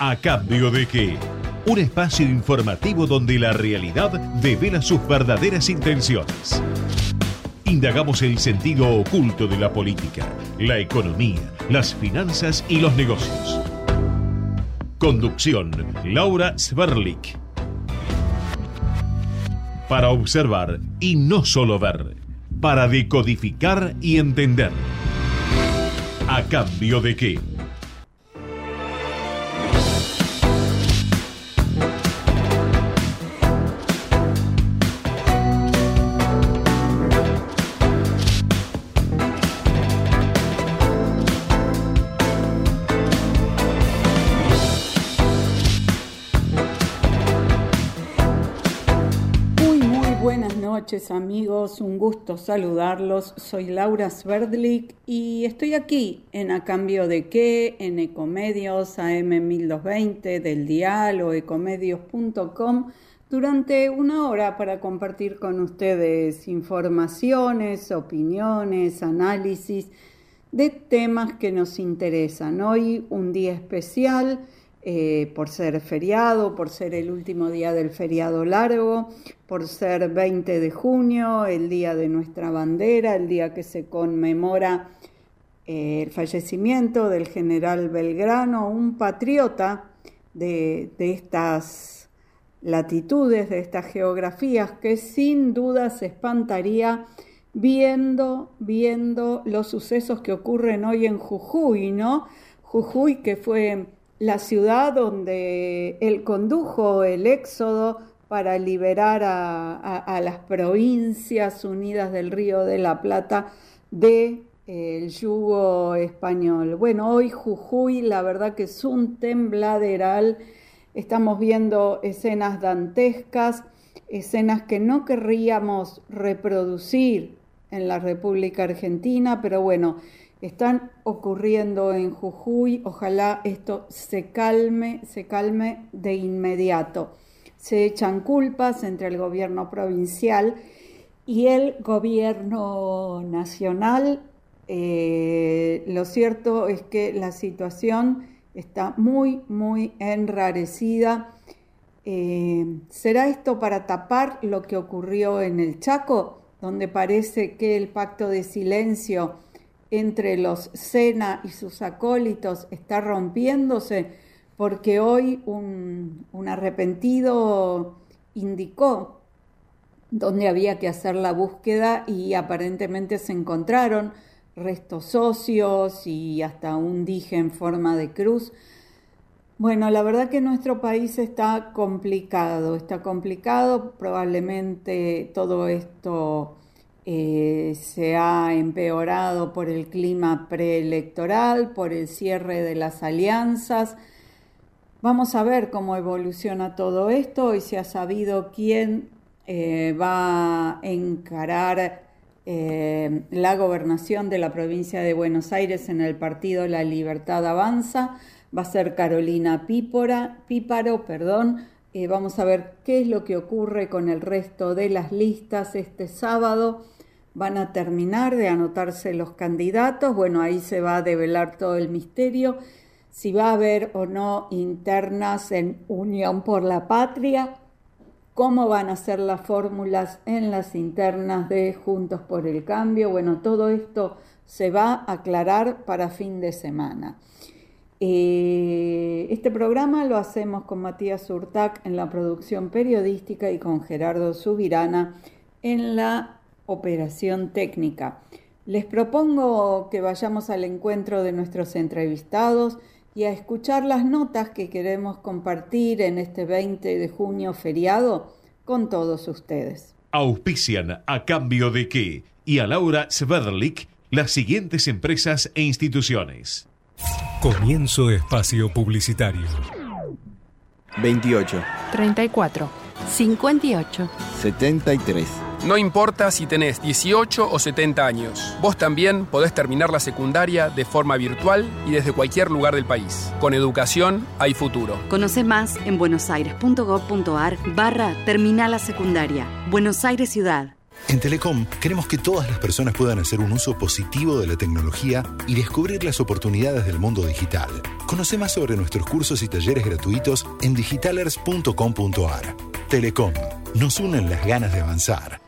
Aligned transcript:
¿A 0.00 0.14
cambio 0.14 0.70
de 0.70 0.86
qué? 0.86 1.16
Un 1.66 1.80
espacio 1.80 2.24
informativo 2.24 3.08
donde 3.08 3.36
la 3.36 3.52
realidad 3.52 4.12
devela 4.40 4.80
sus 4.80 5.04
verdaderas 5.08 5.68
intenciones. 5.68 6.62
Indagamos 7.64 8.22
el 8.22 8.38
sentido 8.38 8.88
oculto 8.88 9.48
de 9.48 9.58
la 9.58 9.72
política, 9.72 10.24
la 10.60 10.78
economía, 10.78 11.40
las 11.68 11.96
finanzas 11.96 12.64
y 12.68 12.78
los 12.78 12.94
negocios. 12.94 13.60
Conducción, 14.98 15.72
Laura 16.04 16.56
Sverlik. 16.56 17.36
Para 19.88 20.10
observar 20.10 20.78
y 21.00 21.16
no 21.16 21.44
solo 21.44 21.80
ver. 21.80 22.14
Para 22.60 22.86
decodificar 22.86 23.96
y 24.00 24.18
entender. 24.18 24.70
¿A 26.28 26.44
cambio 26.44 27.00
de 27.00 27.16
qué? 27.16 27.57
Amigos, 51.10 51.80
un 51.80 51.98
gusto 51.98 52.36
saludarlos. 52.36 53.34
Soy 53.36 53.66
Laura 53.66 54.10
Sverdlik 54.10 54.94
y 55.06 55.44
estoy 55.44 55.74
aquí 55.74 56.24
en 56.32 56.50
A 56.50 56.64
Cambio 56.64 57.08
de 57.08 57.28
qué, 57.28 57.76
en 57.78 57.98
Ecomedios 57.98 58.98
AM1220 58.98 60.40
del 60.40 60.66
dial 60.66 61.22
o 61.22 61.32
ecomedios.com 61.32 62.90
durante 63.30 63.90
una 63.90 64.28
hora 64.28 64.56
para 64.56 64.80
compartir 64.80 65.38
con 65.38 65.60
ustedes 65.60 66.48
informaciones, 66.48 67.90
opiniones, 67.90 69.02
análisis 69.02 69.90
de 70.52 70.70
temas 70.70 71.34
que 71.34 71.52
nos 71.52 71.78
interesan. 71.78 72.60
Hoy 72.60 73.06
un 73.10 73.32
día 73.32 73.52
especial 73.52 74.40
eh, 74.90 75.30
por 75.34 75.50
ser 75.50 75.82
feriado, 75.82 76.54
por 76.54 76.70
ser 76.70 76.94
el 76.94 77.10
último 77.10 77.50
día 77.50 77.74
del 77.74 77.90
feriado 77.90 78.46
largo, 78.46 79.10
por 79.46 79.68
ser 79.68 80.08
20 80.08 80.60
de 80.60 80.70
junio, 80.70 81.44
el 81.44 81.68
día 81.68 81.94
de 81.94 82.08
nuestra 82.08 82.50
bandera, 82.50 83.14
el 83.14 83.28
día 83.28 83.52
que 83.52 83.62
se 83.62 83.84
conmemora 83.84 84.88
eh, 85.66 86.04
el 86.06 86.10
fallecimiento 86.10 87.10
del 87.10 87.28
general 87.28 87.90
Belgrano, 87.90 88.70
un 88.70 88.96
patriota 88.96 89.90
de, 90.32 90.90
de 90.96 91.12
estas 91.12 92.08
latitudes, 92.62 93.50
de 93.50 93.58
estas 93.58 93.84
geografías, 93.92 94.70
que 94.80 94.96
sin 94.96 95.52
duda 95.52 95.90
se 95.90 96.06
espantaría 96.06 97.04
viendo, 97.52 98.52
viendo 98.58 99.42
los 99.44 99.66
sucesos 99.66 100.22
que 100.22 100.32
ocurren 100.32 100.86
hoy 100.86 101.04
en 101.04 101.18
Jujuy, 101.18 101.92
¿no? 101.92 102.26
Jujuy 102.62 103.16
que 103.16 103.36
fue 103.36 103.88
la 104.18 104.38
ciudad 104.38 104.92
donde 104.92 105.96
él 106.00 106.24
condujo 106.24 107.04
el 107.04 107.26
éxodo 107.26 107.98
para 108.28 108.58
liberar 108.58 109.22
a, 109.24 110.20
las 110.22 110.38
provincias 110.40 111.64
unidas 111.64 112.12
del 112.12 112.30
Río 112.30 112.64
de 112.64 112.78
la 112.78 113.00
Plata 113.00 113.52
de, 113.90 114.42
yugo 115.08 115.94
español. 115.94 116.76
Bueno, 116.76 117.10
hoy 117.10 117.30
Jujuy 117.30 118.02
la 118.02 118.20
verdad 118.20 118.54
que 118.54 118.64
es 118.64 118.84
un 118.84 119.16
tembladeral, 119.16 120.36
estamos 120.92 121.38
viendo 121.38 122.00
escenas 122.02 122.60
dantescas, 122.60 123.64
escenas 124.08 124.62
que 124.62 124.78
no 124.78 125.06
querríamos 125.06 126.02
reproducir 126.10 127.38
en 127.70 127.88
la 127.88 127.98
República 127.98 128.64
Argentina, 128.64 129.40
pero 129.40 129.62
bueno, 129.62 129.96
están 130.40 130.90
ocurriendo 131.04 131.92
en 131.92 132.10
Jujuy. 132.10 132.82
Ojalá 132.84 133.40
esto 133.44 133.86
se 133.88 134.30
calme, 134.30 135.00
se 135.06 135.26
calme 135.26 135.88
de 135.92 136.14
inmediato. 136.14 137.12
Se 137.56 137.84
echan 137.84 138.20
culpas 138.20 138.84
entre 138.84 139.08
el 139.08 139.18
gobierno 139.18 139.68
provincial 139.70 140.54
y 141.26 141.48
el 141.48 141.76
gobierno 141.80 143.22
nacional. 143.22 144.22
Eh, 144.68 145.82
lo 145.88 146.04
cierto 146.04 146.68
es 146.68 146.82
que 146.82 147.12
la 147.12 147.32
situación 147.32 148.26
está 148.54 148.94
muy, 148.96 149.42
muy 149.48 149.94
enrarecida. 149.98 151.34
Eh, 152.04 152.64
¿Será 152.90 153.28
esto 153.28 153.58
para 153.58 153.86
tapar 153.86 154.38
lo 154.42 154.62
que 154.62 154.76
ocurrió 154.76 155.42
en 155.42 155.58
el 155.58 155.80
Chaco, 155.80 156.42
donde 156.60 156.88
parece 156.88 157.56
que 157.56 157.76
el 157.76 157.88
pacto 157.88 158.28
de 158.28 158.44
silencio 158.44 159.34
entre 159.90 160.36
los 160.36 160.70
Sena 160.74 161.40
y 161.44 161.48
sus 161.48 161.82
acólitos 161.82 162.68
está 162.70 163.00
rompiéndose 163.00 164.12
porque 164.58 164.98
hoy 164.98 165.40
un, 165.46 166.26
arrepentido 166.48 167.94
indicó 168.34 169.20
dónde 170.10 170.48
había 170.48 170.78
que 170.78 170.88
hacer 170.88 171.14
la 171.14 171.32
búsqueda 171.32 172.04
y 172.06 172.34
aparentemente 172.34 173.18
se 173.18 173.32
encontraron 173.32 174.12
restos 174.56 175.04
socios 175.04 176.06
y 176.06 176.42
hasta 176.42 176.76
un 176.76 177.04
dije 177.04 177.36
en 177.36 177.52
forma 177.52 177.96
de 177.96 178.12
cruz. 178.12 178.52
Bueno, 179.58 179.90
la 179.90 180.02
verdad 180.02 180.28
que 180.28 180.40
nuestro 180.40 180.80
país 180.80 181.18
está 181.18 181.72
complicado, 181.72 182.74
está 182.74 183.02
complicado, 183.02 183.92
probablemente 183.92 185.30
todo 185.34 185.68
esto 185.68 186.57
eh, 187.10 187.74
se 187.74 188.16
ha 188.16 188.52
empeorado 188.52 189.54
por 189.54 189.70
el 189.70 189.86
clima 189.86 190.46
preelectoral, 190.50 191.70
por 191.70 191.94
el 191.94 192.06
cierre 192.06 192.60
de 192.60 192.74
las 192.74 193.02
alianzas. 193.02 193.96
Vamos 195.00 195.34
a 195.34 195.42
ver 195.42 195.70
cómo 195.70 195.96
evoluciona 195.96 196.76
todo 196.76 197.08
esto 197.08 197.54
y 197.54 197.62
se 197.62 197.78
ha 197.78 197.84
sabido 197.84 198.52
quién 198.54 199.08
eh, 199.46 199.96
va 199.98 200.72
a 200.72 200.80
encarar 200.82 202.02
eh, 202.44 203.22
la 203.30 203.56
gobernación 203.56 204.28
de 204.28 204.36
la 204.36 204.52
provincia 204.52 205.00
de 205.00 205.14
Buenos 205.14 205.54
Aires 205.54 205.88
en 205.88 206.02
el 206.02 206.14
partido 206.14 206.66
La 206.66 206.84
Libertad 206.84 207.46
Avanza. 207.46 208.18
Va 208.54 208.60
a 208.60 208.66
ser 208.66 208.94
Carolina 208.94 209.66
Pípora, 209.66 210.40
Píparo, 210.46 211.06
perdón. 211.06 211.68
vamos 212.06 212.38
a 212.38 212.44
ver 212.44 212.74
qué 212.84 213.00
es 213.00 213.08
lo 213.08 213.24
que 213.24 213.38
ocurre 213.38 213.88
con 213.88 214.10
el 214.10 214.20
resto 214.20 214.74
de 214.74 214.90
las 214.90 215.10
listas 215.10 215.74
este 215.74 216.06
sábado 216.06 216.84
van 217.38 217.56
a 217.56 217.72
terminar 217.72 218.36
de 218.36 218.48
anotarse 218.48 219.14
los 219.14 219.32
candidatos, 219.32 220.14
bueno, 220.14 220.42
ahí 220.42 220.60
se 220.60 220.80
va 220.80 220.96
a 220.96 221.02
develar 221.02 221.56
todo 221.56 221.76
el 221.76 221.88
misterio, 221.88 222.58
si 223.10 223.32
va 223.32 223.50
a 223.50 223.54
haber 223.54 223.90
o 223.94 224.06
no 224.06 224.48
internas 224.50 225.52
en 225.52 225.84
Unión 225.88 226.42
por 226.42 226.62
la 226.62 226.88
Patria, 226.88 227.54
cómo 228.34 228.68
van 228.68 228.88
a 228.88 228.96
ser 228.96 229.18
las 229.18 229.40
fórmulas 229.40 230.20
en 230.26 230.50
las 230.50 230.74
internas 230.74 231.48
de 231.48 231.74
Juntos 231.74 232.20
por 232.20 232.46
el 232.46 232.64
Cambio, 232.64 233.10
bueno, 233.10 233.38
todo 233.38 233.68
esto 233.68 234.16
se 234.44 234.70
va 234.70 234.92
a 234.92 235.12
aclarar 235.12 235.84
para 235.84 236.10
fin 236.10 236.40
de 236.40 236.52
semana. 236.52 237.18
Eh, 238.00 239.26
este 239.30 239.50
programa 239.50 240.04
lo 240.04 240.16
hacemos 240.16 240.64
con 240.64 240.80
Matías 240.80 241.28
Urtac 241.30 241.84
en 241.84 241.96
la 241.96 242.08
producción 242.08 242.68
periodística 242.70 243.50
y 243.50 243.58
con 243.58 243.82
Gerardo 243.82 244.34
Subirana 244.34 245.16
en 245.62 245.96
la 245.96 246.37
operación 246.68 247.48
técnica. 247.48 248.20
Les 248.66 248.84
propongo 248.84 249.88
que 249.90 250.02
vayamos 250.02 250.50
al 250.50 250.64
encuentro 250.64 251.22
de 251.22 251.32
nuestros 251.32 251.74
entrevistados 251.74 252.78
y 253.14 253.24
a 253.24 253.30
escuchar 253.30 253.84
las 253.84 254.04
notas 254.04 254.50
que 254.50 254.68
queremos 254.68 255.16
compartir 255.18 256.02
en 256.02 256.18
este 256.18 256.44
20 256.44 256.98
de 256.98 257.08
junio 257.08 257.54
feriado 257.54 258.36
con 258.66 258.90
todos 258.90 259.26
ustedes. 259.28 259.94
Auspician 260.12 261.02
a 261.06 261.24
cambio 261.24 261.70
de 261.70 261.88
qué 261.88 262.22
y 262.44 262.58
a 262.58 262.66
Laura 262.66 263.08
Sverlik 263.10 263.88
las 264.10 264.30
siguientes 264.30 264.88
empresas 264.88 265.50
e 265.54 265.62
instituciones. 265.62 266.68
Comienzo 267.40 268.10
espacio 268.10 268.72
publicitario. 268.72 269.46
28. 271.00 271.62
34. 271.92 272.70
58. 273.08 274.10
73. 274.40 275.47
No 275.64 275.76
importa 275.76 276.30
si 276.30 276.46
tenés 276.46 276.80
18 276.80 277.50
o 277.50 277.58
70 277.58 278.06
años, 278.06 278.56
vos 278.62 278.76
también 278.76 279.26
podés 279.26 279.52
terminar 279.52 279.90
la 279.90 280.00
secundaria 280.00 280.70
de 280.70 280.84
forma 280.84 281.16
virtual 281.16 281.68
y 281.86 281.90
desde 281.90 282.12
cualquier 282.12 282.50
lugar 282.50 282.74
del 282.74 282.84
país. 282.84 283.32
Con 283.40 283.54
educación 283.54 284.26
hay 284.38 284.54
futuro. 284.54 284.98
Conoce 285.08 285.44
más 285.44 285.76
en 285.84 285.98
buenosaires.gov.ar 285.98 287.58
barra 287.74 288.14
Terminal 288.24 288.70
la 288.70 288.78
Secundaria. 288.78 289.46
Buenos 289.68 290.04
Aires 290.04 290.30
Ciudad. 290.30 290.74
En 291.08 291.20
Telecom 291.20 291.64
queremos 291.80 292.06
que 292.06 292.18
todas 292.18 292.48
las 292.50 292.58
personas 292.58 292.94
puedan 292.94 293.18
hacer 293.18 293.40
un 293.40 293.52
uso 293.52 293.78
positivo 293.78 294.38
de 294.38 294.46
la 294.46 294.56
tecnología 294.56 295.22
y 295.46 295.54
descubrir 295.54 296.04
las 296.04 296.20
oportunidades 296.20 296.86
del 296.86 296.98
mundo 296.98 297.24
digital. 297.24 297.70
Conoce 298.06 298.36
más 298.36 298.52
sobre 298.52 298.76
nuestros 298.76 299.06
cursos 299.06 299.42
y 299.42 299.48
talleres 299.48 299.84
gratuitos 299.84 300.46
en 300.60 300.74
digitalers.com.ar. 300.74 302.56
Telecom, 302.88 303.32
nos 303.74 304.00
unen 304.00 304.28
las 304.28 304.44
ganas 304.46 304.72
de 304.72 304.80
avanzar. 304.80 305.47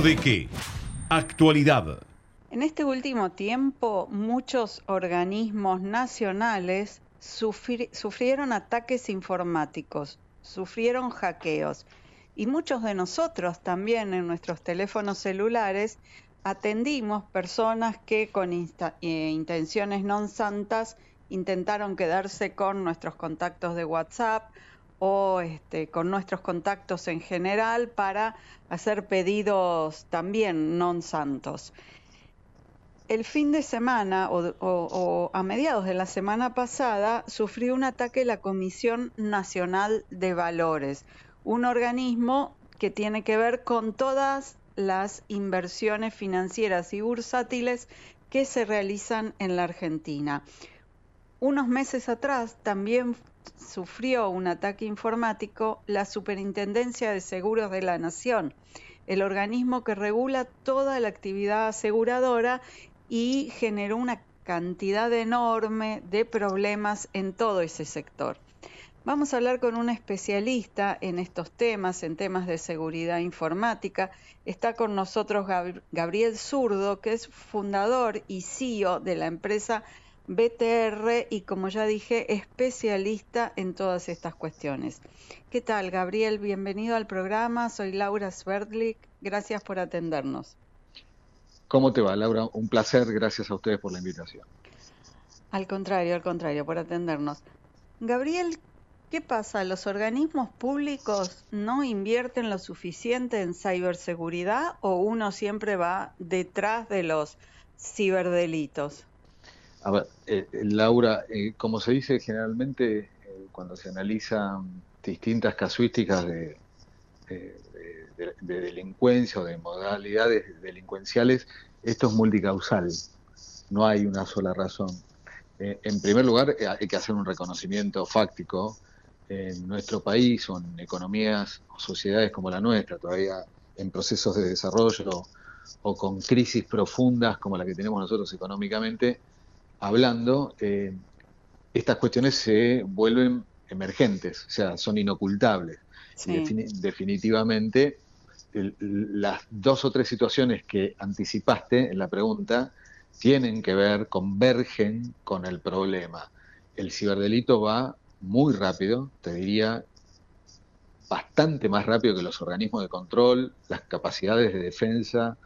De 0.00 0.16
qué? 0.16 0.48
Actualidad. 1.10 1.98
En 2.50 2.62
este 2.62 2.82
último 2.82 3.32
tiempo, 3.32 4.08
muchos 4.10 4.82
organismos 4.86 5.82
nacionales 5.82 7.02
sufrieron 7.20 8.54
ataques 8.54 9.10
informáticos, 9.10 10.18
sufrieron 10.40 11.10
hackeos 11.10 11.84
y 12.34 12.46
muchos 12.46 12.82
de 12.82 12.94
nosotros 12.94 13.60
también 13.60 14.14
en 14.14 14.26
nuestros 14.26 14.62
teléfonos 14.62 15.18
celulares 15.18 15.98
atendimos 16.42 17.24
personas 17.24 17.98
que 17.98 18.28
con 18.28 18.52
eh, 18.52 19.30
intenciones 19.30 20.04
non 20.04 20.28
santas 20.32 20.96
intentaron 21.28 21.96
quedarse 21.96 22.54
con 22.54 22.82
nuestros 22.82 23.14
contactos 23.14 23.76
de 23.76 23.84
WhatsApp 23.84 24.48
o 25.04 25.40
este, 25.40 25.88
con 25.88 26.10
nuestros 26.10 26.42
contactos 26.42 27.08
en 27.08 27.20
general 27.20 27.88
para 27.88 28.36
hacer 28.68 29.08
pedidos 29.08 30.06
también 30.10 30.78
non 30.78 31.02
santos. 31.02 31.74
El 33.08 33.26
fin 33.26 33.50
de 33.50 33.66
semana 33.66 34.30
o, 34.30 35.30
a 35.34 35.42
mediados 35.42 35.86
de 35.86 35.94
la 35.94 36.06
semana 36.06 36.54
pasada 36.54 37.24
sufrió 37.26 37.74
un 37.74 37.82
ataque 37.82 38.24
la 38.24 38.38
Comisión 38.38 39.10
Nacional 39.16 40.06
de 40.10 40.34
Valores, 40.34 41.04
un 41.42 41.64
organismo 41.64 42.54
que 42.78 42.90
tiene 42.90 43.24
que 43.24 43.36
ver 43.36 43.64
con 43.64 43.94
todas 43.94 44.54
las 44.76 45.24
inversiones 45.26 46.14
financieras 46.14 46.94
y 46.94 47.00
bursátiles 47.00 47.88
que 48.30 48.44
se 48.44 48.64
realizan 48.64 49.34
en 49.40 49.56
la 49.56 49.64
Argentina. 49.64 50.44
Unos 51.40 51.66
meses 51.66 52.08
atrás 52.08 52.56
también 52.62 53.16
sufrió 53.56 54.28
un 54.28 54.46
ataque 54.46 54.84
informático 54.84 55.82
la 55.86 56.04
Superintendencia 56.04 57.10
de 57.10 57.20
Seguros 57.20 57.70
de 57.70 57.82
la 57.82 57.98
Nación, 57.98 58.54
el 59.06 59.22
organismo 59.22 59.84
que 59.84 59.94
regula 59.94 60.44
toda 60.44 61.00
la 61.00 61.08
actividad 61.08 61.68
aseguradora 61.68 62.60
y 63.08 63.50
generó 63.54 63.96
una 63.96 64.22
cantidad 64.44 65.12
enorme 65.12 66.02
de 66.10 66.24
problemas 66.24 67.08
en 67.12 67.32
todo 67.32 67.60
ese 67.60 67.84
sector. 67.84 68.38
Vamos 69.04 69.34
a 69.34 69.38
hablar 69.38 69.58
con 69.58 69.76
un 69.76 69.88
especialista 69.88 70.96
en 71.00 71.18
estos 71.18 71.50
temas, 71.50 72.04
en 72.04 72.14
temas 72.16 72.46
de 72.46 72.56
seguridad 72.56 73.18
informática. 73.18 74.12
Está 74.44 74.74
con 74.74 74.94
nosotros 74.94 75.48
Gabriel 75.90 76.38
Zurdo, 76.38 77.00
que 77.00 77.12
es 77.12 77.26
fundador 77.26 78.22
y 78.28 78.42
CEO 78.42 79.00
de 79.00 79.16
la 79.16 79.26
empresa 79.26 79.82
BTR 80.28 81.26
y, 81.30 81.40
como 81.42 81.68
ya 81.68 81.84
dije, 81.84 82.32
especialista 82.32 83.52
en 83.56 83.74
todas 83.74 84.08
estas 84.08 84.34
cuestiones. 84.34 85.00
¿Qué 85.50 85.60
tal, 85.60 85.90
Gabriel? 85.90 86.38
Bienvenido 86.38 86.94
al 86.94 87.06
programa. 87.06 87.68
Soy 87.70 87.92
Laura 87.92 88.30
Sverdlik. 88.30 88.98
Gracias 89.20 89.62
por 89.62 89.78
atendernos. 89.78 90.56
¿Cómo 91.66 91.92
te 91.92 92.00
va, 92.00 92.14
Laura? 92.14 92.46
Un 92.52 92.68
placer. 92.68 93.10
Gracias 93.12 93.50
a 93.50 93.54
ustedes 93.54 93.80
por 93.80 93.92
la 93.92 93.98
invitación. 93.98 94.44
Al 95.50 95.66
contrario, 95.66 96.14
al 96.14 96.22
contrario, 96.22 96.64
por 96.64 96.78
atendernos. 96.78 97.42
Gabriel, 98.00 98.58
¿qué 99.10 99.20
pasa? 99.20 99.64
¿Los 99.64 99.86
organismos 99.86 100.48
públicos 100.50 101.44
no 101.50 101.82
invierten 101.82 102.48
lo 102.48 102.58
suficiente 102.58 103.42
en 103.42 103.54
ciberseguridad 103.54 104.76
o 104.80 104.96
uno 104.96 105.32
siempre 105.32 105.76
va 105.76 106.14
detrás 106.18 106.88
de 106.88 107.02
los 107.02 107.36
ciberdelitos? 107.78 109.04
A 109.84 109.90
ver, 109.90 110.06
eh, 110.26 110.48
eh, 110.52 110.64
Laura, 110.64 111.24
eh, 111.28 111.54
como 111.56 111.80
se 111.80 111.92
dice 111.92 112.20
generalmente 112.20 113.10
cuando 113.50 113.76
se 113.76 113.88
analizan 113.88 114.82
distintas 115.02 115.54
casuísticas 115.54 116.26
de, 116.26 116.58
delincuencia 118.40 119.40
o 119.40 119.44
de 119.44 119.58
modalidades 119.58 120.60
delincuenciales, 120.60 121.46
esto 121.82 122.08
es 122.08 122.12
multicausal, 122.12 122.88
no 123.70 123.86
hay 123.86 124.06
una 124.06 124.24
sola 124.26 124.54
razón. 124.54 124.88
en 125.58 126.00
primer 126.00 126.24
lugar, 126.24 126.54
hay 126.78 126.86
que 126.86 126.96
hacer 126.96 127.14
un 127.14 127.24
reconocimiento 127.24 128.06
fáctico 128.06 128.78
en 129.28 129.66
nuestro 129.66 130.02
país 130.02 130.48
o 130.50 130.58
en 130.58 130.78
economías 130.78 131.62
o 131.68 131.78
sociedades 131.78 132.30
como 132.30 132.50
la 132.50 132.60
nuestra, 132.60 132.98
todavía 132.98 133.44
en 133.76 133.90
procesos 133.90 134.36
de 134.36 134.48
desarrollo 134.50 135.22
o 135.82 135.96
con 135.96 136.20
crisis 136.20 136.64
profundas 136.66 137.38
como 137.38 137.56
la 137.56 137.64
que 137.64 137.74
tenemos 137.74 138.00
nosotros 138.00 138.32
económicamente, 138.32 139.22
hablando, 139.82 140.54
eh, 140.60 140.96
estas 141.74 141.96
cuestiones 141.96 142.36
se 142.36 142.84
vuelven 142.86 143.44
emergentes, 143.68 144.46
o 144.46 144.50
sea, 144.50 144.76
son 144.76 144.96
inocultables. 144.96 145.78
definitivamente, 146.80 147.98
las 148.52 149.42
dos 149.50 149.84
o 149.84 149.90
tres 149.90 150.06
situaciones 150.06 150.64
que 150.64 150.94
anticipaste 150.98 151.90
en 151.90 151.98
la 151.98 152.06
pregunta 152.06 152.72
tienen 153.18 153.60
que 153.60 153.74
ver, 153.74 154.08
convergen 154.08 155.14
con 155.24 155.46
el 155.46 155.60
problema. 155.60 156.30
El 156.76 156.92
ciberdelito 156.92 157.60
va 157.60 157.96
muy 158.20 158.54
rápido, 158.54 159.10
te 159.20 159.34
diría 159.34 159.84
bastante 161.08 161.68
más 161.68 161.86
rápido 161.86 162.14
que 162.14 162.22
los 162.22 162.40
organismos 162.40 162.82
de 162.82 162.88
control, 162.88 163.56
las 163.68 163.80
capacidades 163.82 164.52
de 164.52 164.60
defensa, 164.60 165.36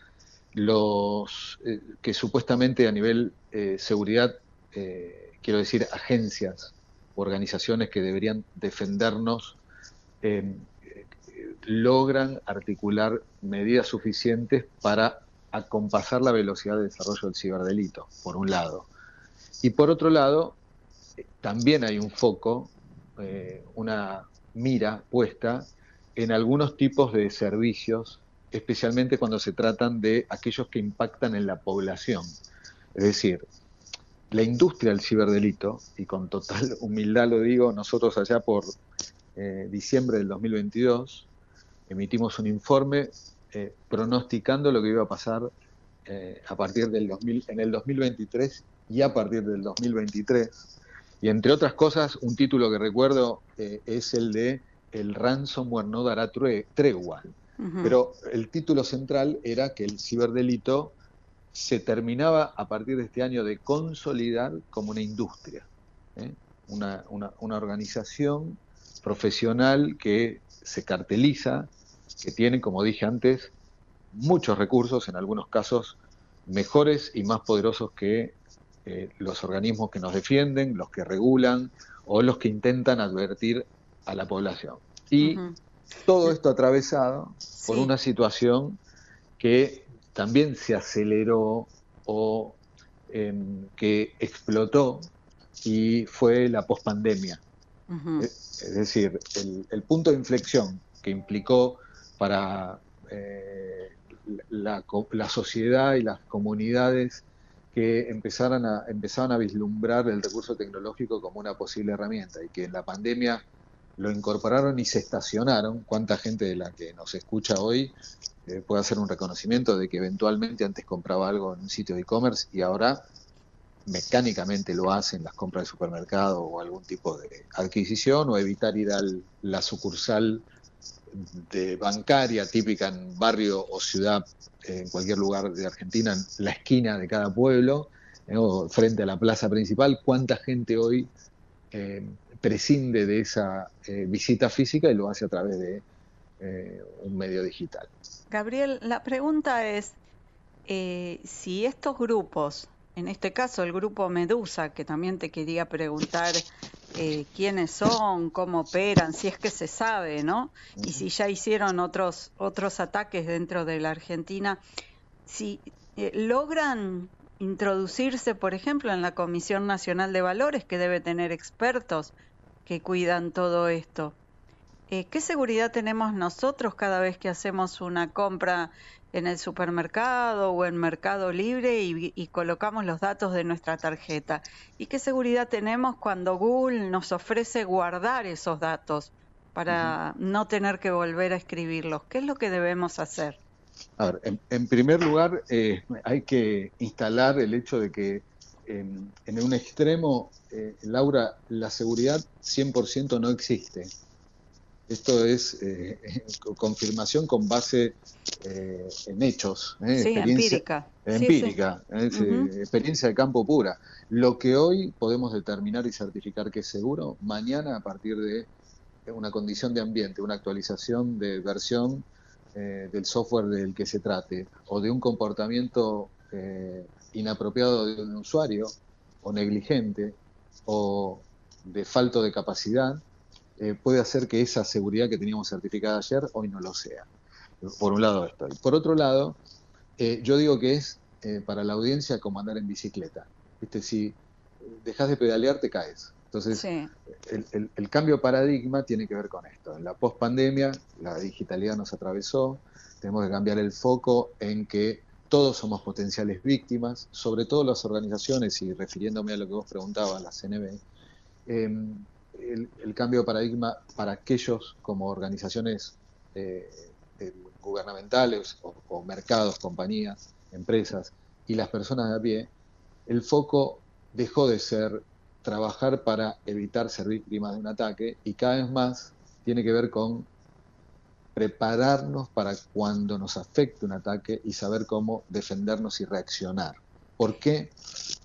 los 0.57 1.59
eh, 1.67 1.81
que 2.01 2.15
supuestamente 2.15 2.89
a 2.89 2.93
nivel 2.93 3.35
eh, 3.53 3.77
seguridad, 3.79 4.37
eh, 4.73 5.33
quiero 5.43 5.59
decir, 5.59 5.87
agencias, 5.93 6.73
organizaciones 7.15 7.91
que 7.91 8.01
deberían 8.01 8.43
defendernos, 8.57 9.57
logran 11.67 12.41
articular 12.47 13.23
medidas 13.43 13.87
suficientes 13.87 14.65
para 14.83 15.21
acompasar 15.53 16.21
la 16.21 16.33
velocidad 16.33 16.77
de 16.79 16.85
desarrollo 16.85 17.29
del 17.29 17.35
ciberdelito, 17.37 18.09
por 18.25 18.37
un 18.37 18.51
lado. 18.51 18.87
Y 19.63 19.71
por 19.71 19.91
otro 19.91 20.11
lado, 20.11 20.57
también 21.41 21.85
hay 21.85 21.99
un 21.99 22.11
foco, 22.11 22.69
una 23.77 24.25
mira 24.55 25.03
puesta 25.11 25.65
en 26.17 26.33
algunos 26.33 26.77
tipos 26.77 27.13
de 27.13 27.31
servicios 27.31 28.19
especialmente 28.51 29.19
cuando 29.19 29.39
se 29.39 29.53
tratan 29.53 30.01
de 30.01 30.27
aquellos 30.29 30.69
que 30.69 30.79
impactan 30.79 31.35
en 31.35 31.47
la 31.47 31.61
población. 31.61 32.25
Es 32.95 33.05
decir, 33.05 33.47
la 34.31 34.43
industria 34.43 34.91
del 34.91 35.01
ciberdelito, 35.01 35.81
y 35.97 36.07
con 36.07 36.29
total 36.29 36.77
humildad 36.81 37.29
lo 37.29 37.41
digo, 37.41 37.73
nosotros 37.73 38.17
allá 38.19 38.41
por 38.41 38.65
eh, 39.37 39.69
diciembre 39.71 40.19
del 40.19 40.29
2022 40.29 41.27
emitimos 41.89 42.39
un 42.39 42.47
informe 42.47 43.11
eh, 43.53 43.73
pronosticando 43.89 44.73
lo 44.73 44.83
que 44.83 44.89
iba 44.89 45.03
a 45.03 45.09
pasar 45.09 45.43
eh, 46.07 46.43
a 46.49 46.57
partir 46.57 46.89
del 46.89 47.07
2000, 47.07 47.45
en 47.49 47.61
el 47.61 47.71
2023 47.71 48.65
y 48.89 49.03
a 49.03 49.13
partir 49.13 49.45
del 49.45 49.63
2023. 49.63 50.51
Y 51.23 51.29
entre 51.29 51.53
otras 51.53 51.75
cosas, 51.75 52.17
un 52.17 52.35
título 52.35 52.71
que 52.71 52.79
recuerdo 52.79 53.41
es 53.57 54.13
el 54.15 54.33
de 54.33 54.61
El 54.93 55.15
ransomware 55.15 55.87
no 55.87 56.05
dará 56.05 56.31
tregua. 56.31 57.23
Pero 57.83 58.13
el 58.33 58.49
título 58.49 58.85
central 58.85 59.39
era 59.43 59.73
que 59.73 59.85
el 59.85 59.99
ciberdelito 59.99 60.93
se 61.53 61.81
terminaba 61.81 62.53
a 62.55 62.69
partir 62.69 62.99
de 62.99 63.05
este 63.05 63.23
año 63.23 63.43
de 63.43 63.57
consolidar 63.57 64.53
como 64.69 64.91
una 64.91 65.01
industria, 65.01 65.65
¿eh? 66.17 66.33
una, 66.69 67.03
organización 67.41 68.59
profesional 69.03 69.97
que 69.99 70.41
se 70.49 70.85
carteliza, 70.85 71.67
que 72.23 72.31
tiene, 72.31 72.61
como 72.61 72.83
dije 72.83 73.07
antes, 73.07 73.53
muchos 74.13 74.59
recursos, 74.59 75.09
en 75.09 75.17
algunos 75.17 75.49
casos 75.49 75.97
mejores 76.45 77.13
y 77.15 77.23
más 77.23 77.41
poderosos 77.41 77.93
que 77.93 78.35
eh, 78.85 79.09
los 79.19 79.43
organismos 79.43 79.91
que 79.91 79.99
nos 79.99 80.13
defienden, 80.13 80.77
los 80.77 80.91
que 80.91 81.05
regulan 81.05 81.71
o 82.05 82.21
los 82.21 82.37
que 82.37 82.49
intentan 82.49 83.01
advertir 83.01 83.65
a 84.05 84.15
la 84.15 84.27
población. 84.27 84.77
Y 85.11 85.37
todo 86.05 86.31
esto 86.31 86.49
atravesado 86.49 87.35
por 87.67 87.79
una 87.79 87.99
situación 87.99 88.79
que 89.39 89.85
también 90.13 90.57
se 90.57 90.75
aceleró 90.75 91.67
o 92.07 92.55
em, 93.11 93.67
que 93.77 94.15
explotó 94.19 95.01
y 95.65 96.07
fue 96.07 96.49
la 96.49 96.67
pospandemia. 96.67 97.41
Es 98.21 98.75
decir, 98.75 99.21
el, 99.71 99.83
punto 99.83 100.11
de 100.11 100.17
inflexión 100.17 100.81
que 101.03 101.11
implicó 101.11 101.79
para 102.19 102.81
eh, 103.11 103.93
la, 104.51 104.83
la, 105.13 105.29
sociedad 105.29 105.95
y 105.95 106.03
las 106.03 106.19
comunidades 106.23 107.23
que 107.77 108.09
empezaran 108.09 108.65
a, 108.65 108.85
empezaban 108.89 109.31
a 109.31 109.39
vislumbrar 109.39 110.09
el 110.09 110.21
recurso 110.21 110.57
tecnológico 110.57 111.21
como 111.21 111.39
una 111.39 111.55
posible 111.57 111.93
herramienta 111.93 112.43
y 112.43 112.49
que 112.49 112.65
en 112.65 112.73
la 112.73 112.83
pandemia 112.83 113.45
lo 113.97 114.11
incorporaron 114.11 114.79
y 114.79 114.85
se 114.85 114.99
estacionaron. 114.99 115.85
¿Cuánta 115.85 116.17
gente 116.17 116.45
de 116.45 116.57
la 116.57 116.73
que 116.73 116.93
nos 116.93 117.15
escucha 117.15 117.55
hoy 117.59 117.93
eh, 118.47 118.63
puede 118.67 118.81
hacer 118.81 118.99
un 118.99 119.09
reconocimiento 119.09 119.77
de 119.77 119.89
que 119.89 119.97
eventualmente 119.97 120.65
antes 120.65 120.85
compraba 120.85 121.29
algo 121.29 121.55
en 121.55 121.61
un 121.61 121.69
sitio 121.69 121.95
de 121.95 122.03
e-commerce 122.03 122.49
y 122.53 122.63
ahora 122.63 123.03
mecánicamente 123.87 124.75
lo 124.75 124.93
hacen 124.93 125.23
las 125.23 125.35
compras 125.35 125.63
de 125.63 125.71
supermercado 125.71 126.43
o 126.43 126.61
algún 126.61 126.85
tipo 126.85 127.17
de 127.19 127.47
adquisición 127.55 128.29
o 128.29 128.37
evitar 128.37 128.77
ir 128.77 128.91
a 128.93 129.01
la 129.43 129.63
sucursal 129.63 130.43
de 131.51 131.77
bancaria 131.77 132.47
típica 132.47 132.89
en 132.89 133.19
barrio 133.19 133.65
o 133.71 133.81
ciudad 133.81 134.25
en 134.65 134.89
cualquier 134.91 135.19
lugar 135.19 135.53
de 135.53 135.67
Argentina, 135.67 136.13
en 136.13 136.45
la 136.45 136.51
esquina 136.51 136.99
de 136.99 137.07
cada 137.07 137.33
pueblo, 137.33 137.89
eh, 138.27 138.37
o 138.37 138.69
frente 138.69 139.05
a 139.05 139.07
la 139.07 139.19
plaza 139.19 139.49
principal, 139.49 140.01
cuánta 140.05 140.37
gente 140.37 140.77
hoy 140.77 141.09
eh, 141.71 142.05
prescinde 142.49 143.07
de 143.07 143.21
esa 143.21 143.69
eh, 143.87 144.05
visita 144.07 144.49
física 144.49 144.91
y 144.91 144.95
lo 144.95 145.09
hace 145.09 145.25
a 145.25 145.29
través 145.29 145.59
de 145.59 145.83
un 147.03 147.17
medio 147.17 147.43
digital. 147.43 147.89
Gabriel, 148.31 148.79
la 148.83 149.03
pregunta 149.03 149.67
es 149.67 149.95
si 150.67 151.65
estos 151.65 151.97
grupos 151.97 152.69
en 152.97 153.09
este 153.09 153.35
caso 153.35 153.63
el 153.63 153.73
grupo 153.73 154.09
Medusa, 154.09 154.71
que 154.71 154.87
también 154.87 155.19
te 155.19 155.31
quería 155.31 155.67
preguntar 155.67 156.35
eh, 156.97 157.27
quiénes 157.37 157.71
son, 157.71 158.31
cómo 158.31 158.61
operan, 158.61 159.13
si 159.13 159.29
es 159.29 159.37
que 159.37 159.51
se 159.51 159.67
sabe, 159.67 160.25
¿no? 160.25 160.51
Y 160.77 160.93
si 160.95 161.11
ya 161.11 161.29
hicieron 161.29 161.79
otros, 161.79 162.31
otros 162.39 162.81
ataques 162.81 163.27
dentro 163.27 163.67
de 163.67 163.81
la 163.81 163.91
Argentina, 163.91 164.59
si 165.27 165.61
eh, 165.99 166.11
logran 166.15 167.11
introducirse, 167.39 168.35
por 168.35 168.55
ejemplo, 168.55 168.91
en 168.95 169.03
la 169.03 169.15
Comisión 169.15 169.67
Nacional 169.67 170.15
de 170.15 170.23
Valores, 170.23 170.65
que 170.65 170.79
debe 170.79 171.01
tener 171.01 171.33
expertos 171.33 172.15
que 172.67 172.81
cuidan 172.81 173.33
todo 173.33 173.69
esto. 173.69 174.13
Eh, 174.91 175.07
¿Qué 175.07 175.21
seguridad 175.21 175.73
tenemos 175.73 176.13
nosotros 176.13 176.75
cada 176.75 177.01
vez 177.01 177.17
que 177.19 177.29
hacemos 177.29 177.81
una 177.81 178.11
compra 178.11 178.71
en 179.17 179.27
el 179.27 179.39
supermercado 179.39 180.53
o 180.53 180.67
en 180.67 180.77
Mercado 180.77 181.33
Libre 181.33 181.83
y, 181.83 182.27
colocamos 182.27 182.85
los 182.85 183.01
datos 183.01 183.33
de 183.33 183.45
nuestra 183.45 183.79
tarjeta. 183.79 184.43
¿Y 184.77 184.87
qué 184.87 184.99
seguridad 184.99 185.49
tenemos 185.49 185.97
cuando 185.97 186.37
Google 186.37 186.91
nos 186.91 187.13
ofrece 187.13 187.65
guardar 187.65 188.27
esos 188.27 188.61
datos 188.61 189.13
para 189.55 190.15
no 190.19 190.47
tener 190.49 190.79
que 190.81 190.91
volver 190.91 191.33
a 191.33 191.37
escribirlos? 191.37 192.03
¿Qué 192.11 192.19
es 192.19 192.25
lo 192.25 192.35
que 192.35 192.51
debemos 192.51 192.99
hacer? 192.99 193.39
A 193.97 194.13
ver, 194.13 194.39
en, 194.51 194.67
primer 194.67 195.03
lugar, 195.03 195.45
eh, 195.49 195.83
hay 196.05 196.21
que 196.21 196.73
instalar 196.79 197.39
el 197.39 197.55
hecho 197.55 197.81
de 197.81 197.91
que 197.91 198.23
en 198.67 199.43
un 199.43 199.53
extremo, 199.55 200.31
eh, 200.51 200.75
Laura, 200.83 201.37
la 201.49 201.71
seguridad 201.71 202.21
100% 202.43 203.21
no 203.21 203.31
existe. 203.31 203.89
Esto 204.89 205.25
es 205.25 205.61
eh, 205.63 205.99
confirmación 206.57 207.27
con 207.27 207.49
base 207.49 207.95
eh, 208.45 208.89
en 209.07 209.23
hechos, 209.23 209.77
eh, 209.81 210.15
empírica. 210.17 210.87
Empírica, 211.05 211.83
experiencia 211.91 213.09
de 213.09 213.15
campo 213.15 213.45
pura. 213.45 213.79
Lo 214.11 214.39
que 214.39 214.57
hoy 214.57 214.93
podemos 214.97 215.33
determinar 215.33 215.87
y 215.87 215.93
certificar 215.93 216.51
que 216.51 216.61
es 216.61 216.69
seguro, 216.69 217.17
mañana 217.21 217.77
a 217.77 217.81
partir 217.81 218.17
de 218.17 218.47
una 219.13 219.31
condición 219.31 219.75
de 219.75 219.81
ambiente, 219.81 220.23
una 220.23 220.35
actualización 220.35 221.19
de 221.19 221.41
versión 221.41 222.03
del 222.55 223.05
software 223.05 223.47
del 223.47 223.75
que 223.75 223.85
se 223.85 224.01
trate, 224.01 224.47
o 224.69 224.81
de 224.81 224.91
un 224.91 224.99
comportamiento 224.99 226.09
inapropiado 227.17 227.87
de 227.87 228.03
un 228.03 228.17
usuario, 228.17 228.67
o 229.23 229.33
negligente, 229.33 230.15
o 230.67 231.21
de 231.65 231.85
falto 231.85 232.23
de 232.23 232.31
capacidad, 232.33 232.97
eh, 233.59 233.75
puede 233.81 234.01
hacer 234.01 234.29
que 234.29 234.41
esa 234.41 234.65
seguridad 234.65 235.09
que 235.09 235.19
teníamos 235.19 235.49
certificada 235.49 235.99
ayer 235.99 236.29
hoy 236.33 236.49
no 236.49 236.61
lo 236.61 236.75
sea. 236.75 237.05
Por 237.79 237.93
un 237.93 238.03
lado 238.03 238.27
esto. 238.27 238.49
por 238.63 238.75
otro 238.75 238.95
lado, 238.95 239.35
eh, 239.99 240.21
yo 240.23 240.37
digo 240.37 240.61
que 240.61 240.75
es 240.75 240.99
eh, 241.23 241.43
para 241.45 241.65
la 241.65 241.73
audiencia 241.73 242.21
como 242.21 242.39
andar 242.39 242.59
en 242.59 242.69
bicicleta. 242.69 243.27
¿Viste? 243.61 243.81
Si 243.81 244.15
dejas 244.85 245.09
de 245.09 245.17
pedalear, 245.17 245.59
te 245.59 245.71
caes. 245.71 246.13
Entonces, 246.27 246.65
el, 246.65 247.71
el, 247.75 247.89
cambio 247.89 248.17
de 248.17 248.21
paradigma 248.21 248.83
tiene 248.83 249.09
que 249.09 249.15
ver 249.15 249.29
con 249.29 249.47
esto. 249.47 249.75
En 249.75 249.85
la 249.85 249.95
pospandemia, 249.95 250.73
la 251.01 251.19
digitalidad 251.19 251.77
nos 251.77 251.95
atravesó, 251.95 252.59
tenemos 253.01 253.25
que 253.25 253.31
cambiar 253.31 253.59
el 253.59 253.73
foco 253.73 254.33
en 254.39 254.67
que 254.67 255.01
todos 255.29 255.57
somos 255.57 255.83
potenciales 255.83 256.43
víctimas, 256.43 257.09
sobre 257.11 257.45
todo 257.45 257.65
las 257.65 257.85
organizaciones, 257.85 258.61
y 258.63 258.73
refiriéndome 258.73 259.33
a 259.33 259.37
lo 259.37 259.47
que 259.47 259.55
vos 259.55 259.67
preguntabas, 259.69 260.23
la 260.23 260.31
CNB, 260.31 260.79
el, 261.47 262.95
cambio 262.95 263.21
de 263.21 263.27
paradigma 263.27 263.77
para 263.95 264.13
aquellos 264.13 264.77
como 264.83 265.09
organizaciones 265.09 265.95
eh, 266.35 266.71
eh, 267.19 267.33
gubernamentales 267.63 268.59
o, 268.63 269.03
mercados, 269.03 269.59
compañías, 269.59 270.31
empresas 270.53 271.13
y 271.47 271.55
las 271.55 271.69
personas 271.69 272.11
de 272.11 272.17
a 272.17 272.21
pie, 272.21 272.49
el 273.07 273.23
foco 273.23 273.81
dejó 274.13 274.49
de 274.49 274.59
ser 274.59 275.03
trabajar 275.43 276.03
para 276.03 276.39
evitar 276.47 276.91
ser 276.91 277.09
víctimas 277.09 277.55
de 277.55 277.61
un 277.61 277.67
ataque 277.67 278.17
y 278.25 278.35
cada 278.35 278.57
vez 278.57 278.71
más 278.71 279.13
tiene 279.45 279.63
que 279.63 279.73
ver 279.73 279.91
con 279.91 280.27
prepararnos 281.37 282.31
para 282.31 282.57
cuando 282.73 283.19
nos 283.19 283.37
afecte 283.37 283.85
un 283.85 283.93
ataque 283.93 284.41
y 284.43 284.55
saber 284.55 284.87
cómo 284.87 285.25
defendernos 285.29 286.01
y 286.01 286.07
reaccionar. 286.07 286.77
¿Por 287.19 287.39
qué? 287.39 287.69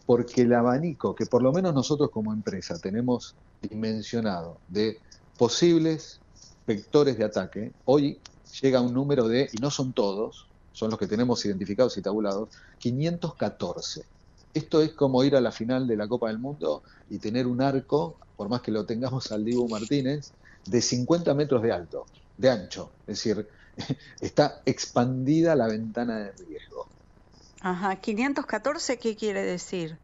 Porque 0.06 0.44
el 0.44 0.54
abanico 0.54 1.14
que 1.14 1.26
por 1.26 1.44
lo 1.44 1.52
menos 1.52 1.74
nosotros 1.74 2.10
como 2.10 2.32
empresa 2.32 2.80
tenemos 2.80 3.36
dimensionado 3.62 4.60
de 4.70 5.02
posibles 5.38 6.22
vectores 6.66 7.18
de 7.18 7.26
ataque, 7.26 7.74
hoy 7.84 8.22
llega 8.62 8.80
a 8.80 8.82
un 8.82 8.94
número 8.94 9.28
de, 9.28 9.50
y 9.52 9.58
no 9.58 9.72
son 9.72 9.92
todos, 9.92 10.48
son 10.72 10.90
los 10.90 10.98
que 10.98 11.08
tenemos 11.08 11.46
identificados 11.46 11.98
y 11.98 12.02
tabulados, 12.02 12.48
514. 12.80 14.06
Esto 14.54 14.82
es 14.82 14.94
como 14.94 15.22
ir 15.26 15.36
a 15.36 15.42
la 15.42 15.52
final 15.52 15.86
de 15.86 15.98
la 15.98 16.08
Copa 16.08 16.30
del 16.30 16.40
Mundo 16.40 16.82
y 17.10 17.20
tener 17.20 17.46
un 17.46 17.62
arco, 17.62 18.16
por 18.38 18.48
más 18.48 18.62
que 18.62 18.72
lo 18.72 18.86
tengamos 18.86 19.34
al 19.34 19.44
Dibu 19.44 19.68
Martínez, 19.68 20.32
de 20.66 20.82
50 20.82 21.34
metros 21.34 21.62
de 21.62 21.74
alto, 21.74 22.06
de 22.38 22.50
ancho. 22.50 22.92
Es 23.08 23.24
decir, 23.24 23.48
está 24.22 24.62
expandida 24.66 25.56
la 25.56 25.68
ventana 25.68 26.20
de 26.20 26.32
riesgo. 26.32 26.88
Ajá, 27.62 27.96
514, 27.98 28.98
¿qué 28.98 29.16
quiere 29.16 29.44
decir? 29.44 29.98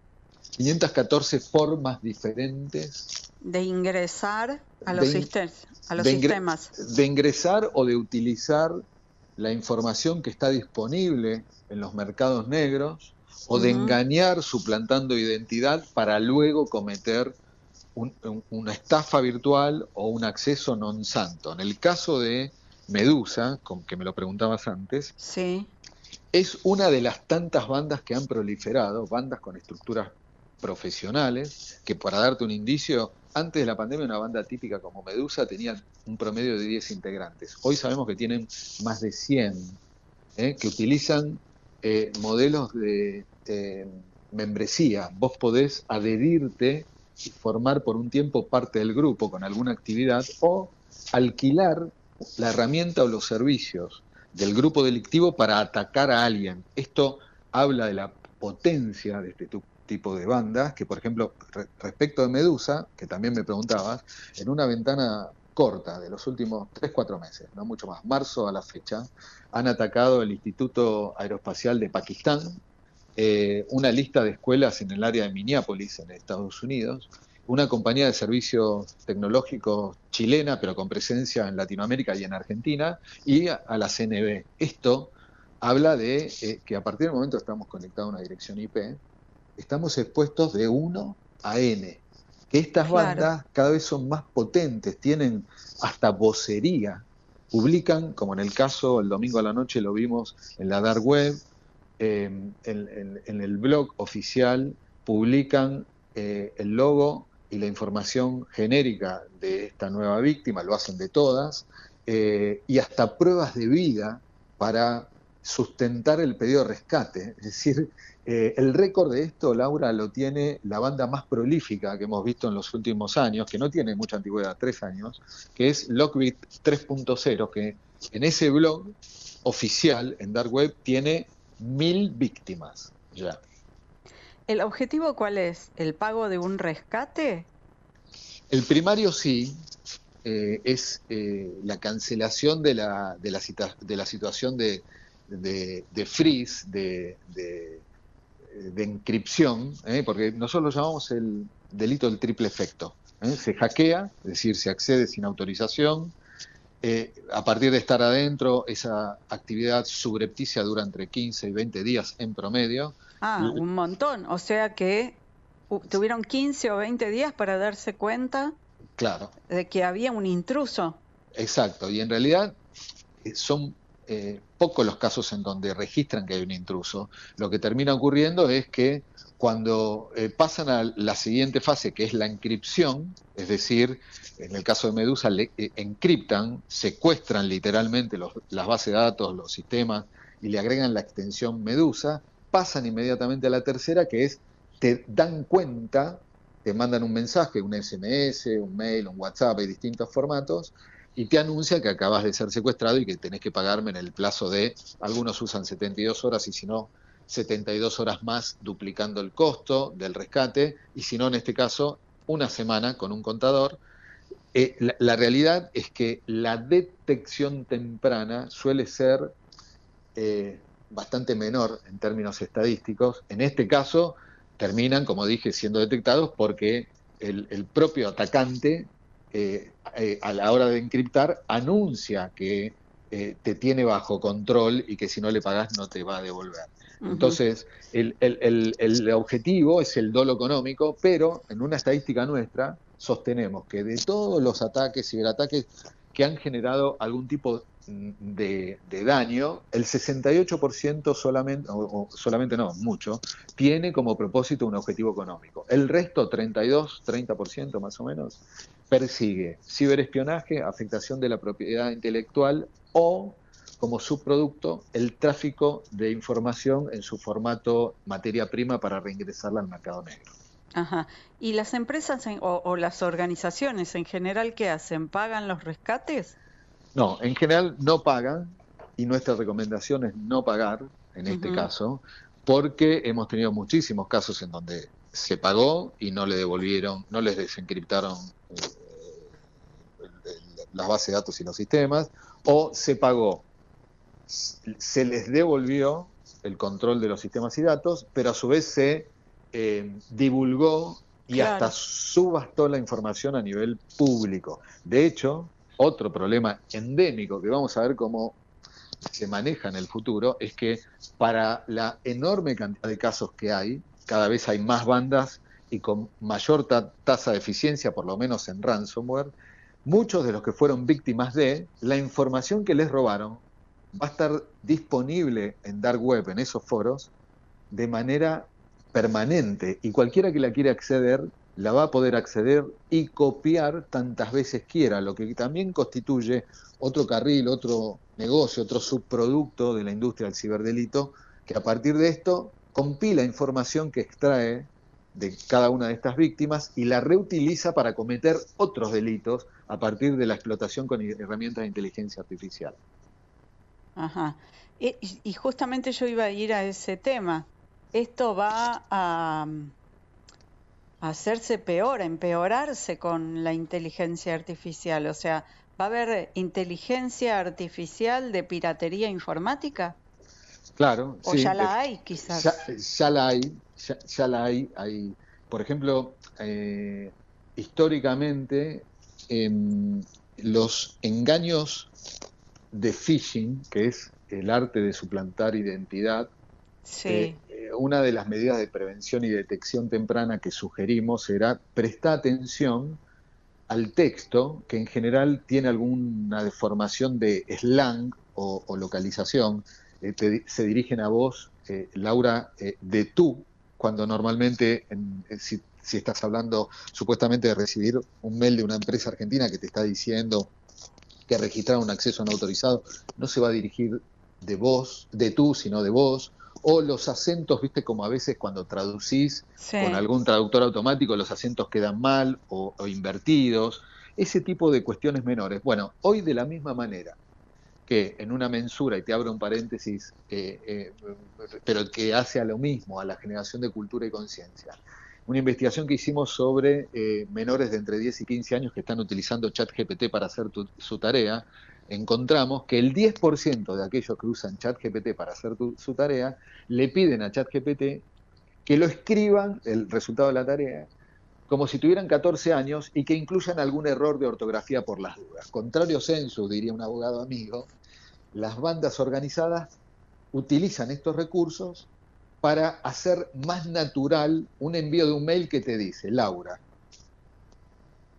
514 0.51 1.39
formas 1.39 2.01
diferentes 2.01 3.27
de 3.41 3.63
ingresar 3.63 4.61
a 4.85 4.93
los, 4.93 5.07
a 5.89 5.95
los 5.95 6.07
sistemas. 6.07 6.95
De 6.95 7.05
ingresar 7.05 7.69
o 7.73 7.85
de 7.85 7.95
utilizar 7.95 8.71
la 9.35 9.51
información 9.51 10.21
que 10.21 10.29
está 10.29 10.49
disponible 10.49 11.43
en 11.69 11.79
los 11.79 11.93
mercados 11.93 12.47
negros 12.47 13.13
o 13.47 13.59
de 13.59 13.69
engañar 13.69 14.41
suplantando 14.41 15.17
identidad 15.17 15.85
para 15.93 16.19
luego 16.19 16.65
cometer 16.67 17.35
una 18.49 18.71
estafa 18.71 19.19
virtual 19.21 19.87
o 19.93 20.09
un 20.09 20.23
acceso 20.23 20.75
non 20.75 21.03
santo. 21.03 21.51
En 21.51 21.59
el 21.59 21.79
caso 21.79 22.19
de 22.19 22.51
Medusa, 22.87 23.59
con 23.63 23.83
que 23.83 23.97
me 23.97 24.05
lo 24.05 24.13
preguntabas 24.13 24.67
antes, 24.67 25.13
sí. 25.17 25.65
es 26.31 26.59
una 26.63 26.89
de 26.89 27.01
las 27.01 27.25
tantas 27.25 27.67
bandas 27.67 28.01
que 28.01 28.13
han 28.15 28.27
proliferado, 28.27 29.07
bandas 29.07 29.39
con 29.39 29.57
estructuras 29.57 30.11
profesionales, 30.61 31.81
que 31.83 31.95
para 31.95 32.19
darte 32.19 32.43
un 32.43 32.51
indicio, 32.51 33.11
antes 33.33 33.61
de 33.61 33.65
la 33.65 33.75
pandemia 33.75 34.05
una 34.05 34.17
banda 34.17 34.43
típica 34.43 34.79
como 34.79 35.03
Medusa 35.03 35.45
tenía 35.45 35.81
un 36.05 36.17
promedio 36.17 36.57
de 36.57 36.65
10 36.65 36.91
integrantes. 36.91 37.57
Hoy 37.61 37.75
sabemos 37.75 38.07
que 38.07 38.15
tienen 38.15 38.47
más 38.83 39.01
de 39.01 39.11
100, 39.11 39.77
¿eh? 40.37 40.55
que 40.59 40.67
utilizan 40.67 41.37
eh, 41.81 42.11
modelos 42.21 42.73
de 42.73 43.25
membresía. 44.31 45.09
Vos 45.13 45.37
podés 45.37 45.83
adherirte 45.87 46.85
formar 47.39 47.83
por 47.83 47.95
un 47.95 48.09
tiempo 48.09 48.47
parte 48.47 48.79
del 48.79 48.93
grupo 48.93 49.31
con 49.31 49.43
alguna 49.43 49.71
actividad 49.71 50.25
o 50.41 50.69
alquilar 51.11 51.87
la 52.37 52.49
herramienta 52.49 53.03
o 53.03 53.07
los 53.07 53.25
servicios 53.25 54.03
del 54.33 54.53
grupo 54.53 54.83
delictivo 54.83 55.35
para 55.35 55.59
atacar 55.59 56.11
a 56.11 56.25
alguien. 56.25 56.63
Esto 56.75 57.19
habla 57.51 57.87
de 57.87 57.93
la 57.93 58.11
potencia 58.39 59.21
de 59.21 59.29
este 59.29 59.49
tipo 59.85 60.15
de 60.15 60.25
bandas, 60.25 60.73
que 60.73 60.85
por 60.85 60.97
ejemplo, 60.97 61.33
respecto 61.79 62.21
de 62.21 62.27
Medusa, 62.27 62.87
que 62.95 63.07
también 63.07 63.33
me 63.33 63.43
preguntabas, 63.43 64.03
en 64.37 64.49
una 64.49 64.65
ventana 64.65 65.27
corta 65.53 65.99
de 65.99 66.09
los 66.09 66.27
últimos 66.27 66.67
3-4 66.75 67.19
meses, 67.19 67.47
no 67.55 67.65
mucho 67.65 67.87
más, 67.87 68.05
marzo 68.05 68.47
a 68.47 68.51
la 68.51 68.61
fecha, 68.61 69.07
han 69.51 69.67
atacado 69.67 70.21
el 70.21 70.31
Instituto 70.31 71.15
Aeroespacial 71.17 71.79
de 71.79 71.89
Pakistán, 71.89 72.41
eh, 73.17 73.65
una 73.71 73.91
lista 73.91 74.23
de 74.23 74.31
escuelas 74.31 74.81
en 74.81 74.91
el 74.91 75.03
área 75.03 75.23
de 75.23 75.33
Minneapolis, 75.33 75.99
en 75.99 76.11
Estados 76.11 76.63
Unidos, 76.63 77.09
una 77.47 77.67
compañía 77.67 78.05
de 78.05 78.13
servicios 78.13 78.95
tecnológicos 79.05 79.97
chilena, 80.11 80.59
pero 80.61 80.75
con 80.75 80.87
presencia 80.87 81.47
en 81.47 81.57
Latinoamérica 81.57 82.15
y 82.15 82.23
en 82.23 82.33
Argentina, 82.33 82.99
y 83.25 83.47
a, 83.47 83.61
la 83.77 83.89
CNB. 83.89 84.45
Esto 84.59 85.11
habla 85.59 85.97
de 85.97 86.31
eh, 86.41 86.61
que 86.63 86.75
a 86.75 86.83
partir 86.83 87.07
del 87.07 87.15
momento 87.15 87.37
que 87.37 87.41
estamos 87.41 87.67
conectados 87.67 88.09
a 88.09 88.13
una 88.13 88.21
dirección 88.21 88.59
IP, 88.59 88.77
estamos 89.57 89.97
expuestos 89.97 90.53
de 90.53 90.67
1 90.67 91.15
a 91.43 91.59
N 91.59 91.99
que 92.49 92.59
estas 92.59 92.89
bandas 92.89 93.43
cada 93.51 93.71
vez 93.71 93.83
son 93.83 94.07
más 94.07 94.23
potentes, 94.33 94.97
tienen 94.97 95.45
hasta 95.81 96.11
vocería, 96.11 97.03
publican, 97.51 98.13
como 98.13 98.33
en 98.33 98.39
el 98.39 98.53
caso 98.53 99.01
el 99.01 99.09
domingo 99.09 99.39
a 99.39 99.43
la 99.43 99.53
noche 99.53 99.81
lo 99.81 99.93
vimos 99.93 100.35
en 100.57 100.69
la 100.69 100.81
dark 100.81 101.05
web, 101.05 101.35
em, 101.99 102.53
en, 102.63 103.41
el 103.41 103.57
blog 103.57 103.93
oficial 103.97 104.75
publican 105.05 105.85
eh, 106.15 106.53
el 106.57 106.69
logo 106.69 107.27
y 107.49 107.57
la 107.57 107.65
información 107.67 108.45
genérica 108.51 109.23
de 109.39 109.65
esta 109.65 109.89
nueva 109.89 110.19
víctima, 110.19 110.63
lo 110.63 110.75
hacen 110.75 110.97
de 110.97 111.09
todas, 111.09 111.65
eh, 112.05 112.61
y 112.67 112.79
hasta 112.79 113.17
pruebas 113.17 113.55
de 113.55 113.67
vida 113.67 114.21
para 114.57 115.07
sustentar 115.41 116.19
el 116.19 116.35
pedido 116.35 116.63
de 116.63 116.69
rescate. 116.69 117.35
Es 117.37 117.45
decir, 117.45 117.89
eh, 118.25 118.53
el 118.57 118.73
récord 118.73 119.13
de 119.13 119.23
esto, 119.23 119.53
Laura, 119.53 119.93
lo 119.93 120.09
tiene 120.09 120.59
la 120.63 120.79
banda 120.79 121.07
más 121.07 121.25
prolífica 121.25 121.97
que 121.97 122.03
hemos 122.03 122.23
visto 122.25 122.49
en 122.49 122.55
los 122.55 122.73
últimos 122.73 123.15
años, 123.15 123.49
que 123.49 123.57
no 123.57 123.69
tiene 123.69 123.95
mucha 123.95 124.17
antigüedad, 124.17 124.57
tres 124.59 124.83
años, 124.83 125.21
que 125.55 125.69
es 125.69 125.87
Lockbit 125.87 126.35
3.0, 126.63 127.49
que 127.49 127.77
en 128.11 128.23
ese 128.25 128.49
blog 128.49 128.87
oficial 129.43 130.17
en 130.19 130.33
Dark 130.33 130.53
Web 130.53 130.75
tiene 130.83 131.27
mil 131.59 132.09
víctimas 132.11 132.91
ya. 133.13 133.39
¿El 134.47 134.61
objetivo 134.61 135.15
cuál 135.15 135.37
es? 135.37 135.71
¿El 135.75 135.93
pago 135.93 136.29
de 136.29 136.37
un 136.37 136.57
rescate? 136.57 137.45
El 138.49 138.63
primario 138.63 139.11
sí, 139.11 139.55
eh, 140.23 140.61
es 140.63 141.01
eh, 141.09 141.51
la 141.63 141.77
cancelación 141.77 142.63
de 142.63 142.73
la, 142.75 143.17
de 143.19 143.31
la, 143.31 143.41
de 143.81 143.95
la 143.95 144.05
situación 144.05 144.57
de, 144.57 144.83
de, 145.27 146.05
freeze, 146.05 146.65
de, 146.69 147.17
de 148.57 148.83
inscripción, 148.83 149.73
¿eh? 149.85 150.03
porque 150.05 150.31
nosotros 150.31 150.75
lo 150.75 150.81
llamamos 150.81 151.11
el 151.11 151.45
delito 151.71 152.09
del 152.09 152.19
triple 152.19 152.47
efecto. 152.47 152.95
¿eh? 153.21 153.31
Se 153.31 153.53
hackea, 153.53 154.11
es 154.23 154.29
decir, 154.29 154.55
se 154.55 154.69
accede 154.69 155.07
sin 155.07 155.25
autorización. 155.25 156.11
Eh, 156.81 157.13
a 157.31 157.43
partir 157.43 157.71
de 157.71 157.77
estar 157.77 158.01
adentro, 158.01 158.65
esa 158.67 159.17
actividad 159.29 159.85
subrepticia 159.85 160.61
dura 160.63 160.83
entre 160.83 161.07
15 161.07 161.47
y 161.47 161.51
20 161.51 161.83
días 161.83 162.15
en 162.19 162.33
promedio. 162.33 162.93
Ah, 163.19 163.51
un 163.53 163.73
montón. 163.73 164.25
O 164.27 164.37
sea 164.37 164.75
que 164.75 165.15
tuvieron 165.89 166.23
15 166.23 166.71
o 166.71 166.77
20 166.77 167.09
días 167.09 167.33
para 167.33 167.57
darse 167.57 167.95
cuenta 167.95 168.53
claro. 168.95 169.31
de 169.49 169.67
que 169.67 169.83
había 169.83 170.11
un 170.11 170.25
intruso. 170.25 170.95
Exacto, 171.33 171.89
y 171.89 171.99
en 171.99 172.09
realidad 172.09 172.53
son 173.33 173.75
eh, 174.07 174.39
pocos 174.57 174.85
los 174.85 174.97
casos 174.97 175.33
en 175.33 175.43
donde 175.43 175.73
registran 175.73 176.25
que 176.25 176.35
hay 176.35 176.41
un 176.41 176.51
intruso. 176.51 177.09
Lo 177.37 177.49
que 177.49 177.59
termina 177.59 177.93
ocurriendo 177.93 178.49
es 178.49 178.67
que 178.67 179.03
cuando 179.37 180.09
eh, 180.15 180.29
pasan 180.29 180.69
a 180.69 180.83
la 180.95 181.15
siguiente 181.15 181.61
fase, 181.61 181.91
que 181.91 182.03
es 182.03 182.13
la 182.13 182.25
encripción, 182.25 183.13
es 183.35 183.47
decir, 183.47 183.99
en 184.39 184.55
el 184.55 184.63
caso 184.63 184.87
de 184.87 184.93
Medusa, 184.93 185.29
le, 185.29 185.51
eh, 185.57 185.69
encriptan, 185.75 186.63
secuestran 186.67 187.47
literalmente 187.47 188.17
las 188.17 188.67
bases 188.67 188.93
de 188.93 188.99
datos, 188.99 189.35
los 189.35 189.51
sistemas, 189.51 190.05
y 190.41 190.49
le 190.49 190.57
agregan 190.59 190.93
la 190.93 191.01
extensión 191.01 191.63
Medusa, 191.63 192.21
pasan 192.49 192.87
inmediatamente 192.87 193.47
a 193.47 193.51
la 193.51 193.61
tercera, 193.61 194.07
que 194.07 194.25
es, 194.25 194.39
te 194.79 195.05
dan 195.07 195.43
cuenta, 195.43 196.19
te 196.63 196.73
mandan 196.73 197.03
un 197.03 197.13
mensaje, 197.13 197.61
un 197.61 197.73
SMS, 197.73 198.47
un 198.59 198.75
mail, 198.75 199.07
un 199.07 199.19
WhatsApp, 199.19 199.59
hay 199.59 199.67
distintos 199.67 200.11
formatos, 200.11 200.73
y 201.13 201.25
te 201.25 201.37
anuncia 201.37 201.81
que 201.81 201.89
acabas 201.89 202.23
de 202.23 202.33
ser 202.33 202.51
secuestrado 202.51 202.97
y 202.97 203.05
que 203.05 203.17
tenés 203.17 203.39
que 203.39 203.51
pagarme 203.51 203.91
en 203.91 203.97
el 203.97 204.11
plazo 204.11 204.49
de, 204.49 204.75
algunos 204.99 205.41
usan 205.41 205.65
72 205.65 206.23
horas 206.25 206.47
y 206.47 206.53
si 206.53 206.65
no, 206.65 206.89
72 207.27 207.99
horas 207.99 208.23
más 208.23 208.57
duplicando 208.61 209.21
el 209.21 209.31
costo 209.31 209.93
del 209.95 210.13
rescate 210.13 210.77
y 210.95 211.03
si 211.03 211.17
no, 211.17 211.27
en 211.27 211.35
este 211.35 211.53
caso, 211.53 211.99
una 212.25 212.49
semana 212.49 212.97
con 212.97 213.11
un 213.11 213.21
contador. 213.21 213.77
Eh, 214.53 214.75
la, 214.99 215.15
realidad 215.15 215.69
es 215.73 215.91
que 215.91 216.21
la 216.25 216.57
detección 216.57 217.65
temprana 217.65 218.49
suele 218.49 218.87
ser 218.87 219.19
eh, 220.15 220.57
bastante 220.89 221.35
menor 221.35 221.81
en 221.87 221.99
términos 221.99 222.41
estadísticos. 222.41 223.23
En 223.29 223.41
este 223.41 223.67
caso, 223.67 224.15
terminan, 224.55 225.05
como 225.05 225.25
dije, 225.25 225.51
siendo 225.51 225.79
detectados 225.79 226.31
porque 226.35 226.87
el, 227.19 227.65
propio 227.65 228.09
atacante 228.09 228.87
eh, 229.33 229.71
a 230.21 230.33
la 230.33 230.51
hora 230.51 230.67
de 230.67 230.79
encriptar 230.79 231.41
anuncia 231.47 232.31
que 232.35 232.73
te 233.09 233.55
tiene 233.55 233.85
bajo 233.85 234.19
control 234.19 234.83
y 234.85 234.97
que 234.97 235.07
si 235.07 235.21
no 235.21 235.31
le 235.31 235.41
pagas 235.41 235.77
no 235.77 235.87
te 235.87 236.03
va 236.03 236.17
a 236.17 236.21
devolver. 236.21 236.65
Entonces, 237.01 237.67
el, 237.93 238.15
el, 238.19 239.11
objetivo 239.11 239.81
es 239.81 239.97
el 239.97 240.11
dolo 240.11 240.33
económico, 240.33 240.97
pero 241.01 241.43
en 241.49 241.61
una 241.61 241.75
estadística 241.75 242.25
nuestra 242.25 242.77
sostenemos 242.97 243.65
que 243.65 243.83
de 243.83 243.97
todos 243.97 244.41
los 244.41 244.61
ataques, 244.61 245.09
ciberataques 245.09 245.67
que 246.13 246.25
han 246.25 246.37
generado 246.37 246.97
algún 246.99 247.27
tipo 247.27 247.63
de, 247.87 248.79
daño, 249.05 249.61
el 249.71 249.85
68% 249.85 251.13
solamente, 251.15 251.67
o, 251.71 252.09
solamente 252.11 252.57
no, 252.57 252.73
mucho, 252.75 253.21
tiene 253.55 253.93
como 253.93 254.17
propósito 254.17 254.65
un 254.65 254.75
objetivo 254.75 255.11
económico. 255.11 255.65
El 255.69 255.87
resto, 255.87 256.27
32, 256.27 257.03
30% 257.05 257.79
más 257.79 257.99
o 257.99 258.03
menos, 258.03 258.39
persigue 258.89 259.57
ciberespionaje, 259.65 260.61
afectación 260.61 261.19
de 261.19 261.29
la 261.29 261.37
propiedad 261.37 261.91
intelectual 261.91 262.67
o, 262.93 263.35
como 263.79 263.99
subproducto, 263.99 264.83
el 264.93 265.13
tráfico 265.13 265.83
de 265.91 266.11
información 266.11 266.89
en 266.91 267.03
su 267.03 267.17
formato 267.17 267.95
materia 268.05 268.49
prima 268.49 268.79
para 268.79 268.99
reingresarla 268.99 269.61
al 269.61 269.67
mercado 269.67 270.03
negro. 270.03 270.31
Ajá. 270.73 271.07
¿Y 271.39 271.53
las 271.53 271.73
empresas 271.73 272.25
o, 272.41 272.61
o, 272.63 272.75
las 272.75 273.01
organizaciones 273.01 273.95
en 273.95 274.05
general 274.05 274.53
qué 274.53 274.69
hacen? 274.69 275.07
¿Pagan 275.07 275.47
los 275.47 275.63
rescates? 275.63 276.35
No, 276.93 277.19
en 277.21 277.35
general 277.35 277.75
no 277.79 278.03
pagan 278.03 278.49
y 278.97 279.05
nuestra 279.05 279.35
recomendación 279.35 280.05
es 280.05 280.15
no 280.15 280.43
pagar 280.43 280.81
en 281.17 281.27
este 281.27 281.53
caso, 281.53 282.01
porque 282.45 283.01
hemos 283.05 283.27
tenido 283.27 283.51
muchísimos 283.51 284.07
casos 284.07 284.41
en 284.41 284.51
donde 284.51 284.87
se 285.11 285.37
pagó 285.37 285.93
y 285.99 286.11
no 286.11 286.25
le 286.25 286.35
devolvieron, 286.35 287.05
no 287.09 287.21
les 287.21 287.37
desencriptaron 287.37 288.15
eh, 288.49 288.55
las 290.73 290.87
bases 290.87 291.07
de 291.07 291.13
datos 291.13 291.41
y 291.41 291.43
los 291.43 291.55
sistemas, 291.55 292.11
o 292.45 292.71
se 292.73 292.95
pagó, 292.95 293.43
se 294.27 295.05
les 295.05 295.31
devolvió 295.31 296.07
el 296.43 296.57
control 296.57 297.01
de 297.01 297.07
los 297.07 297.21
sistemas 297.21 297.57
y 297.57 297.61
datos, 297.61 298.05
pero 298.13 298.31
a 298.31 298.33
su 298.33 298.47
vez 298.47 298.65
se 298.65 299.07
eh, 299.53 299.91
divulgó 300.09 300.99
y 301.27 301.41
hasta 301.41 301.71
subastó 301.71 302.69
la 302.69 302.77
información 302.77 303.35
a 303.35 303.41
nivel 303.41 303.77
público. 303.97 304.61
De 304.83 305.05
hecho, 305.05 305.49
otro 305.77 306.11
problema 306.11 306.59
endémico 306.71 307.41
que 307.41 307.49
vamos 307.49 307.75
a 307.77 307.81
ver 307.81 307.95
cómo 307.95 308.33
se 309.11 309.27
maneja 309.27 309.69
en 309.69 309.75
el 309.75 309.87
futuro 309.87 310.37
es 310.39 310.53
que 310.53 310.79
para 311.17 311.63
la 311.67 311.99
enorme 312.03 312.55
cantidad 312.55 312.89
de 312.89 312.97
casos 312.97 313.31
que 313.33 313.51
hay, 313.51 313.81
cada 314.05 314.27
vez 314.27 314.47
hay 314.49 314.59
más 314.59 314.85
bandas 314.85 315.41
y 315.69 315.79
con 315.79 316.09
mayor 316.21 316.65
tasa 317.03 317.31
de 317.31 317.37
eficiencia, 317.37 317.91
por 317.91 318.05
lo 318.05 318.17
menos 318.17 318.47
en 318.47 318.61
ransomware, 318.61 319.31
muchos 319.83 320.25
de 320.25 320.31
los 320.31 320.41
que 320.41 320.53
fueron 320.53 320.85
víctimas 320.85 321.33
de 321.33 321.67
la 321.81 321.97
información 321.97 322.63
que 322.63 322.73
les 322.73 322.89
robaron 322.89 323.37
va 324.01 324.07
a 324.07 324.09
estar 324.09 324.43
disponible 324.63 325.55
en 325.63 325.81
Dark 325.81 326.01
Web, 326.01 326.29
en 326.29 326.39
esos 326.39 326.63
foros, 326.63 327.09
de 327.71 327.87
manera 327.87 328.45
permanente 328.91 329.79
y 329.81 329.91
cualquiera 329.91 330.31
que 330.31 330.39
la 330.39 330.51
quiera 330.51 330.71
acceder 330.71 331.27
la 331.57 331.71
va 331.71 331.83
a 331.83 331.91
poder 331.91 332.15
acceder 332.15 332.65
y 332.89 333.07
copiar 333.07 333.85
tantas 333.89 334.31
veces 334.31 334.63
quiera, 334.67 335.01
lo 335.01 335.15
que 335.15 335.33
también 335.33 335.73
constituye 335.73 336.45
otro 336.79 337.07
carril, 337.07 337.47
otro 337.47 337.97
negocio, 338.17 338.63
otro 338.63 338.79
subproducto 338.79 339.73
de 339.73 339.83
la 339.83 339.91
industria 339.91 340.27
del 340.27 340.35
ciberdelito, 340.35 341.13
que 341.45 341.57
a 341.57 341.63
partir 341.63 341.97
de 341.97 342.09
esto 342.09 342.51
compila 342.73 343.23
información 343.23 343.91
que 343.91 344.01
extrae 344.01 344.67
de 345.15 345.35
cada 345.47 345.71
una 345.71 345.87
de 345.87 345.95
estas 345.95 346.15
víctimas 346.15 346.71
y 346.75 346.85
la 346.85 347.01
reutiliza 347.01 347.73
para 347.73 347.95
cometer 347.95 348.37
otros 348.57 348.91
delitos 348.91 349.47
a 349.67 349.79
partir 349.79 350.15
de 350.15 350.27
la 350.27 350.35
explotación 350.35 350.85
con 350.85 351.01
herramientas 351.01 351.63
de 351.63 351.67
inteligencia 351.67 352.21
artificial. 352.21 352.75
Ajá. 353.97 354.35
Y, 354.79 355.33
justamente 355.33 355.91
yo 355.91 356.05
iba 356.05 356.25
a 356.25 356.29
ir 356.29 356.53
a 356.53 356.63
ese 356.63 356.97
tema. 356.97 357.45
esto 357.93 358.35
va 358.35 358.83
a, 358.91 359.47
a 361.01 361.09
hacerse 361.09 361.57
peor, 361.57 362.01
a 362.01 362.05
empeorarse 362.05 362.99
con 362.99 363.43
la 363.43 363.53
inteligencia 363.53 364.35
artificial. 364.35 365.07
O 365.07 365.15
sea, 365.15 365.45
¿va 365.79 365.85
a 365.85 365.87
haber 365.87 366.31
inteligencia 366.35 367.39
artificial 367.39 368.31
de 368.31 368.43
piratería 368.43 369.09
informática? 369.09 369.95
Claro. 370.75 371.17
O 371.23 371.33
ya 371.33 371.55
la 371.55 371.79
hay, 371.79 371.97
quizás. 372.03 372.43
Ya, 372.43 373.09
la 373.09 373.29
hay, 373.29 373.41
ya, 374.15 374.27
la 374.27 374.43
hay. 374.43 374.69
hay 374.75 375.15
por 375.49 375.61
ejemplo, 375.61 376.13
eh, 376.39 377.09
históricamente, 377.55 378.83
em, 379.29 380.03
los 380.37 380.97
engaños 381.01 381.89
de 382.71 382.93
phishing, 382.93 383.61
que 383.69 383.87
es 383.87 384.11
el 384.29 384.49
arte 384.49 384.81
de 384.81 384.93
suplantar 384.93 385.55
identidad, 385.55 386.29
sí. 386.83 387.35
Eh, 387.49 387.69
una 387.77 388.01
de 388.01 388.11
las 388.11 388.27
medidas 388.27 388.57
de 388.57 388.67
prevención 388.67 389.23
y 389.23 389.29
detección 389.29 389.89
temprana 389.89 390.39
que 390.39 390.51
sugerimos 390.51 391.29
era 391.29 391.59
prestar 391.73 392.19
atención 392.19 392.97
al 393.67 393.91
texto, 393.91 394.63
que 394.67 394.77
en 394.77 394.87
general 394.87 395.43
tiene 395.45 395.67
alguna 395.67 396.43
deformación 396.43 397.19
de 397.19 397.45
slang 397.49 398.11
o, 398.35 398.77
localización, 398.77 399.63
eh, 400.01 400.43
se 400.45 400.65
dirigen 400.65 400.99
a 400.99 401.07
vos, 401.07 401.49
eh, 401.67 401.89
Laura, 401.93 402.51
de 402.81 403.05
tú, 403.05 403.43
cuando 403.77 404.07
normalmente, 404.07 404.85
si, 405.39 405.59
si, 405.81 405.97
estás 405.97 406.23
hablando 406.23 406.69
supuestamente 406.93 407.47
de 407.47 407.55
recibir 407.55 407.99
un 408.21 408.39
mail 408.39 408.57
de 408.57 408.63
una 408.63 408.75
empresa 408.75 409.09
argentina 409.09 409.49
que 409.49 409.57
te 409.57 409.65
está 409.65 409.83
diciendo 409.83 410.49
que 411.27 411.37
registraron 411.37 411.83
un 411.83 411.89
acceso 411.89 412.23
no 412.23 412.31
autorizado, 412.31 412.83
no 413.17 413.27
se 413.27 413.39
va 413.39 413.49
a 413.49 413.51
dirigir 413.51 414.01
de 414.39 414.55
vos, 414.55 415.07
de 415.11 415.31
tú, 415.31 415.53
sino 415.53 415.83
de 415.83 415.89
vos, 415.89 416.33
o 416.61 416.81
los 416.81 417.07
acentos, 417.07 417.61
viste, 417.61 417.83
como 417.83 418.03
a 418.03 418.09
veces 418.09 418.37
cuando 418.37 418.65
traducís 418.65 419.45
con 419.71 419.93
algún 419.93 420.23
traductor 420.23 420.63
automático, 420.63 421.15
los 421.15 421.31
acentos 421.31 421.69
quedan 421.69 421.99
mal 421.99 422.39
o, 422.47 422.75
invertidos, 422.87 423.81
ese 424.15 424.41
tipo 424.41 424.71
de 424.71 424.83
cuestiones 424.83 425.23
menores. 425.23 425.61
Bueno, 425.63 425.93
hoy 426.01 426.21
de 426.21 426.33
la 426.33 426.45
misma 426.45 426.73
manera 426.73 427.15
que 427.85 428.15
en 428.19 428.31
una 428.31 428.49
mensura, 428.49 428.97
y 428.97 429.03
te 429.03 429.13
abro 429.13 429.31
un 429.31 429.39
paréntesis, 429.39 430.13
eh, 430.27 430.59
eh, 430.67 430.93
pero 431.63 431.89
que 431.89 432.13
hace 432.13 432.39
a 432.39 432.45
lo 432.45 432.57
mismo, 432.57 432.99
a 432.99 433.05
la 433.05 433.15
generación 433.15 433.61
de 433.61 433.69
cultura 433.69 434.05
y 434.05 434.11
conciencia. 434.11 434.77
Una 435.27 435.39
investigación 435.39 435.85
que 435.85 435.95
hicimos 435.95 436.29
sobre 436.29 436.87
eh, 436.93 437.27
menores 437.31 437.69
de 437.71 437.77
entre 437.77 437.99
10 437.99 438.21
y 438.21 438.25
15 438.25 438.55
años 438.55 438.71
que 438.71 438.79
están 438.79 438.99
utilizando 439.01 439.49
ChatGPT 439.49 440.09
para 440.09 440.27
hacer 440.27 440.47
su 440.77 440.99
tarea, 440.99 441.45
encontramos 441.89 442.63
que 442.63 442.79
el 442.79 442.93
10% 442.93 443.75
de 443.75 443.85
aquellos 443.85 444.17
que 444.17 444.25
usan 444.25 444.57
ChatGPT 444.57 445.13
para 445.15 445.33
hacer 445.33 445.57
su 445.77 445.93
tarea 445.93 446.37
le 446.69 446.87
piden 446.87 447.21
a 447.21 447.31
ChatGPT 447.31 448.01
que 448.63 448.77
lo 448.77 448.85
escriban, 448.85 449.61
el 449.65 449.89
resultado 449.89 450.29
de 450.29 450.33
la 450.33 450.45
tarea, 450.45 450.87
como 451.47 451.67
si 451.67 451.77
tuvieran 451.77 452.07
14 452.07 452.53
años 452.53 452.91
y 452.93 453.03
que 453.03 453.13
incluyan 453.13 453.59
algún 453.59 453.85
error 453.85 454.19
de 454.19 454.27
ortografía 454.27 454.83
por 454.83 455.01
las 455.01 455.17
dudas. 455.17 455.49
Contrario 455.49 455.99
censo, 455.99 456.47
diría 456.47 456.71
un 456.71 456.81
abogado 456.81 457.21
amigo, 457.21 457.67
las 458.33 458.57
bandas 458.59 458.97
organizadas 459.01 459.77
utilizan 460.31 460.89
estos 460.89 461.17
recursos 461.17 461.87
para 462.47 462.79
hacer 462.81 463.29
más 463.45 463.65
natural 463.65 464.47
un 464.59 464.73
envío 464.73 465.05
de 465.05 465.11
un 465.11 465.25
mail 465.25 465.49
que 465.49 465.59
te 465.59 465.77
dice, 465.77 466.09
Laura, 466.09 466.57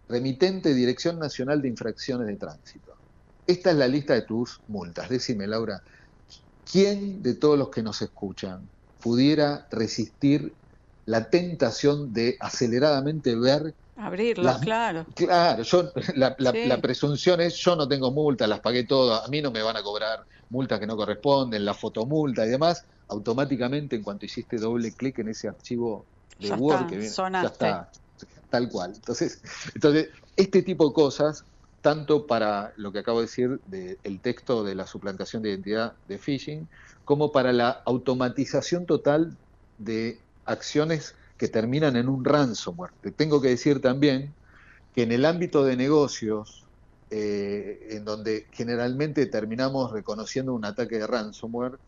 remitente 0.07 0.75
Dirección 0.75 1.19
Nacional 1.19 1.62
de 1.62 1.69
Infracciones 1.69 2.27
de 2.27 2.37
Tránsito 2.37 2.88
esta 3.49 3.71
es 3.71 3.77
la 3.77 3.88
lista 3.88 4.12
de 4.12 4.23
tus 4.23 4.61
multas. 4.69 5.09
Decime, 5.09 5.47
Laura, 5.47 5.83
¿quién 6.71 7.23
de 7.23 7.35
todos 7.35 7.59
los 7.59 7.71
que 7.71 7.83
nos 7.83 8.03
escuchan 8.03 8.69
pudiera 9.01 9.67
resistir 9.71 10.53
la 11.07 11.31
tentación 11.31 12.12
de 12.12 12.37
aceleradamente 12.38 13.35
ver... 13.35 13.75
Abrirlo, 13.97 14.55
claro. 14.61 15.07
Claro, 15.14 15.62
yo, 15.62 15.91
la, 16.14 16.81
presunción 16.83 17.41
es, 17.41 17.57
yo 17.57 17.75
no 17.75 17.88
tengo 17.88 18.11
multa, 18.11 18.47
las 18.47 18.61
pagué 18.61 18.85
todas, 18.85 19.25
a 19.25 19.29
mí 19.29 19.41
no 19.41 19.51
me 19.51 19.62
van 19.62 19.79
a 19.79 19.83
cobrar 19.83 20.27
multas 20.51 20.81
que 20.81 20.87
no 20.87 20.97
corresponden, 20.97 21.65
la 21.65 21.75
fotomulta 21.75 22.47
y 22.47 22.51
demás, 22.51 22.85
automáticamente 23.09 23.97
en 23.97 24.03
cuanto 24.03 24.27
hiciste 24.27 24.57
doble 24.57 24.93
clic 24.93 25.19
en 25.19 25.29
ese 25.29 25.49
archivo 25.49 26.05
de 26.39 26.53
Word 26.53 26.87
que 26.87 26.97
viene, 26.99 27.15
ya 27.15 27.43
está, 27.43 27.91
tal 28.51 28.69
cual. 28.69 28.93
Entonces, 28.95 29.41
entonces, 29.75 30.09
este 30.37 30.63
tipo 30.63 30.89
de 30.89 30.95
cosas 30.95 31.45
tanto 31.81 32.27
para 32.27 32.73
lo 32.77 32.93
que 32.93 32.99
acabo 32.99 33.21
de 33.21 33.27
decir 33.27 33.61
del 33.67 34.21
texto 34.21 34.65
de 34.65 34.75
la 34.75 34.87
suplantación 34.87 35.43
de 35.43 35.51
identidad 35.51 35.93
de 36.09 36.19
phishing, 36.19 36.69
como 37.05 37.33
para 37.33 37.53
la 37.53 37.83
automatización 37.87 38.85
total 38.85 39.37
de 39.79 40.19
acciones 40.45 41.15
que 41.37 41.49
terminan 41.49 41.97
en 41.97 42.09
un 42.09 42.25
ransomware. 42.25 42.91
Te 43.01 43.11
tengo 43.13 43.41
que 43.41 43.49
decir 43.49 43.81
también 43.81 44.35
que 44.95 45.05
en 45.05 45.13
el 45.13 45.25
ámbito 45.25 45.65
de 45.65 45.77
negocios, 45.77 46.65
eh, 47.11 47.88
en 47.90 48.05
donde 48.05 48.47
generalmente 48.53 49.27
terminamos 49.27 49.92
reconociendo 49.92 50.55
un 50.55 50.64
ataque 50.64 50.99
de 50.99 51.07
ransomware, 51.07 51.79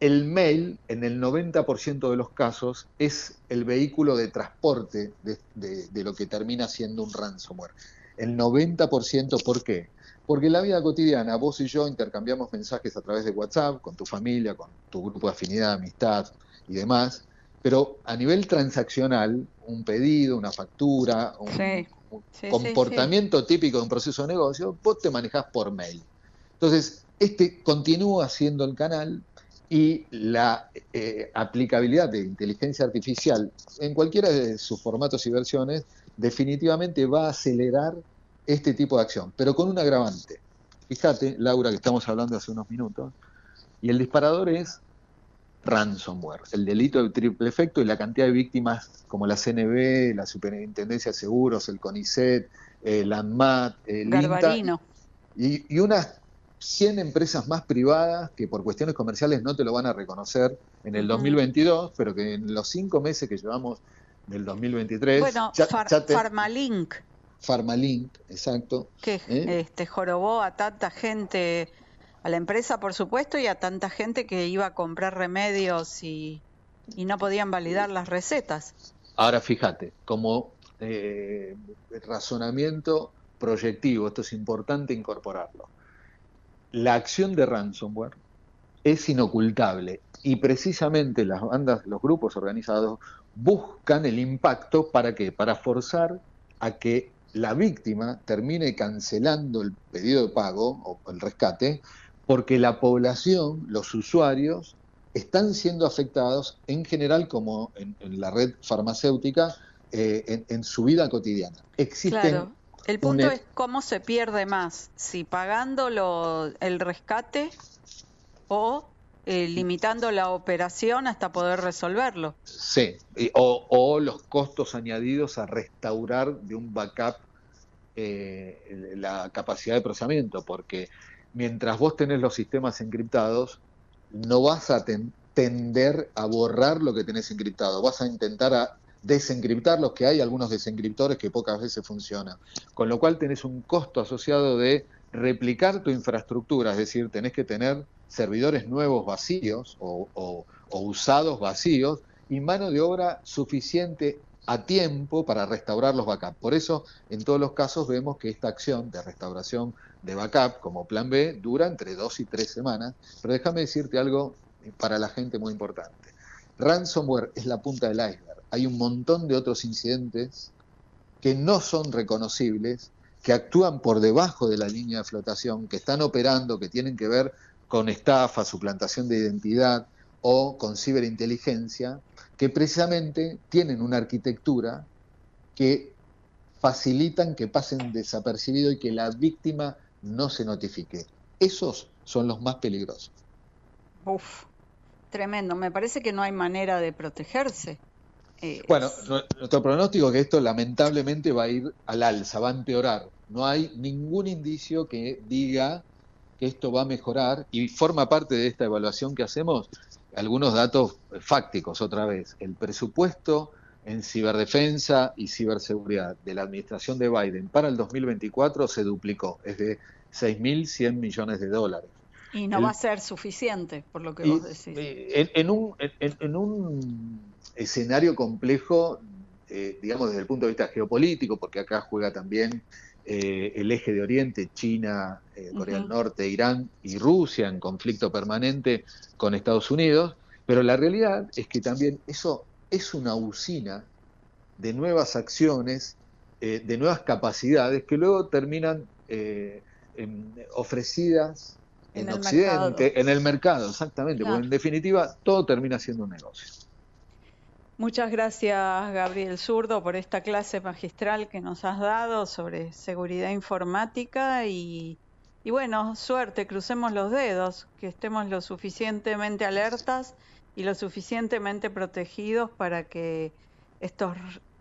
el 0.00 0.24
mail, 0.24 0.78
en 0.88 1.04
el 1.04 1.20
90% 1.20 2.10
de 2.10 2.16
los 2.16 2.30
casos, 2.30 2.86
es 2.98 3.38
el 3.50 3.64
vehículo 3.64 4.16
de 4.16 4.28
transporte 4.28 5.12
de 5.22 6.04
lo 6.04 6.14
que 6.14 6.26
termina 6.26 6.68
siendo 6.68 7.02
un 7.02 7.12
ransomware 7.12 7.72
el 8.20 8.36
90%. 8.36 9.42
¿Por 9.42 9.64
qué? 9.64 9.88
Porque 10.26 10.46
en 10.46 10.52
la 10.52 10.60
vida 10.60 10.82
cotidiana 10.82 11.36
vos 11.36 11.60
y 11.60 11.66
yo 11.66 11.88
intercambiamos 11.88 12.52
mensajes 12.52 12.96
a 12.96 13.00
través 13.00 13.24
de 13.24 13.30
WhatsApp, 13.30 13.80
con 13.80 13.96
tu 13.96 14.04
familia, 14.06 14.54
con 14.54 14.68
tu 14.90 15.02
grupo 15.02 15.26
de 15.26 15.32
afinidad, 15.32 15.72
amistad 15.72 16.26
y 16.68 16.74
demás, 16.74 17.24
pero 17.62 17.98
a 18.04 18.16
nivel 18.16 18.46
transaccional, 18.46 19.46
un 19.66 19.84
pedido, 19.84 20.36
una 20.36 20.52
factura, 20.52 21.34
un, 21.40 21.48
comportamiento 22.50 23.44
típico 23.44 23.78
de 23.78 23.84
un 23.84 23.88
proceso 23.88 24.22
de 24.22 24.34
negocio, 24.34 24.76
vos 24.82 24.98
te 24.98 25.10
manejás 25.10 25.46
por 25.52 25.70
mail. 25.70 26.02
Entonces, 26.54 27.04
este 27.18 27.62
continúa 27.62 28.28
siendo 28.28 28.64
el 28.64 28.74
canal 28.74 29.22
y 29.68 30.04
la 30.10 30.70
eh, 30.92 31.30
aplicabilidad 31.34 32.08
de 32.08 32.18
inteligencia 32.18 32.84
artificial 32.84 33.52
en 33.78 33.94
cualquiera 33.94 34.28
de 34.28 34.58
sus 34.58 34.82
formatos 34.82 35.24
y 35.26 35.30
versiones 35.30 35.84
definitivamente 36.16 37.06
va 37.06 37.26
a 37.26 37.30
acelerar 37.30 37.94
este 38.46 38.74
tipo 38.74 38.96
de 38.96 39.02
acción, 39.02 39.32
pero 39.36 39.54
con 39.54 39.68
un 39.68 39.78
agravante. 39.78 40.40
Fíjate, 40.88 41.36
Laura, 41.38 41.70
que 41.70 41.76
estamos 41.76 42.08
hablando 42.08 42.36
hace 42.36 42.50
unos 42.50 42.68
minutos, 42.68 43.12
y 43.80 43.90
el 43.90 43.98
disparador 43.98 44.48
es 44.48 44.80
ransomware, 45.64 46.42
el 46.52 46.64
delito 46.64 47.02
de 47.02 47.10
triple 47.10 47.48
efecto 47.48 47.80
y 47.80 47.84
la 47.84 47.98
cantidad 47.98 48.26
de 48.26 48.32
víctimas 48.32 49.04
como 49.08 49.26
la 49.26 49.36
CNB, 49.36 50.14
la 50.14 50.26
Superintendencia 50.26 51.12
de 51.12 51.18
Seguros, 51.18 51.68
el 51.68 51.78
CONICET, 51.78 52.48
la 52.82 53.18
ANMAT, 53.18 53.76
el 53.86 54.14
INTA, 54.14 54.56
y, 55.36 55.74
y 55.74 55.78
unas 55.78 56.20
100 56.60 56.98
empresas 56.98 57.48
más 57.48 57.62
privadas 57.62 58.30
que 58.36 58.46
por 58.46 58.62
cuestiones 58.62 58.94
comerciales 58.94 59.42
no 59.42 59.56
te 59.56 59.64
lo 59.64 59.72
van 59.72 59.86
a 59.86 59.92
reconocer 59.92 60.58
en 60.84 60.94
el 60.94 61.08
2022, 61.08 61.92
pero 61.96 62.14
que 62.14 62.34
en 62.34 62.52
los 62.52 62.68
cinco 62.68 63.00
meses 63.00 63.28
que 63.28 63.36
llevamos 63.36 63.80
del 64.26 64.44
2023... 64.44 65.20
Bueno, 65.20 65.52
Farmalink. 66.06 66.94
Farmalink, 67.40 68.12
exacto. 68.28 68.88
Que 69.00 69.14
¿eh? 69.28 69.60
este, 69.60 69.86
jorobó 69.86 70.42
a 70.42 70.54
tanta 70.54 70.90
gente, 70.90 71.68
a 72.22 72.28
la 72.28 72.36
empresa 72.36 72.80
por 72.80 72.94
supuesto, 72.94 73.38
y 73.38 73.46
a 73.46 73.54
tanta 73.56 73.90
gente 73.90 74.26
que 74.26 74.46
iba 74.48 74.66
a 74.66 74.74
comprar 74.74 75.16
remedios 75.16 76.02
y, 76.02 76.40
no 76.96 77.18
podían 77.18 77.50
validar 77.50 77.88
las 77.88 78.08
recetas. 78.08 78.74
Ahora 79.16 79.40
fíjate, 79.40 79.92
como 80.04 80.50
eh, 80.80 81.56
razonamiento 82.06 83.12
proyectivo, 83.38 84.08
esto 84.08 84.22
es 84.22 84.32
importante 84.32 84.92
incorporarlo 84.92 85.68
la 86.72 86.94
acción 86.94 87.34
de 87.34 87.46
ransomware 87.46 88.14
es 88.84 89.08
inocultable 89.08 90.00
y 90.22 90.36
precisamente 90.36 91.24
las 91.24 91.40
bandas, 91.42 91.86
los 91.86 92.00
grupos 92.00 92.36
organizados 92.36 92.98
buscan 93.34 94.06
el 94.06 94.18
impacto 94.18 94.90
para 94.90 95.14
qué? 95.14 95.32
Para 95.32 95.54
forzar 95.54 96.20
a 96.60 96.72
que 96.72 97.10
la 97.32 97.54
víctima 97.54 98.18
termine 98.24 98.74
cancelando 98.74 99.62
el 99.62 99.72
pedido 99.92 100.26
de 100.26 100.32
pago 100.32 100.80
o 100.84 101.10
el 101.10 101.20
rescate 101.20 101.80
porque 102.30 102.60
la 102.60 102.78
población, 102.78 103.64
los 103.66 103.92
usuarios, 103.92 104.76
están 105.12 105.52
siendo 105.52 105.84
afectados 105.84 106.60
en 106.68 106.84
general 106.84 107.26
como 107.26 107.72
en, 107.74 107.96
la 108.20 108.30
red 108.30 108.54
farmacéutica 108.62 109.52
eh, 109.90 110.44
en, 110.48 110.62
su 110.62 110.84
vida 110.84 111.08
cotidiana. 111.08 111.58
Existen 111.76 112.54
el 112.86 113.00
punto 113.00 113.28
e- 113.28 113.34
es 113.34 113.42
cómo 113.52 113.82
se 113.82 113.98
pierde 113.98 114.46
más, 114.46 114.92
si 114.94 115.24
pagando 115.24 115.88
el 115.88 116.78
rescate 116.78 117.50
o 118.46 118.94
eh, 119.26 119.48
limitando 119.48 120.12
la 120.12 120.30
operación 120.30 121.08
hasta 121.08 121.32
poder 121.32 121.60
resolverlo. 121.60 122.36
Sí, 122.44 122.96
o, 123.34 123.98
los 123.98 124.22
costos 124.28 124.76
añadidos 124.76 125.36
a 125.36 125.46
restaurar 125.46 126.40
de 126.42 126.54
un 126.54 126.72
backup 126.72 127.16
eh, 127.96 128.62
la 128.94 129.30
capacidad 129.30 129.74
de 129.74 129.82
procesamiento, 129.82 130.44
porque 130.44 130.86
mientras 131.34 131.78
vos 131.78 131.96
tenés 131.96 132.20
los 132.20 132.34
sistemas 132.34 132.80
encriptados, 132.80 133.58
no 134.12 134.42
vas 134.42 134.70
a 134.70 134.84
tender 135.34 136.10
a 136.14 136.26
borrar 136.26 136.82
lo 136.82 136.94
que 136.94 137.04
tenés 137.04 137.30
encriptado, 137.30 137.82
vas 137.82 138.00
a 138.00 138.06
intentar 138.06 138.54
a 138.54 138.76
desencriptar 139.02 139.80
los 139.80 139.92
que 139.92 140.06
hay, 140.06 140.20
algunos 140.20 140.50
desencriptores 140.50 141.16
que 141.16 141.30
pocas 141.30 141.60
veces 141.60 141.86
funcionan. 141.86 142.36
Con 142.74 142.88
lo 142.88 142.98
cual 142.98 143.18
tenés 143.18 143.44
un 143.44 143.62
costo 143.62 144.00
asociado 144.00 144.58
de 144.58 144.86
replicar 145.12 145.82
tu 145.82 145.90
infraestructura, 145.90 146.72
es 146.72 146.78
decir, 146.78 147.08
tenés 147.08 147.32
que 147.32 147.44
tener 147.44 147.84
servidores 148.08 148.68
nuevos 148.68 149.06
vacíos 149.06 149.76
o, 149.80 150.44
usados 150.72 151.40
vacíos 151.40 152.00
y 152.28 152.40
mano 152.40 152.70
de 152.70 152.80
obra 152.80 153.20
suficiente 153.24 154.18
a 154.50 154.66
tiempo 154.66 155.24
para 155.24 155.46
restaurar 155.46 155.94
los 155.94 156.04
backups. 156.06 156.36
Por 156.40 156.54
eso, 156.54 156.84
en 157.08 157.22
todos 157.22 157.38
los 157.38 157.52
casos 157.52 157.86
vemos 157.86 158.16
que 158.16 158.28
esta 158.30 158.48
acción 158.48 158.90
de 158.90 159.00
restauración 159.00 159.72
de 160.02 160.16
backup 160.16 160.58
como 160.58 160.86
plan 160.86 161.08
B 161.08 161.38
dura 161.40 161.68
entre 161.68 161.94
dos 161.94 162.18
y 162.18 162.24
tres 162.24 162.50
semanas. 162.50 162.94
Pero 163.22 163.32
déjame 163.32 163.60
decirte 163.60 163.96
algo 163.96 164.34
para 164.76 164.98
la 164.98 165.08
gente 165.08 165.38
muy 165.38 165.52
importante. 165.52 165.94
Ransomware 166.58 167.30
es 167.36 167.46
la 167.46 167.62
punta 167.62 167.90
del 167.90 167.98
iceberg. 167.98 168.42
Hay 168.50 168.66
un 168.66 168.76
montón 168.76 169.28
de 169.28 169.36
otros 169.36 169.64
incidentes 169.64 170.50
que 171.20 171.36
no 171.36 171.60
son 171.60 171.92
reconocibles, 171.92 172.90
que 173.22 173.32
actúan 173.32 173.78
por 173.78 174.00
debajo 174.00 174.48
de 174.48 174.58
la 174.58 174.66
línea 174.66 174.98
de 174.98 175.04
flotación, 175.04 175.68
que 175.68 175.76
están 175.76 176.02
operando, 176.02 176.58
que 176.58 176.68
tienen 176.68 176.96
que 176.96 177.06
ver 177.06 177.32
con 177.68 177.88
estafa, 177.88 178.44
suplantación 178.44 179.06
de 179.06 179.18
identidad 179.18 179.86
o 180.22 180.58
con 180.58 180.76
ciberinteligencia, 180.76 182.00
que 182.36 182.48
precisamente 182.48 183.38
tienen 183.48 183.82
una 183.82 183.98
arquitectura 183.98 184.84
que 185.54 185.92
facilitan 186.60 187.34
que 187.34 187.48
pasen 187.48 187.92
desapercibido 187.92 188.70
y 188.70 188.78
que 188.78 188.92
la 188.92 189.10
víctima 189.10 189.76
no 190.02 190.28
se 190.28 190.44
notifique. 190.44 191.06
Esos 191.38 191.88
son 192.04 192.28
los 192.28 192.40
más 192.40 192.56
peligrosos. 192.56 193.10
Uf, 194.04 194.44
tremendo. 195.10 195.54
Me 195.54 195.70
parece 195.70 196.02
que 196.02 196.12
no 196.12 196.22
hay 196.22 196.32
manera 196.32 196.80
de 196.80 196.92
protegerse. 196.92 197.78
Bueno, 198.68 198.90
nuestro 199.38 199.62
pronóstico 199.62 200.06
es 200.06 200.12
que 200.12 200.20
esto 200.20 200.40
lamentablemente 200.40 201.30
va 201.30 201.42
a 201.44 201.48
ir 201.48 201.74
al 201.86 202.02
alza, 202.02 202.40
va 202.40 202.48
a 202.48 202.52
empeorar. 202.52 203.06
No 203.28 203.46
hay 203.46 203.70
ningún 203.76 204.26
indicio 204.26 204.88
que 204.88 205.22
diga 205.28 205.82
que 206.38 206.46
esto 206.46 206.72
va 206.72 206.82
a 206.82 206.84
mejorar 206.86 207.46
y 207.50 207.68
forma 207.68 208.08
parte 208.08 208.34
de 208.34 208.46
esta 208.46 208.64
evaluación 208.64 209.14
que 209.14 209.22
hacemos 209.22 209.68
algunos 210.14 210.54
datos 210.54 210.96
fácticos 211.20 211.80
otra 211.80 212.06
vez. 212.06 212.36
El 212.40 212.54
presupuesto 212.54 213.52
en 213.84 214.02
ciberdefensa 214.02 215.14
y 215.16 215.28
ciberseguridad 215.28 216.16
de 216.24 216.34
la 216.34 216.42
administración 216.42 216.98
de 216.98 217.08
Biden 217.08 217.48
para 217.48 217.68
el 217.68 217.76
2024 217.76 218.68
se 218.68 218.84
duplicó, 218.84 219.38
es 219.44 219.58
de 219.58 219.78
6.100 220.12 220.94
millones 220.94 221.40
de 221.40 221.48
dólares. 221.48 221.88
Y 222.32 222.46
no 222.46 222.62
va 222.62 222.70
a 222.70 222.74
ser 222.74 223.00
suficiente, 223.00 223.82
por 223.90 224.02
lo 224.02 224.14
que 224.14 224.24
vos 224.24 224.44
decís. 224.44 224.76
En, 224.76 225.50
un, 225.50 225.74
en, 225.78 226.36
un, 226.36 227.20
escenario 227.56 228.14
complejo, 228.14 229.00
eh, 229.48 229.78
digamos 229.82 230.08
desde 230.08 230.20
el 230.20 230.26
punto 230.26 230.46
de 230.46 230.52
vista 230.52 230.68
geopolítico, 230.68 231.38
porque 231.38 231.58
acá 231.58 231.80
juega 231.80 232.12
también 232.12 232.62
eh, 233.12 233.54
el 233.56 233.72
eje 233.72 233.92
de 233.92 234.02
Oriente, 234.02 234.50
China, 234.54 235.20
eh, 235.34 235.50
Corea 235.56 235.78
del 235.78 235.88
Norte, 235.88 236.28
Irán 236.28 236.70
y 236.80 236.96
Rusia 236.96 237.48
en 237.48 237.58
conflicto 237.58 238.12
permanente 238.12 238.84
con 239.16 239.34
Estados 239.34 239.72
Unidos, 239.72 240.14
pero 240.46 240.62
la 240.62 240.76
realidad 240.76 241.28
es 241.34 241.48
que 241.48 241.60
también 241.60 242.00
eso 242.06 242.44
es 242.70 242.94
una 242.94 243.16
usina 243.16 243.84
de 244.58 244.72
nuevas 244.72 245.16
acciones, 245.16 245.96
de 246.40 246.78
nuevas 246.78 247.00
capacidades 247.00 247.84
que 247.84 247.96
luego 247.96 248.28
terminan 248.28 248.86
ofrecidas 250.54 251.58
en, 251.92 252.10
Occidente, 252.10 252.98
en 252.98 253.08
el 253.08 253.20
mercado, 253.20 253.68
exactamente, 253.68 254.24
porque 254.24 254.44
en 254.44 254.50
definitiva 254.50 255.16
todo 255.24 255.44
termina 255.44 255.78
siendo 255.78 256.04
un 256.04 256.10
negocio. 256.10 256.46
Muchas 257.80 258.10
gracias, 258.10 258.92
Gabriel 258.92 259.38
Zurdo, 259.38 259.82
por 259.82 259.96
esta 259.96 260.20
clase 260.20 260.60
magistral 260.60 261.28
que 261.28 261.40
nos 261.40 261.64
has 261.64 261.80
dado 261.80 262.26
sobre 262.26 262.74
seguridad 262.74 263.30
informática 263.30 264.44
y, 264.44 264.98
bueno, 265.46 265.96
suerte, 265.96 266.46
crucemos 266.46 266.92
los 266.92 267.10
dedos, 267.10 267.68
que 267.80 267.86
estemos 267.88 268.26
lo 268.26 268.42
suficientemente 268.42 269.46
alertas 269.46 270.14
y 270.54 270.64
lo 270.64 270.74
suficientemente 270.74 271.70
protegidos 271.70 272.50
para 272.50 272.84
que 272.84 273.32
estos 273.80 274.14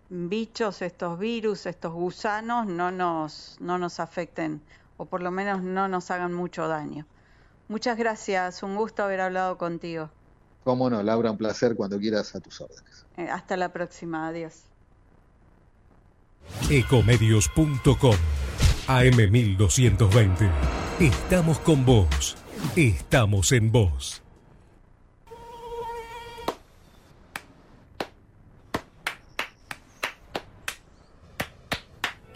bichos, 0.08 0.82
estos 0.82 1.20
virus, 1.20 1.66
estos 1.66 1.92
gusanos 1.92 2.68
no 2.68 2.90
nos, 2.90 3.58
no 3.60 3.78
nos 3.78 4.00
afecten 4.00 4.62
o 4.96 5.04
por 5.04 5.22
lo 5.22 5.32
menos 5.32 5.62
no 5.62 5.90
nos 5.90 6.10
hagan 6.10 6.34
mucho 6.34 6.70
daño. 6.70 7.06
Muchas 7.68 7.98
gracias, 7.98 8.64
un 8.64 8.78
gusto 8.78 9.04
haber 9.04 9.20
hablado 9.20 9.58
contigo. 9.58 10.10
Cómo 10.64 10.90
no, 10.90 11.02
Laura, 11.02 11.32
un 11.32 11.38
placer 11.38 11.76
cuando 11.76 11.98
quieras 12.00 12.36
a 12.36 12.40
tus 12.40 12.62
órdenes. 12.62 13.06
Eh, 13.18 13.28
hasta 13.30 13.58
la 13.58 13.72
próxima, 13.72 14.28
adiós. 14.28 14.64
Ecomedios.com 16.70 18.16
AM1220. 18.88 20.50
Estamos 21.00 21.60
con 21.60 21.86
vos. 21.86 22.38
Estamos 22.76 23.52
en 23.52 23.72
vos. 23.72 24.22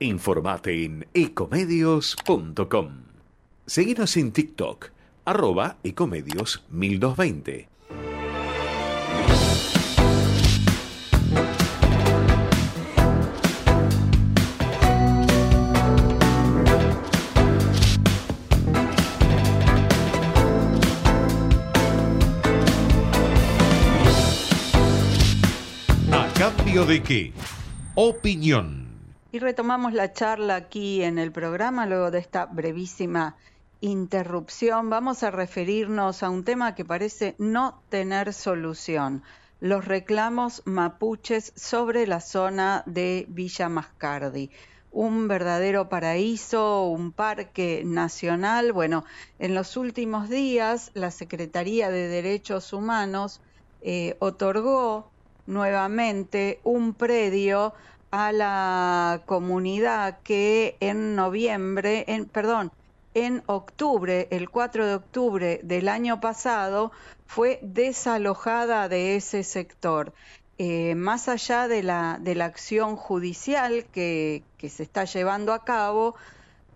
Informate 0.00 0.84
en 0.84 1.08
ecomedios.com. 1.12 2.88
Seguinos 3.66 4.16
en 4.16 4.30
TikTok, 4.30 4.90
arroba 5.24 5.78
ecomedios 5.82 6.64
1220. 6.70 7.68
¿A 26.12 26.28
cambio 26.34 26.86
de 26.86 27.02
qué? 27.02 27.32
Opinión 27.96 28.87
y 29.30 29.38
retomamos 29.40 29.92
la 29.92 30.12
charla 30.12 30.56
aquí 30.56 31.02
en 31.02 31.18
el 31.18 31.32
programa 31.32 31.86
luego 31.86 32.10
de 32.10 32.18
esta 32.18 32.46
brevísima 32.46 33.36
interrupción. 33.80 34.88
Vamos 34.88 35.22
a 35.22 35.30
referirnos 35.30 36.22
a 36.22 36.30
un 36.30 36.44
tema 36.44 36.74
que 36.74 36.84
parece 36.84 37.34
no 37.38 37.82
tener 37.90 38.32
solución. 38.32 39.22
Los 39.60 39.84
reclamos 39.84 40.62
mapuches 40.64 41.52
sobre 41.56 42.06
la 42.06 42.20
zona 42.20 42.82
de 42.86 43.26
Villa 43.28 43.68
Mascardi. 43.68 44.50
Un 44.90 45.28
verdadero 45.28 45.90
paraíso, 45.90 46.84
un 46.84 47.12
parque 47.12 47.82
nacional. 47.84 48.72
Bueno, 48.72 49.04
en 49.38 49.54
los 49.54 49.76
últimos 49.76 50.30
días 50.30 50.90
la 50.94 51.10
Secretaría 51.10 51.90
de 51.90 52.08
Derechos 52.08 52.72
Humanos 52.72 53.42
eh, 53.82 54.16
otorgó 54.20 55.10
nuevamente 55.46 56.60
un 56.64 56.94
predio 56.94 57.74
a 58.10 58.32
la 58.32 59.22
comunidad 59.26 60.20
que 60.22 60.76
en 60.80 61.14
noviembre, 61.14 62.04
en, 62.08 62.26
perdón, 62.26 62.72
en 63.14 63.42
octubre, 63.46 64.28
el 64.30 64.48
4 64.48 64.86
de 64.86 64.94
octubre 64.94 65.60
del 65.62 65.88
año 65.88 66.20
pasado, 66.20 66.92
fue 67.26 67.58
desalojada 67.62 68.88
de 68.88 69.16
ese 69.16 69.44
sector. 69.44 70.12
Eh, 70.58 70.94
más 70.94 71.28
allá 71.28 71.68
de 71.68 71.82
la, 71.82 72.18
de 72.20 72.34
la 72.34 72.46
acción 72.46 72.96
judicial 72.96 73.86
que, 73.92 74.42
que, 74.56 74.68
se 74.68 74.82
está 74.82 75.04
llevando 75.04 75.52
a 75.52 75.64
cabo, 75.64 76.16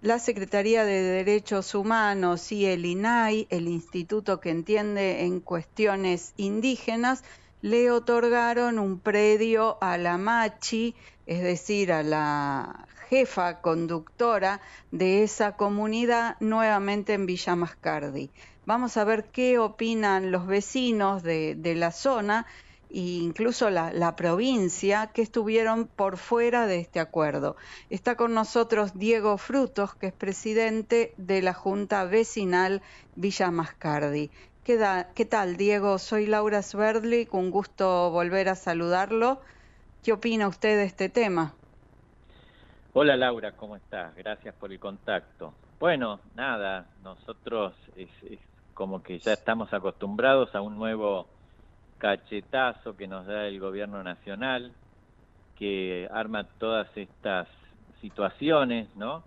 la 0.03 0.18
Secretaría 0.18 0.85
de 0.85 1.03
Derechos 1.03 1.75
Humanos 1.75 2.53
y 2.53 2.66
el 2.66 2.85
INAI, 2.85 3.47
el 3.51 3.68
instituto 3.68 4.40
que 4.40 4.51
entiende 4.51 5.23
en 5.23 5.40
cuestiones 5.40 6.33
indígenas, 6.37 7.25
le 7.61 7.90
otorgaron 7.92 8.81
un 8.81 8.99
predio 8.99 9.79
a 9.81 9.97
la 9.97 10.18
Machi 10.18 10.95
es 11.33 11.42
decir, 11.42 11.92
a 11.92 12.03
la 12.03 12.87
jefa 13.09 13.61
conductora 13.61 14.61
de 14.90 15.23
esa 15.23 15.57
comunidad 15.57 16.37
nuevamente 16.40 17.14
en 17.14 17.25
Villa 17.25 17.57
Mascardi. 17.57 18.31
Vamos 18.66 18.97
a 18.97 19.05
ver 19.05 19.25
qué 19.25 19.59
opinan 19.59 20.31
los 20.31 20.47
vecinos 20.47 21.23
de, 21.23 21.75
la 21.77 21.90
zona 21.90 22.47
e 22.90 23.01
incluso 23.01 23.71
la, 23.71 24.14
provincia 24.14 25.11
que 25.14 25.23
estuvieron 25.23 25.87
por 25.87 26.18
fuera 26.18 26.66
de 26.66 26.81
este 26.81 27.01
acuerdo. 27.01 27.57
Está 27.88 28.14
con 28.16 28.35
nosotros 28.35 28.92
Diego 28.95 29.38
Frutos, 29.38 29.95
que 29.95 30.09
es 30.09 30.12
presidente 30.12 31.14
de 31.16 31.40
la 31.40 31.55
Junta 31.55 32.05
Vecinal 32.05 32.83
Villa 33.16 33.51
Mascardi. 33.51 34.31
¿Qué, 34.64 34.79
¿Qué 35.14 35.25
tal, 35.25 35.57
Diego? 35.57 35.99
Soy 35.99 36.27
Laura 36.27 36.62
Sverdlik, 36.62 37.33
un 37.33 37.51
gusto 37.51 38.11
volver 38.11 38.51
a 38.51 38.55
saludarlo. 38.55 39.40
¿Qué 40.03 40.12
opina 40.12 40.49
usted 40.49 40.79
de 40.79 40.85
este 40.85 41.09
tema? 41.09 41.55
Hola 42.93 43.17
Laura, 43.17 43.53
¿cómo 43.53 43.77
estás? 43.77 44.12
Gracias 44.17 44.53
por 44.57 44.73
el 44.73 44.81
contacto. 44.81 45.55
Bueno, 45.79 46.19
nada, 46.35 46.88
nosotros 47.05 47.73
es, 47.95 48.11
como 48.75 49.01
que 49.01 49.21
ya 49.21 49.35
estamos 49.35 49.73
acostumbrados 49.73 50.53
a 50.57 50.61
un 50.61 50.77
nuevo 50.77 51.29
cachetazo 51.99 52.97
que 52.97 53.07
nos 53.07 53.27
da 53.27 53.47
el 53.47 53.61
gobierno 53.61 54.03
nacional, 54.03 54.73
que 55.57 56.09
arma 56.12 56.49
todas 56.59 56.88
estas 56.97 57.47
situaciones, 58.01 58.88
¿no? 58.97 59.23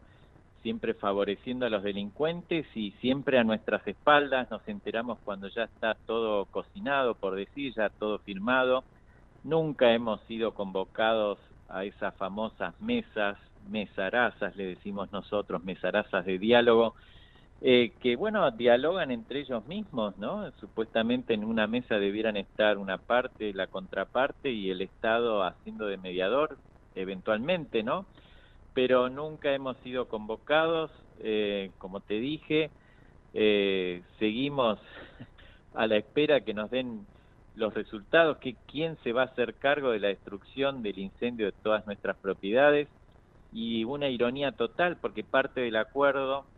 Siempre 0.62 0.94
favoreciendo 0.94 1.66
a 1.66 1.70
los 1.70 1.84
delincuentes 1.84 2.66
y 2.76 2.92
siempre 3.00 3.40
a 3.40 3.46
nuestras 3.46 3.88
espaldas 3.88 4.52
nos 4.52 4.68
enteramos 4.68 5.20
cuando 5.24 5.48
ya 5.48 5.64
está 5.64 5.96
todo 6.06 6.48
cocinado, 6.48 7.16
por 7.16 7.36
decir, 7.36 7.74
ya 7.78 7.88
todo 7.88 8.20
firmado. 8.20 8.84
Nunca 9.46 9.94
hemos 9.94 10.22
sido 10.24 10.56
convocados 10.56 11.38
a 11.70 11.86
esas 11.86 12.16
famosas 12.16 12.74
mesas 12.82 13.38
mesarazas, 13.70 14.56
le 14.56 14.66
decimos 14.66 15.12
nosotros, 15.12 15.64
mesarazas 15.64 16.26
de 16.26 16.40
diálogo, 16.40 16.96
eh, 17.62 17.94
que 18.02 18.16
bueno, 18.16 18.50
dialogan 18.50 19.12
entre 19.12 19.42
ellos 19.42 19.64
mismos, 19.68 20.18
¿no? 20.18 20.52
Supuestamente 20.60 21.36
en 21.36 21.44
una 21.44 21.68
mesa 21.68 22.00
debieran 22.00 22.38
estar 22.38 22.80
una 22.80 22.98
parte, 22.98 23.54
la 23.54 23.68
contraparte 23.68 24.50
y 24.52 24.72
el 24.72 24.82
Estado 24.82 25.44
haciendo 25.44 25.86
de 25.86 25.98
mediador, 25.98 26.58
eventualmente, 26.96 27.84
¿no? 27.84 28.08
Pero 28.74 29.10
nunca 29.10 29.54
hemos 29.54 29.78
sido 29.84 30.08
convocados, 30.08 30.90
eh, 31.20 31.70
como 31.78 32.02
te 32.02 32.16
dije, 32.16 32.72
eh, 33.36 34.02
seguimos 34.18 34.80
a 35.76 35.86
la 35.86 35.98
espera 35.98 36.42
que 36.42 36.56
nos 36.56 36.72
den 36.72 37.06
los 37.56 37.74
resultados, 37.74 38.38
que 38.40 38.58
quién 38.68 38.98
se 39.04 39.14
va 39.14 39.24
a 39.24 39.26
hacer 39.26 39.58
cargo 39.58 39.92
de 39.92 40.00
la 40.00 40.10
destrucción 40.10 40.84
del 40.84 41.00
incendio 41.00 41.48
de 41.48 41.54
todas 41.64 41.86
nuestras 41.88 42.18
propiedades 42.18 42.90
y 43.52 43.86
una 43.86 44.10
ironía 44.10 44.52
total 44.54 45.00
porque 45.00 45.24
parte 45.24 45.62
del 45.62 45.78
acuerdo 45.78 46.50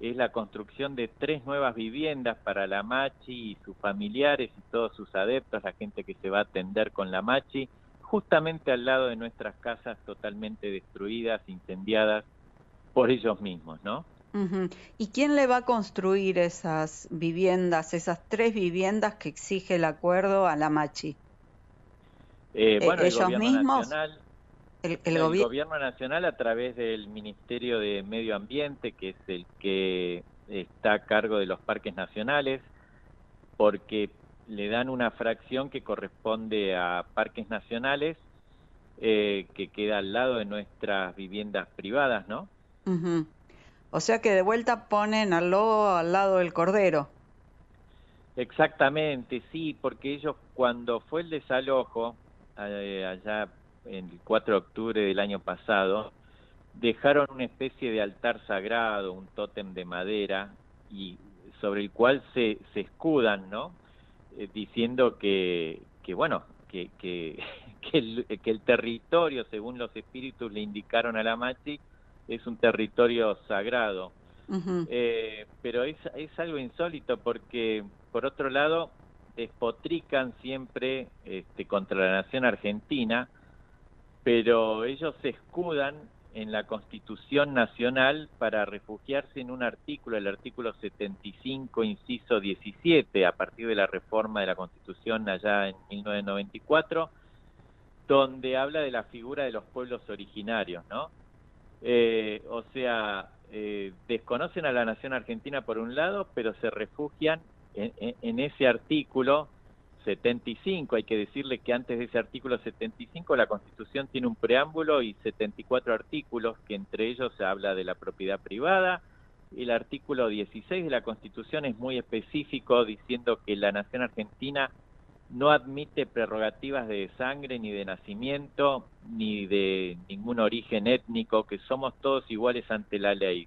es 0.00 0.16
la 0.16 0.32
construcción 0.32 0.96
de 0.96 1.08
tres 1.08 1.44
nuevas 1.44 1.74
viviendas 1.74 2.38
para 2.44 2.66
la 2.66 2.82
Machi 2.82 3.52
y 3.52 3.56
sus 3.64 3.76
familiares 3.78 4.50
y 4.56 4.62
todos 4.70 4.94
sus 4.96 5.14
adeptos, 5.14 5.62
la 5.62 5.74
gente 5.74 6.04
que 6.04 6.14
se 6.14 6.30
va 6.30 6.38
a 6.40 6.42
atender 6.42 6.92
con 6.92 7.10
la 7.10 7.22
Machi, 7.22 7.70
justamente 8.00 8.72
al 8.72 8.84
lado 8.86 9.08
de 9.08 9.16
nuestras 9.16 9.56
casas 9.60 9.98
totalmente 10.04 10.70
destruidas, 10.70 11.42
incendiadas 11.48 12.24
por 12.92 13.10
ellos 13.10 13.40
mismos, 13.42 13.82
¿no? 13.82 14.06
¿Y 14.98 15.08
quién 15.08 15.34
le 15.34 15.46
va 15.46 15.58
a 15.58 15.62
construir 15.62 16.38
esas 16.38 17.08
viviendas, 17.10 17.94
esas 17.94 18.20
tres 18.28 18.54
viviendas 18.54 19.16
que 19.16 19.28
exige 19.28 19.76
el 19.76 19.84
acuerdo 19.84 20.46
a 20.46 20.56
la 20.56 20.70
Machi? 20.70 21.16
Eh, 22.54 22.78
bueno, 22.84 23.02
¿Ellos 23.02 23.30
mismos? 23.38 23.88
El, 24.82 24.98
gobierno 25.18 25.78
nacional 25.78 26.24
a 26.24 26.36
través 26.36 26.74
del 26.74 27.06
Ministerio 27.08 27.78
de 27.78 28.02
Medio 28.02 28.34
Ambiente, 28.34 28.92
que 28.92 29.10
es 29.10 29.16
el 29.26 29.44
que 29.58 30.22
está 30.48 30.94
a 30.94 30.98
cargo 31.00 31.38
de 31.38 31.44
los 31.44 31.60
parques 31.60 31.94
nacionales, 31.94 32.62
porque 33.58 34.08
le 34.48 34.68
dan 34.68 34.88
una 34.88 35.10
fracción 35.10 35.68
que 35.68 35.82
corresponde 35.82 36.76
a 36.76 37.04
parques 37.12 37.50
nacionales, 37.50 38.16
eh, 39.02 39.46
que 39.54 39.68
queda 39.68 39.98
al 39.98 40.14
lado 40.14 40.36
de 40.36 40.46
nuestras 40.46 41.14
viviendas 41.14 41.68
privadas, 41.76 42.26
¿no? 42.26 42.48
O 43.90 44.00
sea 44.00 44.20
que 44.20 44.30
de 44.30 44.42
vuelta 44.42 44.88
ponen 44.88 45.32
al 45.32 45.50
lobo 45.50 45.88
al 45.88 46.12
lado 46.12 46.38
del 46.38 46.52
cordero. 46.52 47.08
Exactamente, 48.36 49.42
sí, 49.50 49.76
porque 49.80 50.14
ellos 50.14 50.36
cuando 50.54 51.00
fue 51.00 51.22
el 51.22 51.30
desalojo, 51.30 52.14
eh, 52.56 53.04
allá 53.04 53.48
el 53.84 54.06
4 54.24 54.54
de 54.54 54.58
octubre 54.58 55.00
del 55.00 55.18
año 55.18 55.40
pasado, 55.40 56.12
dejaron 56.74 57.26
una 57.30 57.44
especie 57.44 57.90
de 57.90 58.00
altar 58.00 58.40
sagrado, 58.46 59.12
un 59.12 59.26
tótem 59.34 59.74
de 59.74 59.84
madera, 59.84 60.50
y 60.90 61.18
sobre 61.60 61.80
el 61.80 61.90
cual 61.90 62.22
se, 62.32 62.58
escudan, 62.74 63.50
¿no? 63.50 63.72
Eh, 64.38 64.48
diciendo 64.54 65.18
que, 65.18 65.82
que 66.04 66.14
bueno, 66.14 66.44
que, 66.68 66.90
que, 66.98 67.42
que, 67.90 67.98
el, 67.98 68.26
que 68.42 68.50
el 68.50 68.60
territorio, 68.60 69.44
según 69.50 69.76
los 69.76 69.94
espíritus 69.96 70.52
le 70.52 70.60
indicaron 70.60 71.16
a 71.16 71.22
la 71.22 71.36
Machi, 71.36 71.80
es 72.34 72.46
un 72.46 72.56
territorio 72.56 73.36
sagrado. 73.48 74.12
eh, 74.90 75.46
pero 75.62 75.84
es, 75.84 75.96
es 76.16 76.36
algo 76.38 76.58
insólito 76.58 77.18
porque, 77.18 77.84
por 78.10 78.26
otro 78.26 78.50
lado, 78.50 78.90
despotrican 79.36 80.34
siempre 80.40 81.08
este, 81.24 81.66
contra 81.66 81.98
la 81.98 82.22
nación 82.22 82.44
argentina, 82.44 83.28
pero 84.24 84.84
ellos 84.84 85.14
se 85.22 85.30
escudan 85.30 85.94
en 86.34 86.52
la 86.52 86.64
Constitución 86.66 87.54
Nacional 87.54 88.28
para 88.38 88.64
refugiarse 88.64 89.40
en 89.40 89.50
un 89.50 89.62
artículo, 89.62 90.16
el 90.16 90.26
artículo 90.26 90.72
75, 90.74 91.82
inciso 91.84 92.38
17, 92.40 93.26
a 93.26 93.32
partir 93.32 93.66
de 93.66 93.74
la 93.74 93.86
reforma 93.86 94.40
de 94.40 94.46
la 94.46 94.54
Constitución 94.54 95.28
allá 95.28 95.68
en 95.68 95.76
1994, 95.90 97.10
donde 98.06 98.56
habla 98.56 98.80
de 98.80 98.90
la 98.90 99.04
figura 99.04 99.44
de 99.44 99.52
los 99.52 99.64
pueblos 99.64 100.08
originarios, 100.08 100.84
¿no? 100.88 101.10
Eh, 101.82 102.42
o 102.48 102.62
sea, 102.72 103.30
eh, 103.52 103.92
desconocen 104.08 104.66
a 104.66 104.72
la 104.72 104.84
nación 104.84 105.12
argentina 105.12 105.62
por 105.62 105.78
un 105.78 105.94
lado, 105.94 106.28
pero 106.34 106.54
se 106.60 106.70
refugian 106.70 107.40
en 107.74 108.40
ese 108.40 108.66
artículo 108.66 109.48
75, 110.04 110.96
hay 110.96 111.04
que 111.04 111.16
decirle 111.16 111.58
que 111.58 111.72
antes 111.72 111.98
de 111.98 112.04
ese 112.04 112.18
artículo 112.18 112.58
75 112.58 113.36
la 113.36 113.46
Constitución 113.46 114.08
tiene 114.08 114.26
un 114.26 114.36
preámbulo 114.36 115.02
y 115.02 115.14
74 115.22 115.94
artículos, 115.94 116.58
que 116.66 116.74
entre 116.74 117.08
ellos 117.08 117.32
se 117.36 117.44
habla 117.44 117.74
de 117.74 117.84
la 117.84 117.94
propiedad 117.94 118.40
privada. 118.40 119.02
El 119.56 119.70
artículo 119.70 120.28
16 120.28 120.84
de 120.84 120.90
la 120.90 121.02
Constitución 121.02 121.64
es 121.64 121.76
muy 121.76 121.98
específico 121.98 122.84
diciendo 122.84 123.40
que 123.44 123.56
la 123.56 123.72
nación 123.72 124.02
argentina 124.02 124.70
no 125.30 125.50
admite 125.50 126.06
prerrogativas 126.06 126.88
de 126.88 127.10
sangre 127.16 127.58
ni 127.58 127.70
de 127.70 127.84
nacimiento 127.84 128.86
ni 129.08 129.46
de 129.46 129.96
ningún 130.08 130.40
origen 130.40 130.86
étnico, 130.86 131.44
que 131.44 131.58
somos 131.58 131.94
todos 132.00 132.28
iguales 132.30 132.68
ante 132.70 132.98
la 132.98 133.14
ley. 133.14 133.46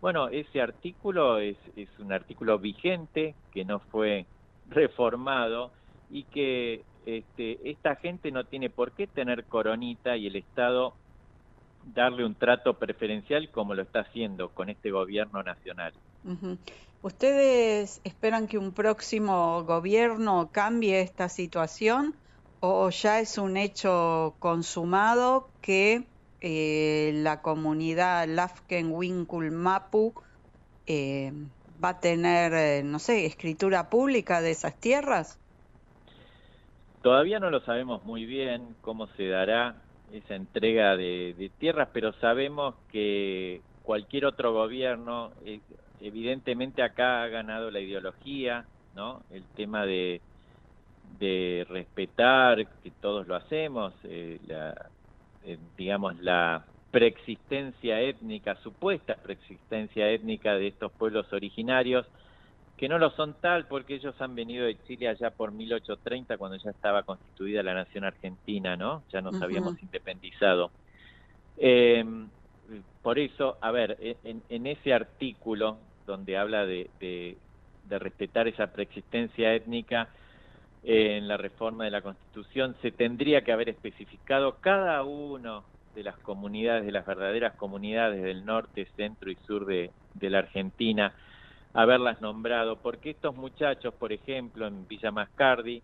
Bueno, 0.00 0.28
ese 0.28 0.60
artículo 0.60 1.38
es, 1.38 1.56
es 1.76 1.88
un 1.98 2.12
artículo 2.12 2.58
vigente 2.58 3.34
que 3.52 3.64
no 3.64 3.80
fue 3.80 4.26
reformado 4.68 5.72
y 6.10 6.24
que 6.24 6.84
este, 7.06 7.70
esta 7.70 7.96
gente 7.96 8.30
no 8.30 8.44
tiene 8.44 8.70
por 8.70 8.92
qué 8.92 9.06
tener 9.06 9.44
coronita 9.46 10.16
y 10.16 10.26
el 10.26 10.36
Estado 10.36 10.94
darle 11.94 12.24
un 12.24 12.34
trato 12.34 12.74
preferencial 12.74 13.50
como 13.50 13.74
lo 13.74 13.82
está 13.82 14.00
haciendo 14.00 14.48
con 14.50 14.68
este 14.68 14.90
gobierno 14.90 15.42
nacional. 15.42 15.92
¿Ustedes 17.02 18.00
esperan 18.04 18.48
que 18.48 18.58
un 18.58 18.72
próximo 18.72 19.62
gobierno 19.64 20.50
cambie 20.52 21.00
esta 21.00 21.28
situación 21.28 22.14
o 22.60 22.90
ya 22.90 23.20
es 23.20 23.38
un 23.38 23.56
hecho 23.56 24.34
consumado 24.38 25.48
que 25.60 26.04
eh, 26.40 27.12
la 27.14 27.42
comunidad 27.42 28.26
Lafken 28.28 28.92
Winkul 28.92 29.50
Mapu 29.52 30.14
eh, 30.86 31.32
va 31.82 31.90
a 31.90 32.00
tener, 32.00 32.52
eh, 32.54 32.82
no 32.82 32.98
sé, 32.98 33.26
escritura 33.26 33.88
pública 33.88 34.40
de 34.40 34.50
esas 34.50 34.74
tierras? 34.78 35.38
Todavía 37.02 37.38
no 37.38 37.50
lo 37.50 37.60
sabemos 37.60 38.04
muy 38.04 38.26
bien 38.26 38.74
cómo 38.80 39.06
se 39.16 39.28
dará 39.28 39.76
esa 40.12 40.34
entrega 40.34 40.96
de, 40.96 41.50
tierras, 41.58 41.88
pero 41.92 42.12
sabemos 42.14 42.74
que 42.90 43.60
cualquier 43.82 44.26
otro 44.26 44.52
gobierno, 44.52 45.30
evidentemente 46.06 46.82
acá 46.82 47.22
ha 47.22 47.28
ganado 47.28 47.70
la 47.70 47.80
ideología, 47.80 48.64
¿no? 48.94 49.22
El 49.30 49.44
tema 49.56 49.84
de, 49.84 50.20
de 51.18 51.66
respetar, 51.68 52.66
que 52.82 52.90
todos 53.00 53.26
lo 53.26 53.34
hacemos, 53.34 53.92
eh, 54.04 54.38
la, 54.46 54.88
eh, 55.44 55.58
digamos, 55.76 56.18
la 56.20 56.64
preexistencia 56.90 58.00
étnica, 58.00 58.56
supuesta 58.62 59.16
preexistencia 59.16 60.08
étnica 60.10 60.54
de 60.54 60.68
estos 60.68 60.92
pueblos 60.92 61.30
originarios, 61.32 62.06
que 62.76 62.88
no 62.88 62.98
lo 62.98 63.10
son 63.10 63.34
tal 63.40 63.66
porque 63.66 63.94
ellos 63.94 64.14
han 64.20 64.34
venido 64.34 64.66
de 64.66 64.78
Chile 64.86 65.08
allá 65.08 65.30
por 65.30 65.50
1830 65.50 66.36
cuando 66.36 66.56
ya 66.58 66.70
estaba 66.70 67.02
constituida 67.02 67.62
la 67.62 67.74
nación 67.74 68.04
argentina, 68.04 68.76
¿no? 68.76 69.02
Ya 69.10 69.20
nos 69.20 69.40
habíamos 69.40 69.82
independizado. 69.82 70.70
Em, 71.56 72.28
por 73.02 73.18
eso, 73.18 73.56
a 73.60 73.70
ver, 73.70 73.96
e, 74.00 74.16
en, 74.24 74.66
ese 74.66 74.92
artículo 74.92 75.78
donde 76.06 76.38
habla 76.38 76.64
de, 76.64 76.88
de, 77.00 77.36
respetar 77.98 78.48
esa 78.48 78.68
preexistencia 78.68 79.54
étnica, 79.54 80.08
en 80.82 81.26
la 81.26 81.36
reforma 81.36 81.84
de 81.84 81.90
la 81.90 82.00
Constitución 82.00 82.76
se 82.80 82.92
tendría 82.92 83.42
que 83.42 83.52
haber 83.52 83.68
especificado 83.68 84.58
cada 84.60 85.02
uno 85.02 85.64
de 85.96 86.04
las 86.04 86.16
comunidades, 86.18 86.86
de 86.86 86.92
las 86.92 87.04
verdaderas 87.04 87.54
comunidades 87.54 88.22
del 88.22 88.44
norte, 88.44 88.86
centro 88.96 89.30
y 89.30 89.36
sur 89.46 89.66
de, 89.66 89.90
la 90.20 90.38
Argentina, 90.38 91.12
haberlas 91.72 92.20
nombrado, 92.20 92.76
porque 92.76 93.10
estos 93.10 93.34
muchachos, 93.34 93.94
por 93.94 94.12
ejemplo, 94.12 94.66
en 94.66 94.86
Villa 94.86 95.10
Mascardi, 95.10 95.82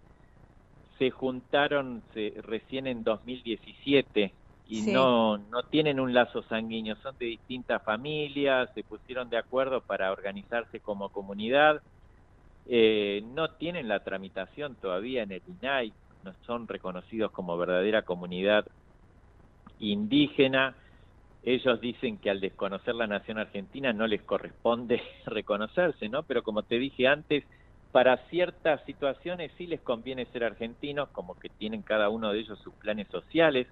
se 0.99 1.11
juntaron 1.11 2.03
recién 2.45 2.87
en 2.87 3.03
2017 3.03 4.33
y 4.65 4.83
no, 4.83 5.39
no 5.39 5.65
tienen 5.65 6.01
un 6.01 6.15
lazo 6.15 6.43
sanguíneo, 6.45 6.97
son 6.97 7.17
de 7.19 7.27
distintas 7.27 7.83
familias, 7.85 8.71
se 8.75 8.85
pusieron 8.85 9.29
de 9.29 9.37
acuerdo 9.37 9.83
para 9.83 10.13
organizarse 10.13 10.81
como 10.81 11.11
comunidad 11.11 11.83
eh, 12.65 13.23
no 13.25 13.51
tienen 13.57 13.89
la 13.89 14.05
tramitación 14.05 14.77
todavía 14.77 15.23
en 15.23 15.33
el 15.33 15.43
INAI, 15.47 15.93
no 16.23 16.35
son 16.47 16.69
reconocidos 16.69 17.33
como 17.33 17.59
verdadera 17.59 18.03
comunidad 18.03 18.67
indígena. 19.79 20.77
Ellos 21.43 21.81
dicen 21.81 22.19
que 22.19 22.31
al 22.31 22.41
desconocer 22.41 22.95
la 22.95 23.09
nación 23.09 23.39
argentina 23.39 23.93
no 23.93 24.07
les 24.07 24.23
corresponde 24.23 25.03
reconocerse, 25.27 26.09
¿no? 26.09 26.23
Pero 26.25 26.43
como 26.43 26.63
te 26.63 26.79
dije 26.79 27.09
antes, 27.09 27.45
para 27.91 28.17
ciertas 28.29 28.85
situaciones 28.85 29.53
sí 29.59 29.67
les 29.67 29.83
conviene 29.83 30.27
ser 30.27 30.45
argentinos, 30.45 31.11
como 31.11 31.35
que 31.35 31.51
tienen 31.51 31.83
cada 31.83 32.09
uno 32.11 32.33
de 32.33 32.41
ellos 32.41 32.61
sus 32.61 32.75
planes 32.77 33.09
sociales, 33.09 33.67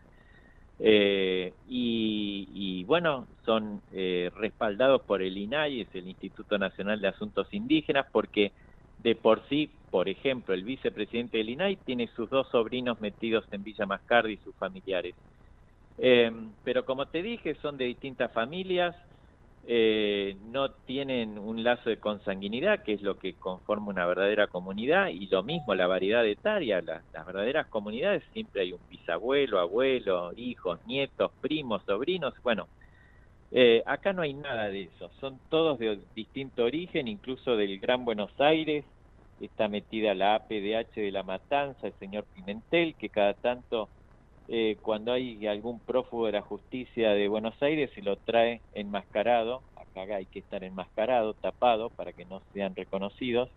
eh, 0.83 1.53
y, 1.69 2.85
bueno, 2.85 3.27
son 3.45 3.83
eh, 3.93 4.31
respaldados 4.35 5.03
por 5.03 5.23
el 5.23 5.37
INAI, 5.37 5.83
es 5.83 5.89
el 5.95 6.09
Instituto 6.09 6.59
Nacional 6.59 7.01
de 7.01 7.09
Asuntos 7.09 7.47
Indígenas, 7.53 8.07
porque 8.11 8.53
de 8.99 9.15
por 9.15 9.47
sí, 9.49 9.71
por 9.91 10.09
ejemplo, 10.09 10.55
el 10.55 10.65
vicepresidente 10.65 11.39
del 11.39 11.51
INAI 11.51 11.77
tiene 11.85 12.09
sus 12.17 12.31
dos 12.31 12.49
sobrinos 12.51 13.01
metidos 13.01 13.45
en 13.51 13.63
Villa 13.63 13.87
Mascardi 13.87 14.35
y 14.35 14.37
sus 14.39 14.57
familiares. 14.57 15.15
Eh, 15.99 16.33
pero 16.65 16.87
como 16.87 17.07
te 17.07 17.23
dije, 17.23 17.57
son 17.57 17.77
de 17.77 17.85
distintas 17.85 18.33
familias, 18.33 18.97
eh, 19.67 20.37
no 20.51 20.71
tienen 20.73 21.39
un 21.39 21.63
lazo 21.63 21.91
de 21.91 21.99
consanguinidad, 21.99 22.83
que 22.83 22.95
es 22.95 23.03
lo 23.03 23.19
que 23.19 23.35
conforma 23.35 23.89
una 23.89 24.07
verdadera 24.07 24.47
comunidad, 24.47 25.09
y 25.09 25.27
lo 25.27 25.43
mismo 25.43 25.75
la 25.75 25.87
variedad 25.87 26.27
etaria, 26.27 26.81
las 26.81 27.27
verdaderas 27.27 27.67
comunidades 27.69 28.23
siempre 28.33 28.63
hay 28.63 28.73
un 28.73 28.81
bisabuelo, 28.89 29.61
abuelo, 29.61 30.33
hijos, 30.37 30.81
nietos, 30.87 31.33
primos, 31.41 31.83
sobrinos, 31.85 32.35
bueno, 32.43 32.69
eh, 33.53 33.83
acá 33.85 34.13
no 34.13 34.23
hay 34.23 34.33
nada 34.33 34.69
de 34.69 34.83
eso, 34.83 35.11
son 35.21 35.39
todos 35.49 35.79
de 35.79 36.01
distinto 36.15 36.65
origen, 36.65 37.09
incluso 37.09 37.57
del 37.57 37.79
Gran 37.81 38.05
Buenos 38.05 38.31
Aires, 38.41 38.85
está 39.41 39.69
metida 39.69 40.15
la 40.15 40.35
APDH 40.37 40.95
de 40.97 41.11
la 41.13 41.23
Matanza, 41.23 41.87
el 41.87 41.95
señor 41.95 42.25
Pimentel, 42.35 42.95
que 42.95 43.09
cada 43.09 43.35
tanto, 43.35 43.89
eh, 44.51 44.77
cuando 44.83 45.13
hay 45.13 45.47
algún 45.47 45.81
prófugo 45.81 46.27
de 46.27 46.33
la 46.33 46.43
justicia 46.43 47.11
de 47.11 47.29
Buenos 47.29 47.55
Aires, 47.63 47.91
se 47.95 48.03
lo 48.03 48.17
trae 48.17 48.61
enmascarado, 48.73 49.63
acá 49.77 50.17
hay 50.17 50.27
que 50.27 50.41
estar 50.41 50.65
enmascarado, 50.65 51.35
tapado, 51.35 51.91
para 51.91 52.13
que 52.13 52.25
no 52.25 52.43
sean 52.53 52.75
reconocidos, 52.75 53.49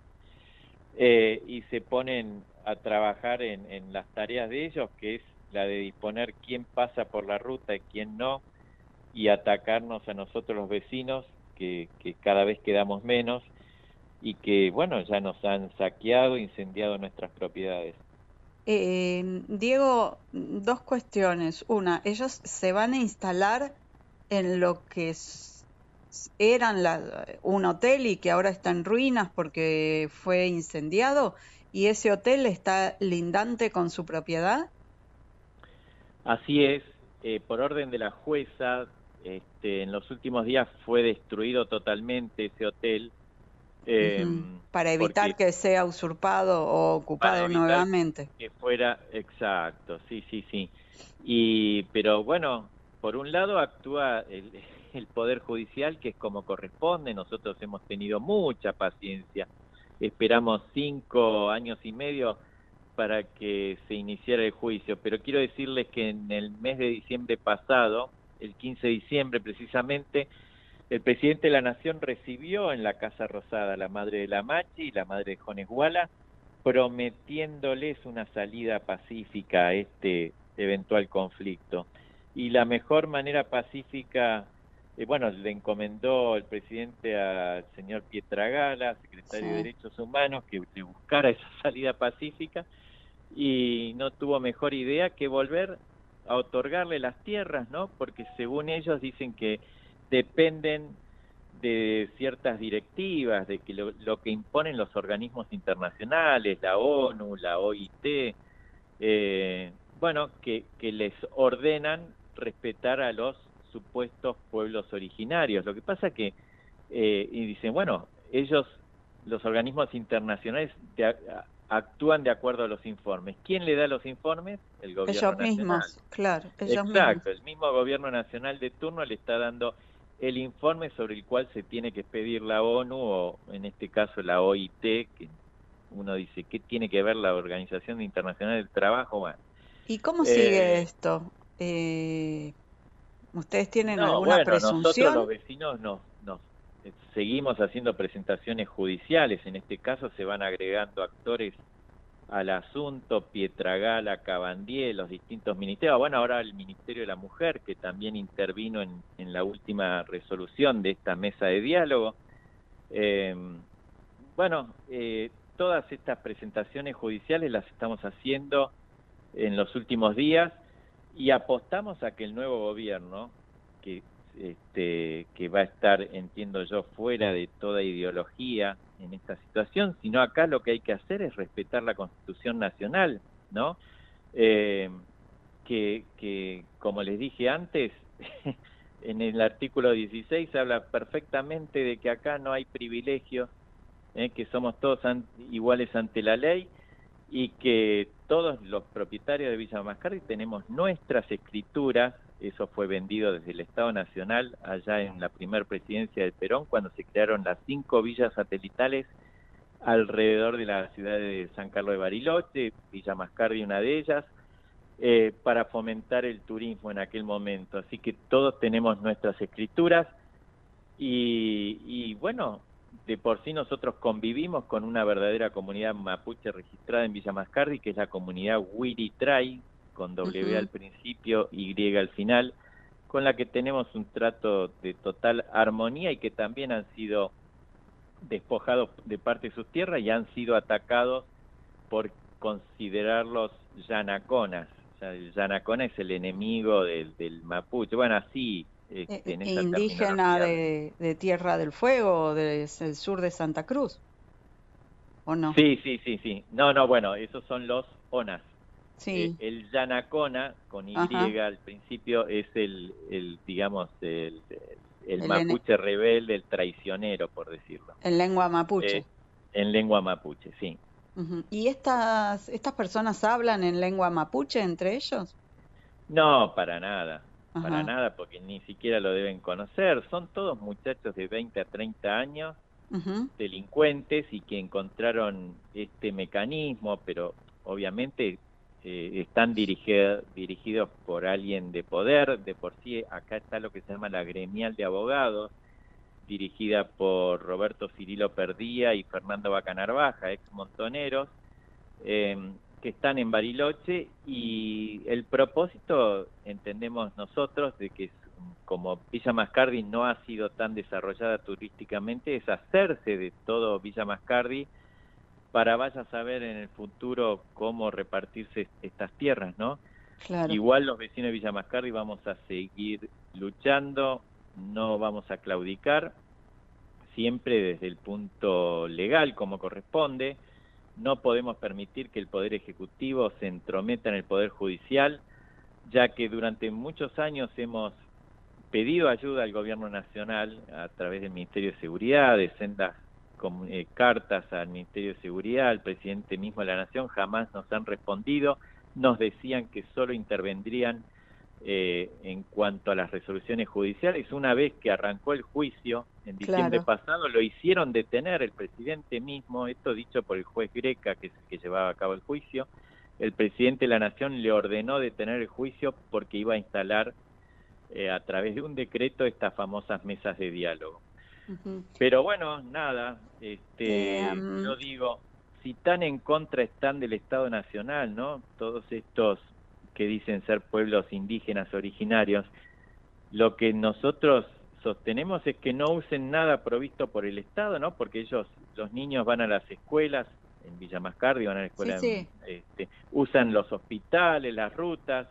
eh, 0.97 1.41
y 1.47 1.63
se 1.63 1.81
ponen 1.81 2.43
a 2.65 2.75
trabajar 2.75 3.41
en, 3.41 3.69
en 3.71 3.91
las 3.91 4.07
tareas 4.13 4.49
de 4.49 4.65
ellos, 4.65 4.89
que 4.97 5.15
es 5.15 5.21
la 5.51 5.65
de 5.65 5.79
disponer 5.79 6.35
quién 6.45 6.65
pasa 6.73 7.05
por 7.05 7.25
la 7.25 7.37
ruta 7.37 7.75
y 7.75 7.79
quién 7.81 8.17
no, 8.17 8.43
y 9.13 9.27
atacarnos 9.27 10.07
a 10.07 10.13
nosotros 10.13 10.57
los 10.57 10.69
vecinos, 10.69 11.25
que, 11.55 11.89
cada 12.21 12.43
vez 12.43 12.59
quedamos 12.61 13.03
menos 13.03 13.43
y 14.21 14.35
que, 14.35 14.71
bueno, 14.71 15.01
ya 15.03 15.19
nos 15.19 15.43
han 15.45 15.75
saqueado, 15.77 16.37
incendiado 16.37 16.97
nuestras 16.97 17.31
propiedades. 17.31 17.95
Eh, 18.65 19.43
Diego, 19.47 20.17
dos 20.31 20.81
cuestiones. 20.81 21.65
Una, 21.67 22.01
ellos 22.05 22.41
se 22.43 22.71
van 22.71 22.93
a 22.93 22.97
instalar 22.97 23.75
en 24.29 24.59
lo 24.59 24.83
que 24.85 25.13
eran 26.37 26.77
un 27.41 27.65
hotel 27.65 28.05
y 28.05 28.17
que 28.17 28.31
ahora 28.31 28.49
está 28.49 28.69
en 28.69 28.85
ruinas 28.85 29.31
porque 29.33 30.07
fue 30.09 30.47
incendiado 30.47 31.35
y 31.71 31.87
ese 31.87 32.11
hotel 32.11 32.45
está 32.45 32.95
lindante 32.99 33.71
con 33.71 33.89
su 33.89 34.05
propiedad. 34.05 34.69
Así 36.23 36.63
es, 36.63 36.83
eh, 37.23 37.41
por 37.45 37.59
orden 37.61 37.89
de 37.89 37.97
la 37.97 38.11
jueza 38.11 38.85
este, 39.23 39.83
en 39.83 39.91
los 39.91 40.09
últimos 40.11 40.45
días 40.45 40.69
fue 40.85 41.01
destruido 41.01 41.65
totalmente 41.65 42.45
ese 42.45 42.67
hotel. 42.67 43.11
Em, 43.85 44.59
para 44.71 44.93
evitar 44.93 45.35
que 45.35 45.51
sea 45.51 45.85
usurpado 45.85 46.65
o 46.65 46.95
ocupado 46.95 47.47
nuevamente. 47.47 48.29
Que 48.37 48.49
fuera, 48.49 48.99
exacto, 49.11 49.99
sí, 50.07 50.23
sí, 50.29 50.45
sí. 50.49 50.69
Y, 51.23 51.83
pero 51.93 52.23
bueno, 52.23 52.69
por 53.01 53.15
un 53.15 53.31
lado 53.31 53.59
actúa 53.59 54.21
el, 54.29 54.51
el 54.93 55.07
Poder 55.07 55.39
Judicial, 55.39 55.99
que 55.99 56.09
es 56.09 56.15
como 56.15 56.43
corresponde, 56.43 57.13
nosotros 57.13 57.57
hemos 57.61 57.85
tenido 57.85 58.19
mucha 58.19 58.73
paciencia, 58.73 59.47
esperamos 59.99 60.61
cinco 60.73 61.49
años 61.49 61.79
y 61.83 61.91
medio 61.91 62.39
para 62.95 63.23
que 63.23 63.77
se 63.87 63.95
iniciara 63.95 64.43
el 64.43 64.51
juicio, 64.51 64.97
pero 64.97 65.21
quiero 65.21 65.39
decirles 65.39 65.87
que 65.91 66.09
en 66.09 66.31
el 66.31 66.51
mes 66.51 66.77
de 66.77 66.89
diciembre 66.89 67.37
pasado, 67.37 68.13
el 68.39 68.55
15 68.55 68.87
de 68.87 68.93
diciembre 68.93 69.41
precisamente, 69.41 70.29
el 70.93 71.01
presidente 71.01 71.47
de 71.47 71.53
la 71.53 71.61
Nación 71.61 71.99
recibió 72.01 72.71
en 72.71 72.83
la 72.83 72.99
Casa 72.99 73.25
Rosada 73.25 73.73
a 73.73 73.77
la 73.77 73.87
madre 73.87 74.19
de 74.19 74.27
la 74.27 74.43
Machi 74.43 74.83
y 74.83 74.91
la 74.91 75.05
madre 75.05 75.31
de 75.31 75.37
Jones 75.37 75.67
Guala, 75.67 76.07
prometiéndoles 76.61 77.97
una 78.05 78.27
salida 78.27 78.77
pacífica 78.77 79.69
a 79.69 79.73
este 79.73 80.33
eventual 80.55 81.09
conflicto. 81.09 81.87
Y 82.35 82.51
la 82.51 82.65
mejor 82.65 83.07
manera 83.07 83.45
pacífica, 83.45 84.45
eh, 84.95 85.05
bueno, 85.05 85.31
le 85.31 85.49
encomendó 85.49 86.35
el 86.35 86.43
presidente 86.43 87.19
al 87.19 87.65
señor 87.75 88.03
Pietragala, 88.03 88.93
secretario 89.01 89.47
de 89.47 89.55
Derechos 89.55 89.97
Humanos, 89.97 90.43
que 90.43 90.61
le 90.75 90.83
buscara 90.83 91.31
esa 91.31 91.49
salida 91.63 91.93
pacífica 91.93 92.65
y 93.35 93.93
no 93.95 94.11
tuvo 94.11 94.39
mejor 94.39 94.75
idea 94.75 95.09
que 95.09 95.27
volver 95.27 95.79
a 96.27 96.35
otorgarle 96.35 96.99
las 96.99 97.15
tierras, 97.23 97.67
¿no? 97.71 97.89
Porque 97.97 98.27
según 98.37 98.69
ellos 98.69 99.01
dicen 99.01 99.33
que 99.33 99.59
dependen 100.13 100.95
de 101.59 102.07
ciertas 102.17 102.59
directivas, 102.59 103.47
de 103.47 103.57
que 103.57 103.73
lo, 103.73 104.17
que 104.21 104.29
imponen 104.29 104.77
los 104.77 104.95
organismos 104.95 105.47
internacionales, 105.49 106.59
la 106.61 106.77
ONU, 106.77 107.35
la 107.35 107.57
OIT, 107.57 108.35
eh, 108.99 109.71
bueno, 109.99 110.29
que, 110.43 110.65
que 110.77 110.91
les 110.91 111.13
ordenan 111.31 112.01
respetar 112.35 113.01
a 113.01 113.11
los 113.11 113.35
supuestos 113.71 114.37
pueblos 114.51 114.85
originarios. 114.93 115.65
Lo 115.65 115.73
que 115.73 115.81
pasa 115.81 116.11
que, 116.11 116.35
eh, 116.91 117.29
y 117.31 117.47
dicen, 117.47 117.73
bueno, 117.73 118.07
ellos, 118.31 118.67
los 119.25 119.43
organismos 119.45 119.95
internacionales, 119.95 120.69
actúan 121.69 122.23
de 122.23 122.29
acuerdo 122.29 122.65
a 122.65 122.67
los 122.67 122.85
informes. 122.85 123.35
¿Quién 123.43 123.65
le 123.65 123.75
da 123.75 123.87
los 123.87 124.05
informes? 124.05 124.59
El 124.83 124.93
gobierno 124.93 125.31
ellos 125.31 125.37
mismos, 125.39 125.99
claro. 126.09 126.51
Ellos 126.59 126.87
Exacto, 126.87 127.31
el 127.31 127.41
mismo 127.41 127.71
gobierno 127.71 128.11
nacional 128.11 128.59
de 128.59 128.69
turno 128.69 129.03
le 129.03 129.15
está 129.15 129.39
dando 129.39 129.73
el 130.19 130.37
informe 130.37 130.89
sobre 130.91 131.15
el 131.15 131.25
cual 131.25 131.49
se 131.53 131.63
tiene 131.63 131.91
que 131.91 132.03
pedir 132.03 132.41
la 132.41 132.63
ONU 132.63 132.95
o 132.95 133.39
en 133.51 133.65
este 133.65 133.89
caso 133.89 134.21
la 134.21 134.41
OIT, 134.41 134.81
que 134.81 135.27
uno 135.91 136.15
dice, 136.15 136.43
¿qué 136.43 136.59
tiene 136.59 136.89
que 136.89 137.03
ver 137.03 137.15
la 137.15 137.33
Organización 137.35 138.01
Internacional 138.01 138.55
del 138.55 138.69
Trabajo? 138.69 139.19
Bueno, 139.19 139.37
¿Y 139.87 139.99
cómo 139.99 140.25
sigue 140.25 140.79
eh, 140.79 140.81
esto? 140.81 141.31
Eh, 141.59 142.53
¿Ustedes 143.33 143.69
tienen 143.69 143.99
alguna 143.99 144.35
bueno, 144.35 144.45
presunción? 144.45 144.81
Nosotros 144.81 145.15
los 145.15 145.27
vecinos 145.27 145.79
nos, 145.79 145.99
nos 146.23 146.39
seguimos 147.13 147.57
haciendo 147.59 147.95
presentaciones 147.95 148.67
judiciales, 148.67 149.41
en 149.45 149.55
este 149.55 149.77
caso 149.77 150.09
se 150.15 150.25
van 150.25 150.41
agregando 150.41 151.03
actores 151.03 151.53
al 152.33 152.49
asunto, 152.49 153.21
Pietragala, 153.21 154.23
Cabandier, 154.23 154.95
los 154.95 155.07
distintos 155.07 155.55
ministerios, 155.55 155.99
bueno, 155.99 156.17
ahora 156.17 156.41
el 156.41 156.55
Ministerio 156.55 157.03
de 157.03 157.07
la 157.07 157.15
Mujer, 157.15 157.59
que 157.59 157.75
también 157.75 158.15
intervino 158.15 158.81
en, 158.81 159.03
la 159.31 159.43
última 159.43 160.01
resolución 160.01 160.81
de 160.81 160.89
esta 160.91 161.15
mesa 161.15 161.45
de 161.45 161.61
diálogo. 161.61 162.15
Eh, 162.89 163.35
bueno, 164.35 164.73
eh, 164.89 165.29
todas 165.57 165.89
estas 165.91 166.17
presentaciones 166.19 166.95
judiciales 166.95 167.51
las 167.51 167.67
estamos 167.67 168.03
haciendo 168.03 168.71
en 169.35 169.55
los 169.55 169.75
últimos 169.75 170.15
días 170.15 170.51
y 171.15 171.29
apostamos 171.29 172.01
a 172.01 172.15
que 172.15 172.23
el 172.23 172.33
nuevo 172.33 172.61
gobierno, 172.61 173.29
que 173.83 174.01
este, 174.39 175.27
que 175.35 175.49
va 175.49 175.59
a 175.59 175.63
estar, 175.63 176.01
entiendo 176.01 176.63
yo, 176.63 176.81
fuera 176.81 177.31
de 177.31 177.47
toda 177.59 177.83
ideología 177.83 178.75
en 178.99 179.13
esta 179.13 179.35
situación, 179.47 179.97
sino 180.01 180.21
acá 180.21 180.47
lo 180.47 180.61
que 180.61 180.71
hay 180.71 180.79
que 180.79 180.93
hacer 180.93 181.21
es 181.21 181.35
respetar 181.35 181.83
la 181.83 181.95
Constitución 181.95 182.59
Nacional, 182.59 183.21
¿no? 183.51 183.77
Eh, 184.33 184.89
que, 185.65 186.05
que, 186.17 186.65
como 186.79 187.03
les 187.03 187.19
dije 187.19 187.49
antes, 187.49 187.91
en 189.03 189.21
el 189.21 189.41
artículo 189.41 189.91
16 189.91 190.55
habla 190.55 190.85
perfectamente 190.85 191.79
de 191.79 191.97
que 191.97 192.09
acá 192.09 192.37
no 192.37 192.53
hay 192.53 192.65
privilegios, 192.65 193.49
¿eh? 194.15 194.29
que 194.29 194.45
somos 194.47 194.79
todos 194.79 194.99
iguales 195.51 195.93
ante 195.95 196.21
la 196.21 196.37
ley 196.37 196.67
y 197.29 197.49
que 197.49 198.09
todos 198.27 198.61
los 198.61 198.83
propietarios 198.83 199.51
de 199.51 199.57
Villa 199.57 199.83
Mascardi 199.83 200.19
tenemos 200.21 200.69
nuestras 200.69 201.29
escrituras, 201.31 202.13
eso 202.43 202.67
fue 202.67 202.87
vendido 202.87 203.31
desde 203.31 203.51
el 203.51 203.61
Estado 203.61 203.91
Nacional 203.91 204.57
allá 204.63 205.01
en 205.01 205.19
la 205.19 205.29
primera 205.29 205.65
presidencia 205.65 206.23
del 206.23 206.33
Perón, 206.33 206.65
cuando 206.65 206.89
se 206.91 207.03
crearon 207.03 207.43
las 207.43 207.57
cinco 207.65 208.01
villas 208.01 208.33
satelitales 208.33 209.07
alrededor 209.81 210.57
de 210.57 210.65
la 210.65 210.87
ciudad 210.89 211.17
de 211.17 211.49
San 211.55 211.69
Carlos 211.69 211.93
de 211.93 211.97
Bariloche, 211.97 212.73
Villa 212.91 213.15
Mascardi 213.15 213.63
una 213.63 213.79
de 213.79 213.97
ellas, 213.97 214.25
eh, 214.99 215.33
para 215.43 215.65
fomentar 215.65 216.25
el 216.25 216.41
turismo 216.41 216.91
en 216.91 216.99
aquel 216.99 217.23
momento. 217.23 217.77
Así 217.77 217.97
que 217.97 218.13
todos 218.29 218.59
tenemos 218.59 219.01
nuestras 219.01 219.39
escrituras 219.41 220.07
y, 220.97 222.13
bueno, 222.15 222.61
de 223.07 223.17
por 223.17 223.43
sí 223.43 223.51
nosotros 223.51 223.95
convivimos 223.95 224.65
con 224.65 224.83
una 224.83 225.03
verdadera 225.03 225.49
comunidad 225.49 225.93
mapuche 225.93 226.51
registrada 226.51 227.03
en 227.03 227.13
Villa 227.13 227.33
Mascardi, 227.33 227.79
que 227.79 227.89
es 227.89 227.97
la 227.97 228.07
comunidad 228.07 228.61
Trai, 229.17 229.59
con 229.93 230.15
W 230.15 230.57
al 230.57 230.67
principio, 230.67 231.49
Y 231.51 231.95
al 231.95 232.09
final, 232.09 232.53
con 233.07 233.23
la 233.23 233.35
que 233.35 233.45
tenemos 233.45 233.93
un 233.95 234.05
trato 234.05 234.69
de 234.81 234.93
total 234.93 235.45
armonía 235.53 236.11
y 236.11 236.17
que 236.17 236.31
también 236.31 236.71
han 236.71 236.85
sido 236.95 237.31
despojados 238.21 238.89
de 239.05 239.17
parte 239.17 239.49
de 239.49 239.55
sus 239.55 239.67
tierras 239.67 240.01
y 240.01 240.09
han 240.09 240.27
sido 240.33 240.55
atacados 240.55 241.25
por 241.89 242.11
considerarlos 242.39 243.51
yanaconas. 243.87 244.67
O 244.95 244.99
sea, 244.99 245.13
el 245.13 245.33
yanacona 245.33 245.85
es 245.85 245.97
el 245.99 246.11
enemigo 246.11 246.83
del, 246.83 247.15
del 247.17 247.43
mapuche. 247.43 247.95
Bueno, 247.95 248.15
así 248.15 248.65
este, 248.93 249.33
eh, 249.33 249.61
indígena 249.61 250.37
de, 250.39 251.17
Tierra 251.19 251.57
del 251.57 251.71
Fuego, 251.71 252.35
del 252.35 252.67
sur 252.67 253.21
de 253.21 253.31
Santa 253.31 253.65
Cruz, 253.65 253.99
¿o 255.25 255.35
no? 255.35 255.53
Sí, 255.55 255.79
sí, 255.83 255.99
sí, 256.03 256.19
sí. 256.21 256.43
No, 256.51 256.73
no, 256.73 256.87
bueno, 256.87 257.15
esos 257.15 257.43
son 257.45 257.65
los 257.65 257.85
ONAS. 258.11 258.41
Sí. 258.97 259.35
Eh, 259.39 259.47
el 259.47 259.71
Yanacona, 259.71 260.53
con 260.67 260.87
Y 260.87 260.95
al 260.95 261.57
principio, 261.57 262.27
es 262.27 262.47
el, 262.55 262.93
el 263.09 263.39
digamos, 263.45 263.89
el, 264.01 264.41
el, 265.07 265.27
mapuche 265.27 265.77
rebelde, 265.77 266.35
el 266.35 266.43
traicionero, 266.43 267.27
por 267.27 267.49
decirlo. 267.49 267.93
En 268.03 268.17
lengua 268.17 268.49
mapuche. 268.49 268.97
Eh, 268.97 269.05
en 269.53 269.71
lengua 269.71 270.01
mapuche, 270.01 270.51
sí. 270.59 270.77
¿Y 271.51 271.67
estas, 271.67 272.49
estas 272.49 272.73
personas 272.73 273.23
hablan 273.23 273.63
en 273.63 273.79
lengua 273.79 274.09
mapuche 274.09 274.61
entre 274.61 274.95
ellos? 274.95 275.35
No, 276.09 276.53
para 276.55 276.79
nada 276.79 277.21
para 277.61 277.83
nada, 277.83 278.15
porque 278.15 278.39
ni 278.39 278.59
siquiera 278.61 278.99
lo 278.99 279.11
deben 279.11 279.39
conocer. 279.39 280.03
Son 280.09 280.27
todos 280.27 280.59
muchachos 280.59 281.15
de 281.15 281.27
20 281.27 281.61
a 281.61 281.65
30 281.65 282.17
años, 282.17 282.55
delincuentes 283.37 284.25
y 284.31 284.41
que 284.41 284.59
encontraron 284.59 285.55
este 285.73 286.11
mecanismo, 286.11 286.97
pero 286.97 287.33
obviamente 287.63 288.37
eh, 288.83 289.21
están 289.21 289.53
dirigidos 289.55 290.89
por 291.05 291.25
alguien 291.25 291.71
de 291.71 291.83
poder. 291.83 292.39
De 292.39 292.55
por 292.55 292.73
sí, 292.83 293.03
acá 293.09 293.37
está 293.37 293.59
lo 293.59 293.71
que 293.71 293.81
se 293.81 293.93
llama 293.93 294.09
la 294.09 294.23
gremial 294.23 294.75
de 294.75 294.83
abogados, 294.83 295.51
dirigida 296.27 296.85
por 296.85 297.41
Roberto 297.41 297.89
Cirilo 297.89 298.29
Perdía 298.29 298.93
y 298.93 299.03
Fernando 299.03 299.51
Bacanarbaja, 299.51 300.31
ex 300.31 300.41
montoneros. 300.51 301.29
Eh, 302.05 302.37
que 302.83 302.89
están 302.89 303.17
en 303.17 303.31
Bariloche 303.31 304.09
y 304.27 305.03
el 305.05 305.23
propósito, 305.23 306.27
entendemos 306.43 307.15
nosotros, 307.15 307.77
de 307.77 307.89
que 307.89 308.09
como 308.65 308.99
Villa 309.09 309.31
Mascardi 309.31 309.83
no 309.83 310.05
ha 310.05 310.15
sido 310.25 310.49
tan 310.49 310.75
desarrollada 310.75 311.37
turísticamente, 311.37 312.35
es 312.35 312.49
hacerse 312.49 313.17
de 313.17 313.31
todo 313.45 313.79
Villa 313.79 314.03
Mascardi 314.03 314.67
para 315.53 315.77
vaya 315.77 316.01
a 316.01 316.05
saber 316.05 316.41
en 316.41 316.57
el 316.57 316.67
futuro 316.67 317.43
cómo 317.53 317.91
repartirse 317.91 318.67
estas 318.81 319.11
tierras, 319.13 319.53
¿no? 319.59 319.77
Igual 320.49 320.87
los 320.87 320.97
vecinos 320.97 321.27
de 321.27 321.33
Villa 321.33 321.51
Mascardi 321.51 321.91
vamos 321.91 322.25
a 322.25 322.33
seguir 322.47 323.07
luchando, 323.35 324.23
no 324.57 324.97
vamos 324.97 325.29
a 325.29 325.37
claudicar, 325.37 326.13
siempre 327.13 327.61
desde 327.61 327.85
el 327.85 327.97
punto 327.97 328.87
legal 328.87 329.35
como 329.35 329.59
corresponde, 329.59 330.37
no 330.97 331.17
podemos 331.17 331.55
permitir 331.57 332.09
que 332.09 332.17
el 332.17 332.25
Poder 332.25 332.55
Ejecutivo 332.55 333.31
se 333.39 333.45
entrometa 333.45 334.09
en 334.09 334.15
el 334.15 334.23
Poder 334.23 334.49
Judicial, 334.49 335.21
ya 335.91 336.09
que 336.09 336.29
durante 336.29 336.71
muchos 336.71 337.19
años 337.19 337.51
hemos 337.57 337.93
pedido 338.71 339.07
ayuda 339.07 339.43
al 339.43 339.51
Gobierno 339.51 339.87
Nacional 339.87 340.57
a 340.75 340.87
través 340.87 341.21
del 341.21 341.29
Ministerio 341.29 341.73
de 341.73 341.79
Seguridad, 341.79 342.37
de 342.37 342.49
sendas 342.57 342.95
eh, 343.67 343.87
cartas 343.93 344.51
al 344.51 344.67
Ministerio 344.67 345.13
de 345.13 345.21
Seguridad, 345.21 345.69
al 345.69 345.81
presidente 345.81 346.37
mismo 346.37 346.61
de 346.61 346.67
la 346.67 346.77
Nación, 346.77 347.07
jamás 347.07 347.53
nos 347.53 347.71
han 347.71 347.85
respondido, 347.85 348.57
nos 348.95 349.17
decían 349.19 349.67
que 349.67 349.83
solo 349.95 350.13
intervendrían 350.13 351.03
eh, 351.65 352.11
en 352.23 352.43
cuanto 352.43 352.91
a 352.91 352.95
las 352.95 353.11
resoluciones 353.11 353.69
judiciales. 353.69 354.31
Una 354.31 354.53
vez 354.53 354.73
que 354.81 354.91
arrancó 354.91 355.33
el 355.33 355.41
juicio, 355.41 356.05
en 356.25 356.37
diciembre 356.37 356.81
pasado, 356.81 357.27
lo 357.29 357.41
hicieron 357.41 357.93
detener 357.93 358.41
el 358.43 358.51
presidente 358.51 359.19
mismo, 359.21 359.67
esto 359.67 359.93
dicho 359.93 360.23
por 360.23 360.37
el 360.37 360.43
juez 360.43 360.71
Greca, 360.73 361.15
que 361.15 361.27
es 361.27 361.33
el 361.33 361.47
que 361.49 361.57
llevaba 361.57 361.89
a 361.89 361.93
cabo 361.93 362.13
el 362.13 362.21
juicio, 362.21 362.67
el 363.19 363.31
presidente 363.31 363.85
de 363.85 363.89
la 363.89 363.99
Nación 363.99 364.41
le 364.41 364.51
ordenó 364.51 364.99
detener 364.99 365.41
el 365.41 365.47
juicio 365.47 365.93
porque 366.09 366.37
iba 366.37 366.55
a 366.55 366.57
instalar 366.57 367.13
eh, 367.91 368.09
a 368.09 368.19
través 368.21 368.55
de 368.55 368.61
un 368.61 368.75
decreto 368.75 369.25
estas 369.25 369.53
famosas 369.53 370.03
mesas 370.03 370.37
de 370.37 370.51
diálogo. 370.51 371.01
Pero 371.97 372.23
bueno, 372.23 372.61
nada, 372.61 373.19
este, 373.41 374.19
em. 374.19 374.63
yo 374.63 374.75
digo, 374.75 375.19
si 375.61 375.73
tan 375.73 376.03
en 376.03 376.19
contra 376.19 376.63
están 376.63 376.99
del 376.99 377.13
Estado 377.13 377.49
Nacional, 377.49 378.15
¿no? 378.15 378.41
Todos 378.57 378.83
estos 378.91 379.39
que 379.93 380.05
dicen 380.05 380.45
ser 380.45 380.61
pueblos 380.61 381.05
indígenas 381.11 381.73
originarios, 381.73 382.45
lo 383.31 383.55
que 383.55 383.73
nosotros 383.73 384.45
sostenemos 384.81 385.45
es 385.47 385.55
que 385.57 385.73
no 385.73 385.91
usen 385.91 386.29
nada 386.29 386.63
provisto 386.63 387.07
por 387.07 387.25
el 387.25 387.37
Estado, 387.37 387.79
¿no? 387.79 387.95
Porque 387.95 388.19
ellos, 388.19 388.47
los 388.75 388.91
niños 388.91 389.25
van 389.25 389.41
a 389.41 389.47
las 389.47 389.69
escuelas, 389.71 390.27
en 390.65 390.77
Villa 390.79 390.99
Mascardi 390.99 391.45
van 391.45 391.57
a 391.57 391.61
la 391.61 391.65
escuela, 391.67 391.95
este, 391.95 392.89
usan 393.11 393.53
los 393.53 393.71
hospitales, 393.71 394.53
las 394.53 394.75
rutas, 394.75 395.27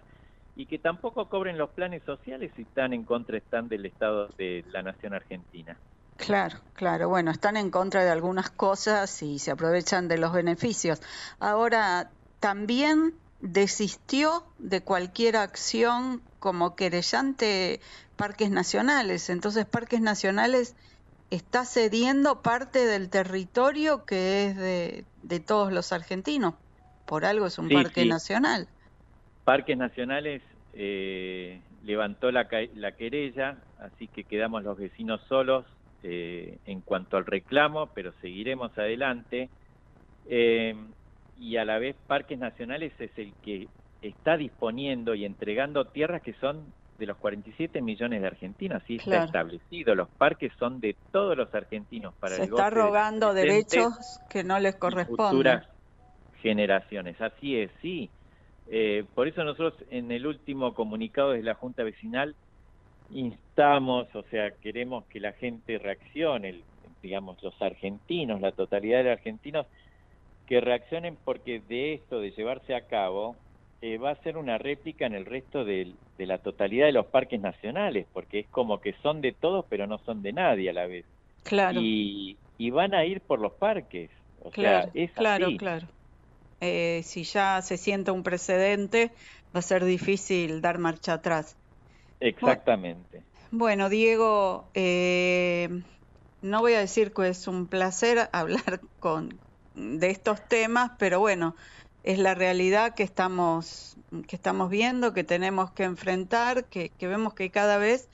y 0.57 0.67
que 0.67 0.79
tampoco 0.79 1.29
cobren 1.29 1.57
los 1.57 1.71
planes 1.71 2.03
sociales 2.03 2.53
si 2.57 2.63
están 2.63 2.93
en 2.93 3.05
contra 3.05 3.39
están 3.39 3.69
del 3.69 3.87
Estado 3.87 4.29
de 4.37 4.65
la 4.71 4.83
Nación 4.83 5.15
Argentina. 5.15 5.77
Claro, 6.17 6.59
claro. 6.75 7.09
Bueno, 7.09 7.31
están 7.31 7.57
en 7.57 7.71
contra 7.71 8.05
de 8.05 8.11
algunas 8.11 8.51
cosas 8.51 9.23
y 9.23 9.39
se 9.39 9.51
aprovechan 9.51 10.09
de 10.09 10.19
los 10.19 10.33
beneficios. 10.33 11.01
Ahora, 11.41 12.11
también 12.41 13.15
desistió 13.41 14.45
de 14.59 14.83
cualquier 14.83 15.37
acción 15.37 16.23
como 16.39 16.77
querellante 16.77 17.81
Parques 18.17 18.51
Nacionales. 18.51 19.31
Entonces 19.31 19.67
Parques 19.67 20.01
Nacionales 20.01 20.77
está 21.31 21.65
cediendo 21.65 22.43
parte 22.43 22.87
del 22.87 23.11
territorio 23.11 24.05
que 24.05 24.47
es 24.47 24.57
de, 24.57 25.41
todos 25.41 25.73
los 25.73 25.93
argentinos. 25.93 26.55
Por 27.07 27.25
algo 27.25 27.47
es 27.47 27.59
un 27.59 27.69
parque 27.69 28.05
nacional. 28.07 28.69
Parques 29.45 29.77
Nacionales 29.77 30.43
eh, 30.75 31.61
levantó 31.85 32.31
la, 32.31 32.49
la, 32.75 32.93
querella, 32.93 33.59
así 33.81 34.07
que 34.07 34.25
quedamos 34.25 34.63
los 34.63 34.79
vecinos 34.79 35.21
solos 35.29 35.65
eh, 36.03 36.59
en 36.67 36.81
cuanto 36.81 37.17
al 37.17 37.27
reclamo, 37.27 37.89
pero 37.95 38.13
seguiremos 38.21 38.77
adelante. 38.79 39.49
Eh, 40.29 40.75
y 41.39 41.57
a 41.57 41.65
la 41.65 41.79
vez 41.79 41.97
Parques 42.07 42.39
Nacionales 42.39 42.93
es 42.99 43.11
el 43.17 43.33
que 43.43 43.69
está 44.01 44.37
disponiendo 44.37 45.15
y 45.15 45.25
entregando 45.25 45.85
tierras 45.87 46.23
que 46.23 46.35
son 46.35 46.73
de 46.99 47.07
los 47.07 47.17
47 47.17 47.83
millones 47.83 48.21
de 48.21 48.27
argentinos, 48.29 48.83
así 48.83 48.97
está 48.97 49.25
establecido. 49.25 49.95
Los 49.95 50.09
parques 50.09 50.53
son 50.59 50.81
de 50.81 50.95
todos 51.11 51.37
los 51.37 51.53
argentinos 51.55 52.15
para 52.15 52.37
Se 52.37 52.45
está 52.45 52.71
rogando 52.71 53.35
derechos 53.35 54.21
que 54.29 54.45
no 54.45 54.59
les 54.61 54.77
corresponden. 54.77 55.31
Futuras 55.31 55.67
generaciones, 56.43 57.21
así 57.21 57.57
es, 57.57 57.71
sí. 57.81 58.11
Eh, 58.69 59.05
por 59.15 59.27
eso 59.27 59.43
nosotros 59.43 59.75
en 59.91 60.13
el 60.13 60.27
último 60.27 60.75
comunicado 60.75 61.33
de 61.33 61.43
la 61.43 61.55
Junta 61.55 61.83
Vecinal 61.83 62.37
instamos, 63.13 64.15
o 64.15 64.23
sea, 64.25 64.53
queremos 64.53 65.05
que 65.07 65.21
la 65.21 65.33
gente 65.33 65.79
reaccione, 65.79 66.61
digamos, 67.03 67.43
los 67.43 67.61
argentinos, 67.61 68.41
la 68.41 68.53
totalidad 68.53 68.99
de 68.99 69.05
los 69.05 69.19
argentinos, 69.19 69.67
que 70.47 70.61
reaccionen 70.61 71.17
porque 71.25 71.61
de 71.69 71.95
esto, 71.95 72.21
de 72.21 72.33
llevarse 72.33 72.75
a 72.75 72.87
cabo, 72.87 73.37
eh, 73.81 73.99
va 73.99 74.11
a 74.11 74.23
ser 74.23 74.37
una 74.37 74.59
réplica 74.59 75.07
en 75.07 75.15
el 75.15 75.27
resto 75.27 75.65
de, 75.65 75.93
la 76.19 76.39
totalidad 76.39 76.87
de 76.87 76.93
los 76.93 77.07
parques 77.07 77.41
nacionales, 77.41 78.07
porque 78.13 78.41
es 78.41 78.47
como 78.47 78.81
que 78.81 78.95
son 79.03 79.21
de 79.21 79.33
todos, 79.33 79.65
pero 79.69 79.87
no 79.87 79.99
son 79.99 80.23
de 80.23 80.33
nadie 80.33 80.71
a 80.71 80.73
la 80.73 80.87
vez. 80.87 81.05
Claro. 81.43 81.81
Y, 81.83 82.37
van 82.71 82.95
a 82.95 83.05
ir 83.05 83.21
por 83.21 83.41
los 83.41 83.53
parques. 83.55 84.09
O 84.41 84.51
claro, 84.51 84.93
sea, 84.93 85.03
es 85.03 85.11
claro, 85.11 85.49
claro. 85.59 85.89
Eh, 86.61 87.01
si 87.03 87.25
ya 87.25 87.61
se 87.61 87.77
sienta 87.77 88.13
un 88.13 88.23
precedente, 88.23 89.11
va 89.55 89.59
a 89.59 89.63
ser 89.63 89.85
difícil 89.85 90.61
dar 90.61 90.79
marcha 90.79 91.15
atrás. 91.15 91.57
Exactamente. 92.23 93.23
Bueno, 93.51 93.89
Diego, 93.89 94.69
eh, 94.75 95.69
no 96.41 96.61
voy 96.61 96.75
a 96.75 96.81
decir 96.81 97.13
que 97.13 97.29
es 97.29 97.47
un 97.47 97.67
placer 97.67 98.29
hablar 98.33 98.81
con, 99.01 99.39
de 99.75 100.11
estos 100.11 100.47
temas, 100.49 100.93
pero 100.99 101.21
bueno, 101.21 101.55
es 102.05 102.19
la 102.19 102.35
realidad 102.35 102.95
que 102.95 103.03
estamos, 103.03 103.97
que 104.27 104.37
estamos 104.37 104.71
viendo, 104.71 105.13
que 105.13 105.25
tenemos 105.25 105.71
que 105.73 105.85
enfrentar, 105.85 106.65
que, 106.65 106.91
que 106.91 107.07
vemos 107.07 107.35
que 107.35 107.51
cada 107.51 107.79
vez 107.79 108.09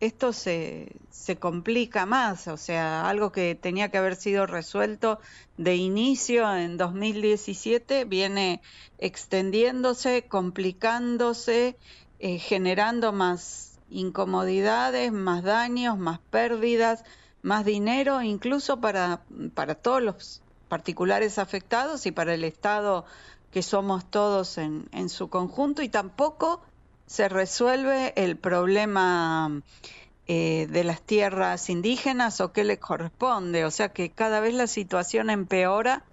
esto 0.00 0.32
se, 0.32 0.92
se 1.10 1.36
complica 1.36 2.06
más, 2.06 2.46
o 2.46 2.56
sea, 2.56 3.08
algo 3.08 3.32
que 3.32 3.54
tenía 3.54 3.90
que 3.90 3.98
haber 3.98 4.14
sido 4.14 4.46
resuelto 4.46 5.18
de 5.56 5.74
inicio 5.74 6.54
en 6.56 6.76
2017 6.76 8.04
viene 8.04 8.60
extendiéndose, 8.98 10.26
complicándose, 10.28 11.76
eh, 12.18 12.38
generando 12.38 13.12
más 13.12 13.78
incomodidades, 13.90 15.12
más 15.12 15.42
daños, 15.42 15.98
más 15.98 16.18
pérdidas, 16.30 17.04
más 17.42 17.64
dinero, 17.64 18.22
incluso 18.22 18.80
para, 18.80 19.22
para 19.54 19.74
todos 19.74 20.02
los 20.02 20.42
particulares 20.68 21.38
afectados 21.38 22.04
y 22.06 22.12
para 22.12 22.34
el 22.34 22.44
Estado 22.44 23.04
que 23.50 23.62
somos 23.62 24.10
todos 24.10 24.58
en, 24.58 24.88
en 24.92 25.08
su 25.08 25.28
conjunto 25.28 25.82
y 25.82 25.88
tampoco 25.88 26.60
se 27.06 27.28
resuelve 27.28 28.12
el 28.16 28.36
problema 28.36 29.62
eh, 30.26 30.66
de 30.68 30.84
las 30.84 31.00
tierras 31.00 31.70
indígenas 31.70 32.42
o 32.42 32.52
qué 32.52 32.62
le 32.62 32.78
corresponde. 32.78 33.64
O 33.64 33.70
sea 33.70 33.88
que 33.88 34.10
cada 34.10 34.40
vez 34.40 34.52
la 34.52 34.66
situación 34.66 35.30
empeora 35.30 36.04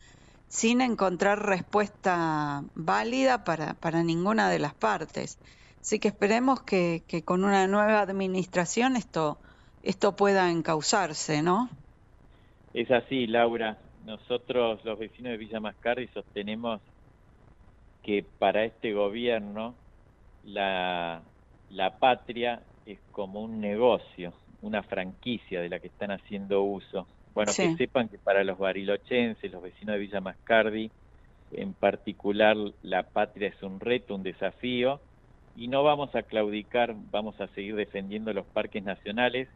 sin 0.47 0.80
encontrar 0.80 1.45
respuesta 1.45 2.64
válida 2.76 3.43
para, 3.43 3.74
para 3.74 4.03
ninguna 4.03 4.49
de 4.49 4.60
las 4.60 4.74
partes. 4.74 5.38
Así 5.86 5.99
que 5.99 6.07
esperemos 6.07 6.63
que, 6.63 7.03
que 7.07 7.23
con 7.23 7.43
una 7.43 7.67
nueva 7.67 8.01
administración 8.01 8.95
esto, 8.95 9.38
esto 9.83 10.15
pueda 10.15 10.49
encauzarse, 10.49 11.43
¿no? 11.43 11.69
Es 12.73 12.89
así, 12.89 13.27
Laura. 13.27 13.77
Nosotros, 14.03 14.83
los 14.83 14.97
vecinos 14.97 15.33
de 15.33 15.38
Villa 15.38 15.59
Mascardi, 15.59 16.07
sostenemos 16.07 16.81
que 18.01 18.25
para 18.39 18.65
este 18.65 18.93
gobierno 18.93 19.75
la, 20.43 21.21
la 21.69 21.99
patria 21.99 22.63
es 22.88 22.97
como 23.11 23.41
un 23.43 23.61
negocio, 23.61 24.33
una 24.63 24.81
franquicia 24.81 25.61
de 25.61 25.69
la 25.69 25.77
que 25.77 25.89
están 25.89 26.09
haciendo 26.09 26.63
uso. 26.63 27.05
Bueno, 27.36 27.51
que 27.55 27.75
sepan 27.75 28.09
que 28.09 28.17
para 28.17 28.43
los 28.43 28.57
barilochenses, 28.57 29.51
los 29.51 29.61
vecinos 29.61 29.93
de 29.93 29.99
Villa 29.99 30.19
Mascardi, 30.19 30.89
en 31.51 31.73
particular 31.75 32.57
la 32.81 33.03
patria 33.03 33.49
es 33.49 33.61
un 33.61 33.79
reto, 33.79 34.15
un 34.15 34.23
desafío, 34.23 34.99
y 35.56 35.68
no 35.68 35.84
vamos 35.84 36.14
a 36.16 36.24
claudicar, 36.24 36.95
vamos 37.12 37.39
a 37.39 37.47
seguir 37.49 37.76
defendiendo 37.76 38.34
los 38.34 38.45
parques 38.47 38.84
nacionales, 38.84 39.47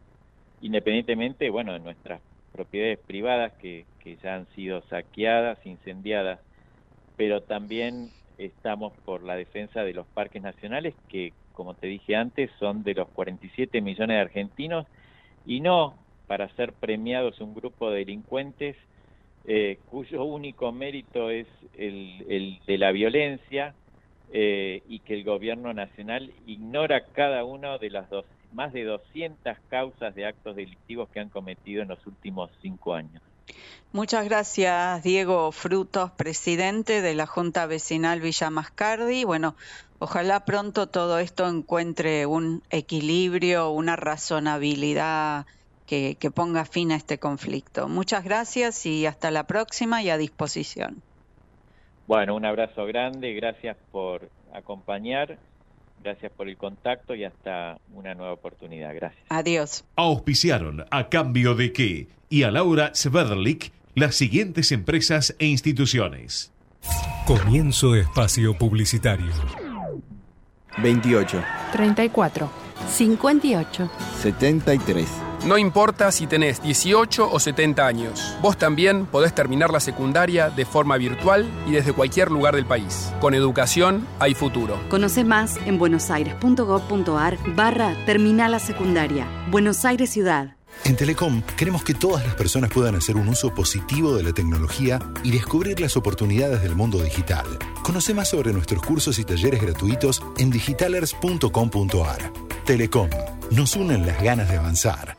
independientemente, 0.62 1.50
bueno, 1.50 1.74
de 1.74 1.80
nuestras 1.80 2.22
propiedades 2.52 3.00
privadas 3.00 3.54
que, 3.62 3.86
que 4.00 4.18
ya 4.18 4.36
han 4.36 4.48
sido 4.56 4.82
saqueadas, 4.90 5.60
incendiadas, 5.66 6.40
pero 7.16 7.42
también 7.44 8.10
estamos 8.38 8.94
por 9.06 9.24
la 9.24 9.36
defensa 9.36 9.84
de 9.84 9.94
los 9.94 10.08
parques 10.08 10.42
nacionales 10.42 10.96
que, 11.10 11.34
como 11.54 11.76
te 11.76 11.88
dije 11.88 12.16
antes, 12.16 12.50
son 12.60 12.84
de 12.84 12.94
los 12.94 13.10
47 13.10 13.82
millones 13.82 14.16
de 14.16 14.22
argentinos 14.22 14.86
y 15.46 15.60
no 15.60 15.96
para 16.28 16.48
ser 16.56 16.74
premiados 16.74 17.42
un 17.42 17.54
grupo 17.54 17.90
de 17.90 18.00
delincuentes 18.00 18.78
eh, 19.46 19.80
cuyo 19.86 20.24
único 20.26 20.72
mérito 20.72 21.30
es 21.30 21.48
el, 21.74 22.60
de 22.66 22.78
la 22.78 22.92
violencia 22.92 23.76
eh, 24.32 24.84
y 24.88 25.00
que 25.00 25.16
el 25.16 25.24
gobierno 25.24 25.74
nacional 25.74 26.32
ignora 26.46 27.04
cada 27.04 27.44
uno 27.44 27.80
de 27.80 27.90
las 27.90 28.10
dos, 28.10 28.26
más 28.54 28.72
de 28.74 28.84
200 28.84 29.58
causas 29.70 30.14
de 30.14 30.26
actos 30.26 30.56
delictivos 30.56 31.10
que 31.10 31.20
han 31.20 31.30
cometido 31.30 31.82
en 31.82 31.88
los 31.88 32.06
últimos 32.06 32.52
cinco 32.62 32.94
años. 32.94 33.24
Muchas 33.92 34.26
gracias, 34.26 35.02
Diego 35.02 35.52
Frutos, 35.52 36.12
presidente 36.12 37.02
de 37.02 37.16
la 37.16 37.26
Junta 37.26 37.66
Vecinal 37.66 38.22
Villa 38.22 38.52
Mascardi. 38.52 39.24
Bueno, 39.24 39.56
ojalá 39.98 40.46
pronto 40.46 40.88
todo 40.88 41.18
esto 41.18 41.48
encuentre 41.48 42.28
un 42.28 42.62
equilibrio, 42.70 43.72
una 43.72 43.96
razonabilidad 43.96 45.48
que 45.88 46.32
ponga 46.32 46.66
fin 46.66 46.92
a 46.92 46.96
este 46.96 47.18
conflicto. 47.18 47.88
Muchas 47.90 48.24
gracias 48.24 48.86
y 48.86 49.08
hasta 49.08 49.32
la 49.32 49.48
próxima 49.48 50.04
y 50.04 50.12
a 50.12 50.18
disposición. 50.18 51.02
Bueno, 52.10 52.36
un 52.36 52.44
abrazo 52.44 52.88
grande, 52.88 53.36
gracias 53.36 53.78
por 53.92 54.32
acompañar, 54.52 55.38
gracias 56.04 56.32
por 56.32 56.50
el 56.50 56.58
contacto 56.58 57.14
y 57.14 57.24
hasta 57.24 57.78
una 57.94 58.16
nueva 58.16 58.34
oportunidad. 58.34 58.96
Gracias. 58.96 59.24
Adiós. 59.30 59.86
Auspiciaron 59.96 60.86
a 60.90 61.10
cambio 61.10 61.54
de 61.54 61.72
qué 61.72 62.08
y 62.28 62.42
a 62.42 62.50
Laura 62.50 62.96
Sverdlik 62.96 63.72
las 63.94 64.16
siguientes 64.16 64.72
empresas 64.72 65.36
e 65.38 65.46
instituciones. 65.46 66.52
Comienzo 67.28 67.94
espacio 67.94 68.58
publicitario. 68.58 69.32
28. 70.82 71.44
34. 71.74 72.50
58. 72.88 73.92
73. 74.18 75.29
No 75.46 75.58
importa 75.58 76.12
si 76.12 76.28
tenés 76.28 76.62
18 76.62 77.32
o 77.32 77.40
70 77.40 77.88
años, 77.88 78.36
vos 78.42 78.58
también 78.58 79.06
podés 79.06 79.34
terminar 79.34 79.72
la 79.72 79.80
secundaria 79.80 80.50
de 80.50 80.66
forma 80.66 80.98
virtual 80.98 81.50
y 81.66 81.72
desde 81.72 81.94
cualquier 81.94 82.30
lugar 82.30 82.56
del 82.56 82.66
país. 82.66 83.12
Con 83.22 83.34
educación 83.34 84.06
hay 84.20 84.34
futuro. 84.34 84.78
Conoce 84.90 85.24
más 85.24 85.58
en 85.66 85.80
buenosaires.gov.ar 85.80 87.38
barra 87.56 87.96
Terminal 88.06 88.52
la 88.52 88.60
Secundaria. 88.60 89.28
Buenos 89.50 89.86
Aires 89.86 90.10
Ciudad. 90.10 90.56
En 90.84 90.96
Telecom 90.96 91.42
queremos 91.58 91.84
que 91.84 91.94
todas 91.94 92.26
las 92.26 92.36
personas 92.36 92.70
puedan 92.70 92.96
hacer 92.96 93.16
un 93.16 93.28
uso 93.28 93.54
positivo 93.54 94.16
de 94.16 94.24
la 94.24 94.34
tecnología 94.34 95.00
y 95.24 95.32
descubrir 95.32 95.80
las 95.80 95.98
oportunidades 95.98 96.62
del 96.62 96.76
mundo 96.76 97.02
digital. 97.02 97.46
Conoce 97.84 98.14
más 98.14 98.30
sobre 98.30 98.54
nuestros 98.54 98.82
cursos 98.84 99.20
y 99.20 99.24
talleres 99.24 99.62
gratuitos 99.62 100.22
en 100.38 100.50
digitalers.com.ar. 100.52 102.34
Telecom, 102.66 103.10
nos 103.52 103.76
unen 103.76 104.06
las 104.06 104.22
ganas 104.22 104.50
de 104.50 104.58
avanzar. 104.58 105.19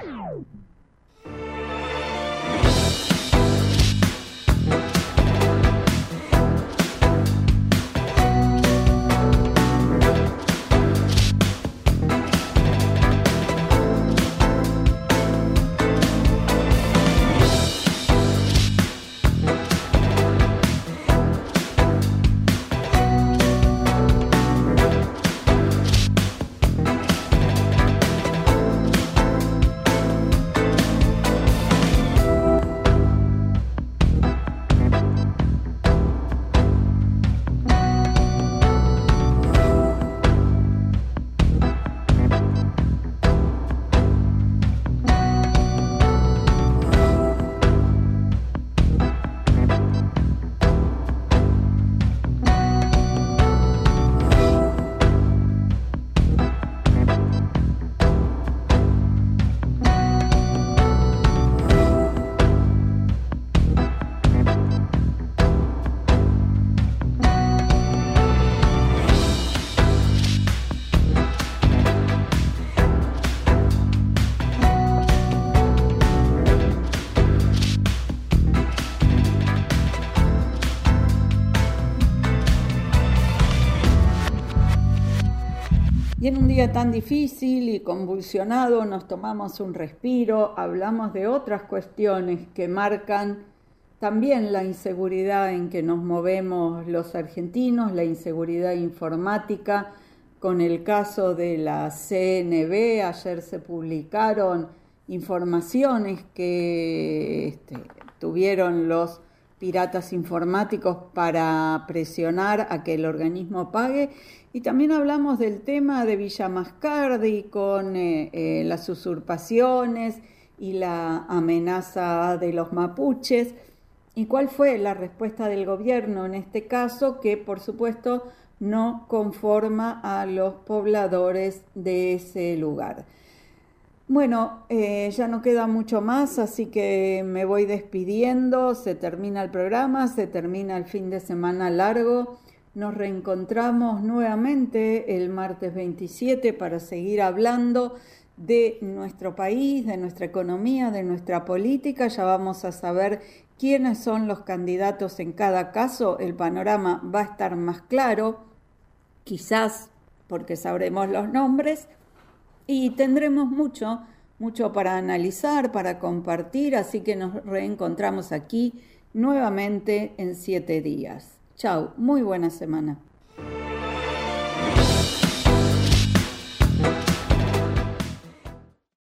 Día 86.21 86.71
tan 86.71 86.91
difícil 86.91 87.69
y 87.69 87.79
convulsionado 87.79 88.85
nos 88.85 89.07
tomamos 89.07 89.59
un 89.59 89.73
respiro, 89.73 90.53
hablamos 90.55 91.13
de 91.13 91.25
otras 91.25 91.63
cuestiones 91.63 92.47
que 92.53 92.67
marcan 92.67 93.45
también 93.97 94.53
la 94.53 94.63
inseguridad 94.63 95.51
en 95.51 95.69
que 95.69 95.81
nos 95.81 95.97
movemos 95.97 96.85
los 96.85 97.15
argentinos, 97.15 97.91
la 97.93 98.03
inseguridad 98.03 98.73
informática, 98.73 99.93
con 100.37 100.61
el 100.61 100.83
caso 100.83 101.33
de 101.33 101.57
la 101.57 101.89
CNB, 101.89 103.03
ayer 103.03 103.41
se 103.41 103.57
publicaron 103.57 104.67
informaciones 105.07 106.23
que 106.35 107.47
este, 107.47 107.77
tuvieron 108.19 108.87
los 108.87 109.21
piratas 109.61 110.11
informáticos 110.11 110.97
para 111.13 111.85
presionar 111.87 112.65
a 112.71 112.83
que 112.83 112.95
el 112.95 113.05
organismo 113.05 113.71
pague. 113.71 114.09
Y 114.53 114.61
también 114.61 114.91
hablamos 114.91 115.37
del 115.37 115.61
tema 115.61 116.03
de 116.03 116.15
Villa 116.15 116.49
Mascardi 116.49 117.43
con 117.43 117.95
eh, 117.95 118.31
eh, 118.33 118.63
las 118.65 118.89
usurpaciones 118.89 120.17
y 120.57 120.73
la 120.73 121.25
amenaza 121.29 122.39
de 122.39 122.53
los 122.53 122.73
mapuches. 122.73 123.53
¿Y 124.15 124.25
cuál 124.25 124.49
fue 124.49 124.79
la 124.79 124.95
respuesta 124.95 125.47
del 125.47 125.67
gobierno 125.67 126.25
en 126.25 126.33
este 126.33 126.65
caso? 126.65 127.19
Que 127.19 127.37
por 127.37 127.59
supuesto 127.59 128.29
no 128.59 129.05
conforma 129.07 130.01
a 130.03 130.25
los 130.25 130.55
pobladores 130.55 131.61
de 131.75 132.15
ese 132.15 132.57
lugar. 132.57 133.05
Bueno, 134.11 134.65
eh, 134.67 135.09
ya 135.11 135.29
no 135.29 135.41
queda 135.41 135.67
mucho 135.67 136.01
más, 136.01 136.37
así 136.37 136.65
que 136.65 137.23
me 137.25 137.45
voy 137.45 137.65
despidiendo. 137.65 138.75
Se 138.75 138.93
termina 138.93 139.41
el 139.41 139.51
programa, 139.51 140.09
se 140.09 140.27
termina 140.27 140.75
el 140.75 140.83
fin 140.83 141.09
de 141.09 141.21
semana 141.21 141.69
largo. 141.69 142.37
Nos 142.73 142.93
reencontramos 142.93 144.03
nuevamente 144.03 145.15
el 145.15 145.29
martes 145.29 145.73
27 145.73 146.51
para 146.51 146.81
seguir 146.81 147.21
hablando 147.21 147.95
de 148.35 148.79
nuestro 148.81 149.33
país, 149.33 149.85
de 149.85 149.95
nuestra 149.95 150.25
economía, 150.25 150.91
de 150.91 151.03
nuestra 151.03 151.45
política. 151.45 152.09
Ya 152.09 152.25
vamos 152.25 152.65
a 152.65 152.73
saber 152.73 153.21
quiénes 153.57 153.99
son 153.99 154.27
los 154.27 154.41
candidatos 154.41 155.21
en 155.21 155.31
cada 155.31 155.71
caso. 155.71 156.19
El 156.19 156.35
panorama 156.35 157.01
va 157.15 157.21
a 157.21 157.31
estar 157.31 157.55
más 157.55 157.81
claro, 157.83 158.41
quizás 159.23 159.89
porque 160.27 160.57
sabremos 160.57 161.07
los 161.07 161.29
nombres 161.29 161.87
y 162.71 162.89
tendremos 162.91 163.49
mucho, 163.49 163.99
mucho 164.39 164.71
para 164.71 164.95
analizar, 164.95 165.73
para 165.73 165.99
compartir, 165.99 166.77
así 166.77 167.01
que 167.01 167.17
nos 167.17 167.43
reencontramos 167.43 168.31
aquí 168.31 168.81
nuevamente 169.13 170.13
en 170.17 170.35
siete 170.35 170.81
días. 170.81 171.37
Chao, 171.57 171.93
muy 171.97 172.21
buena 172.21 172.49
semana. 172.49 172.97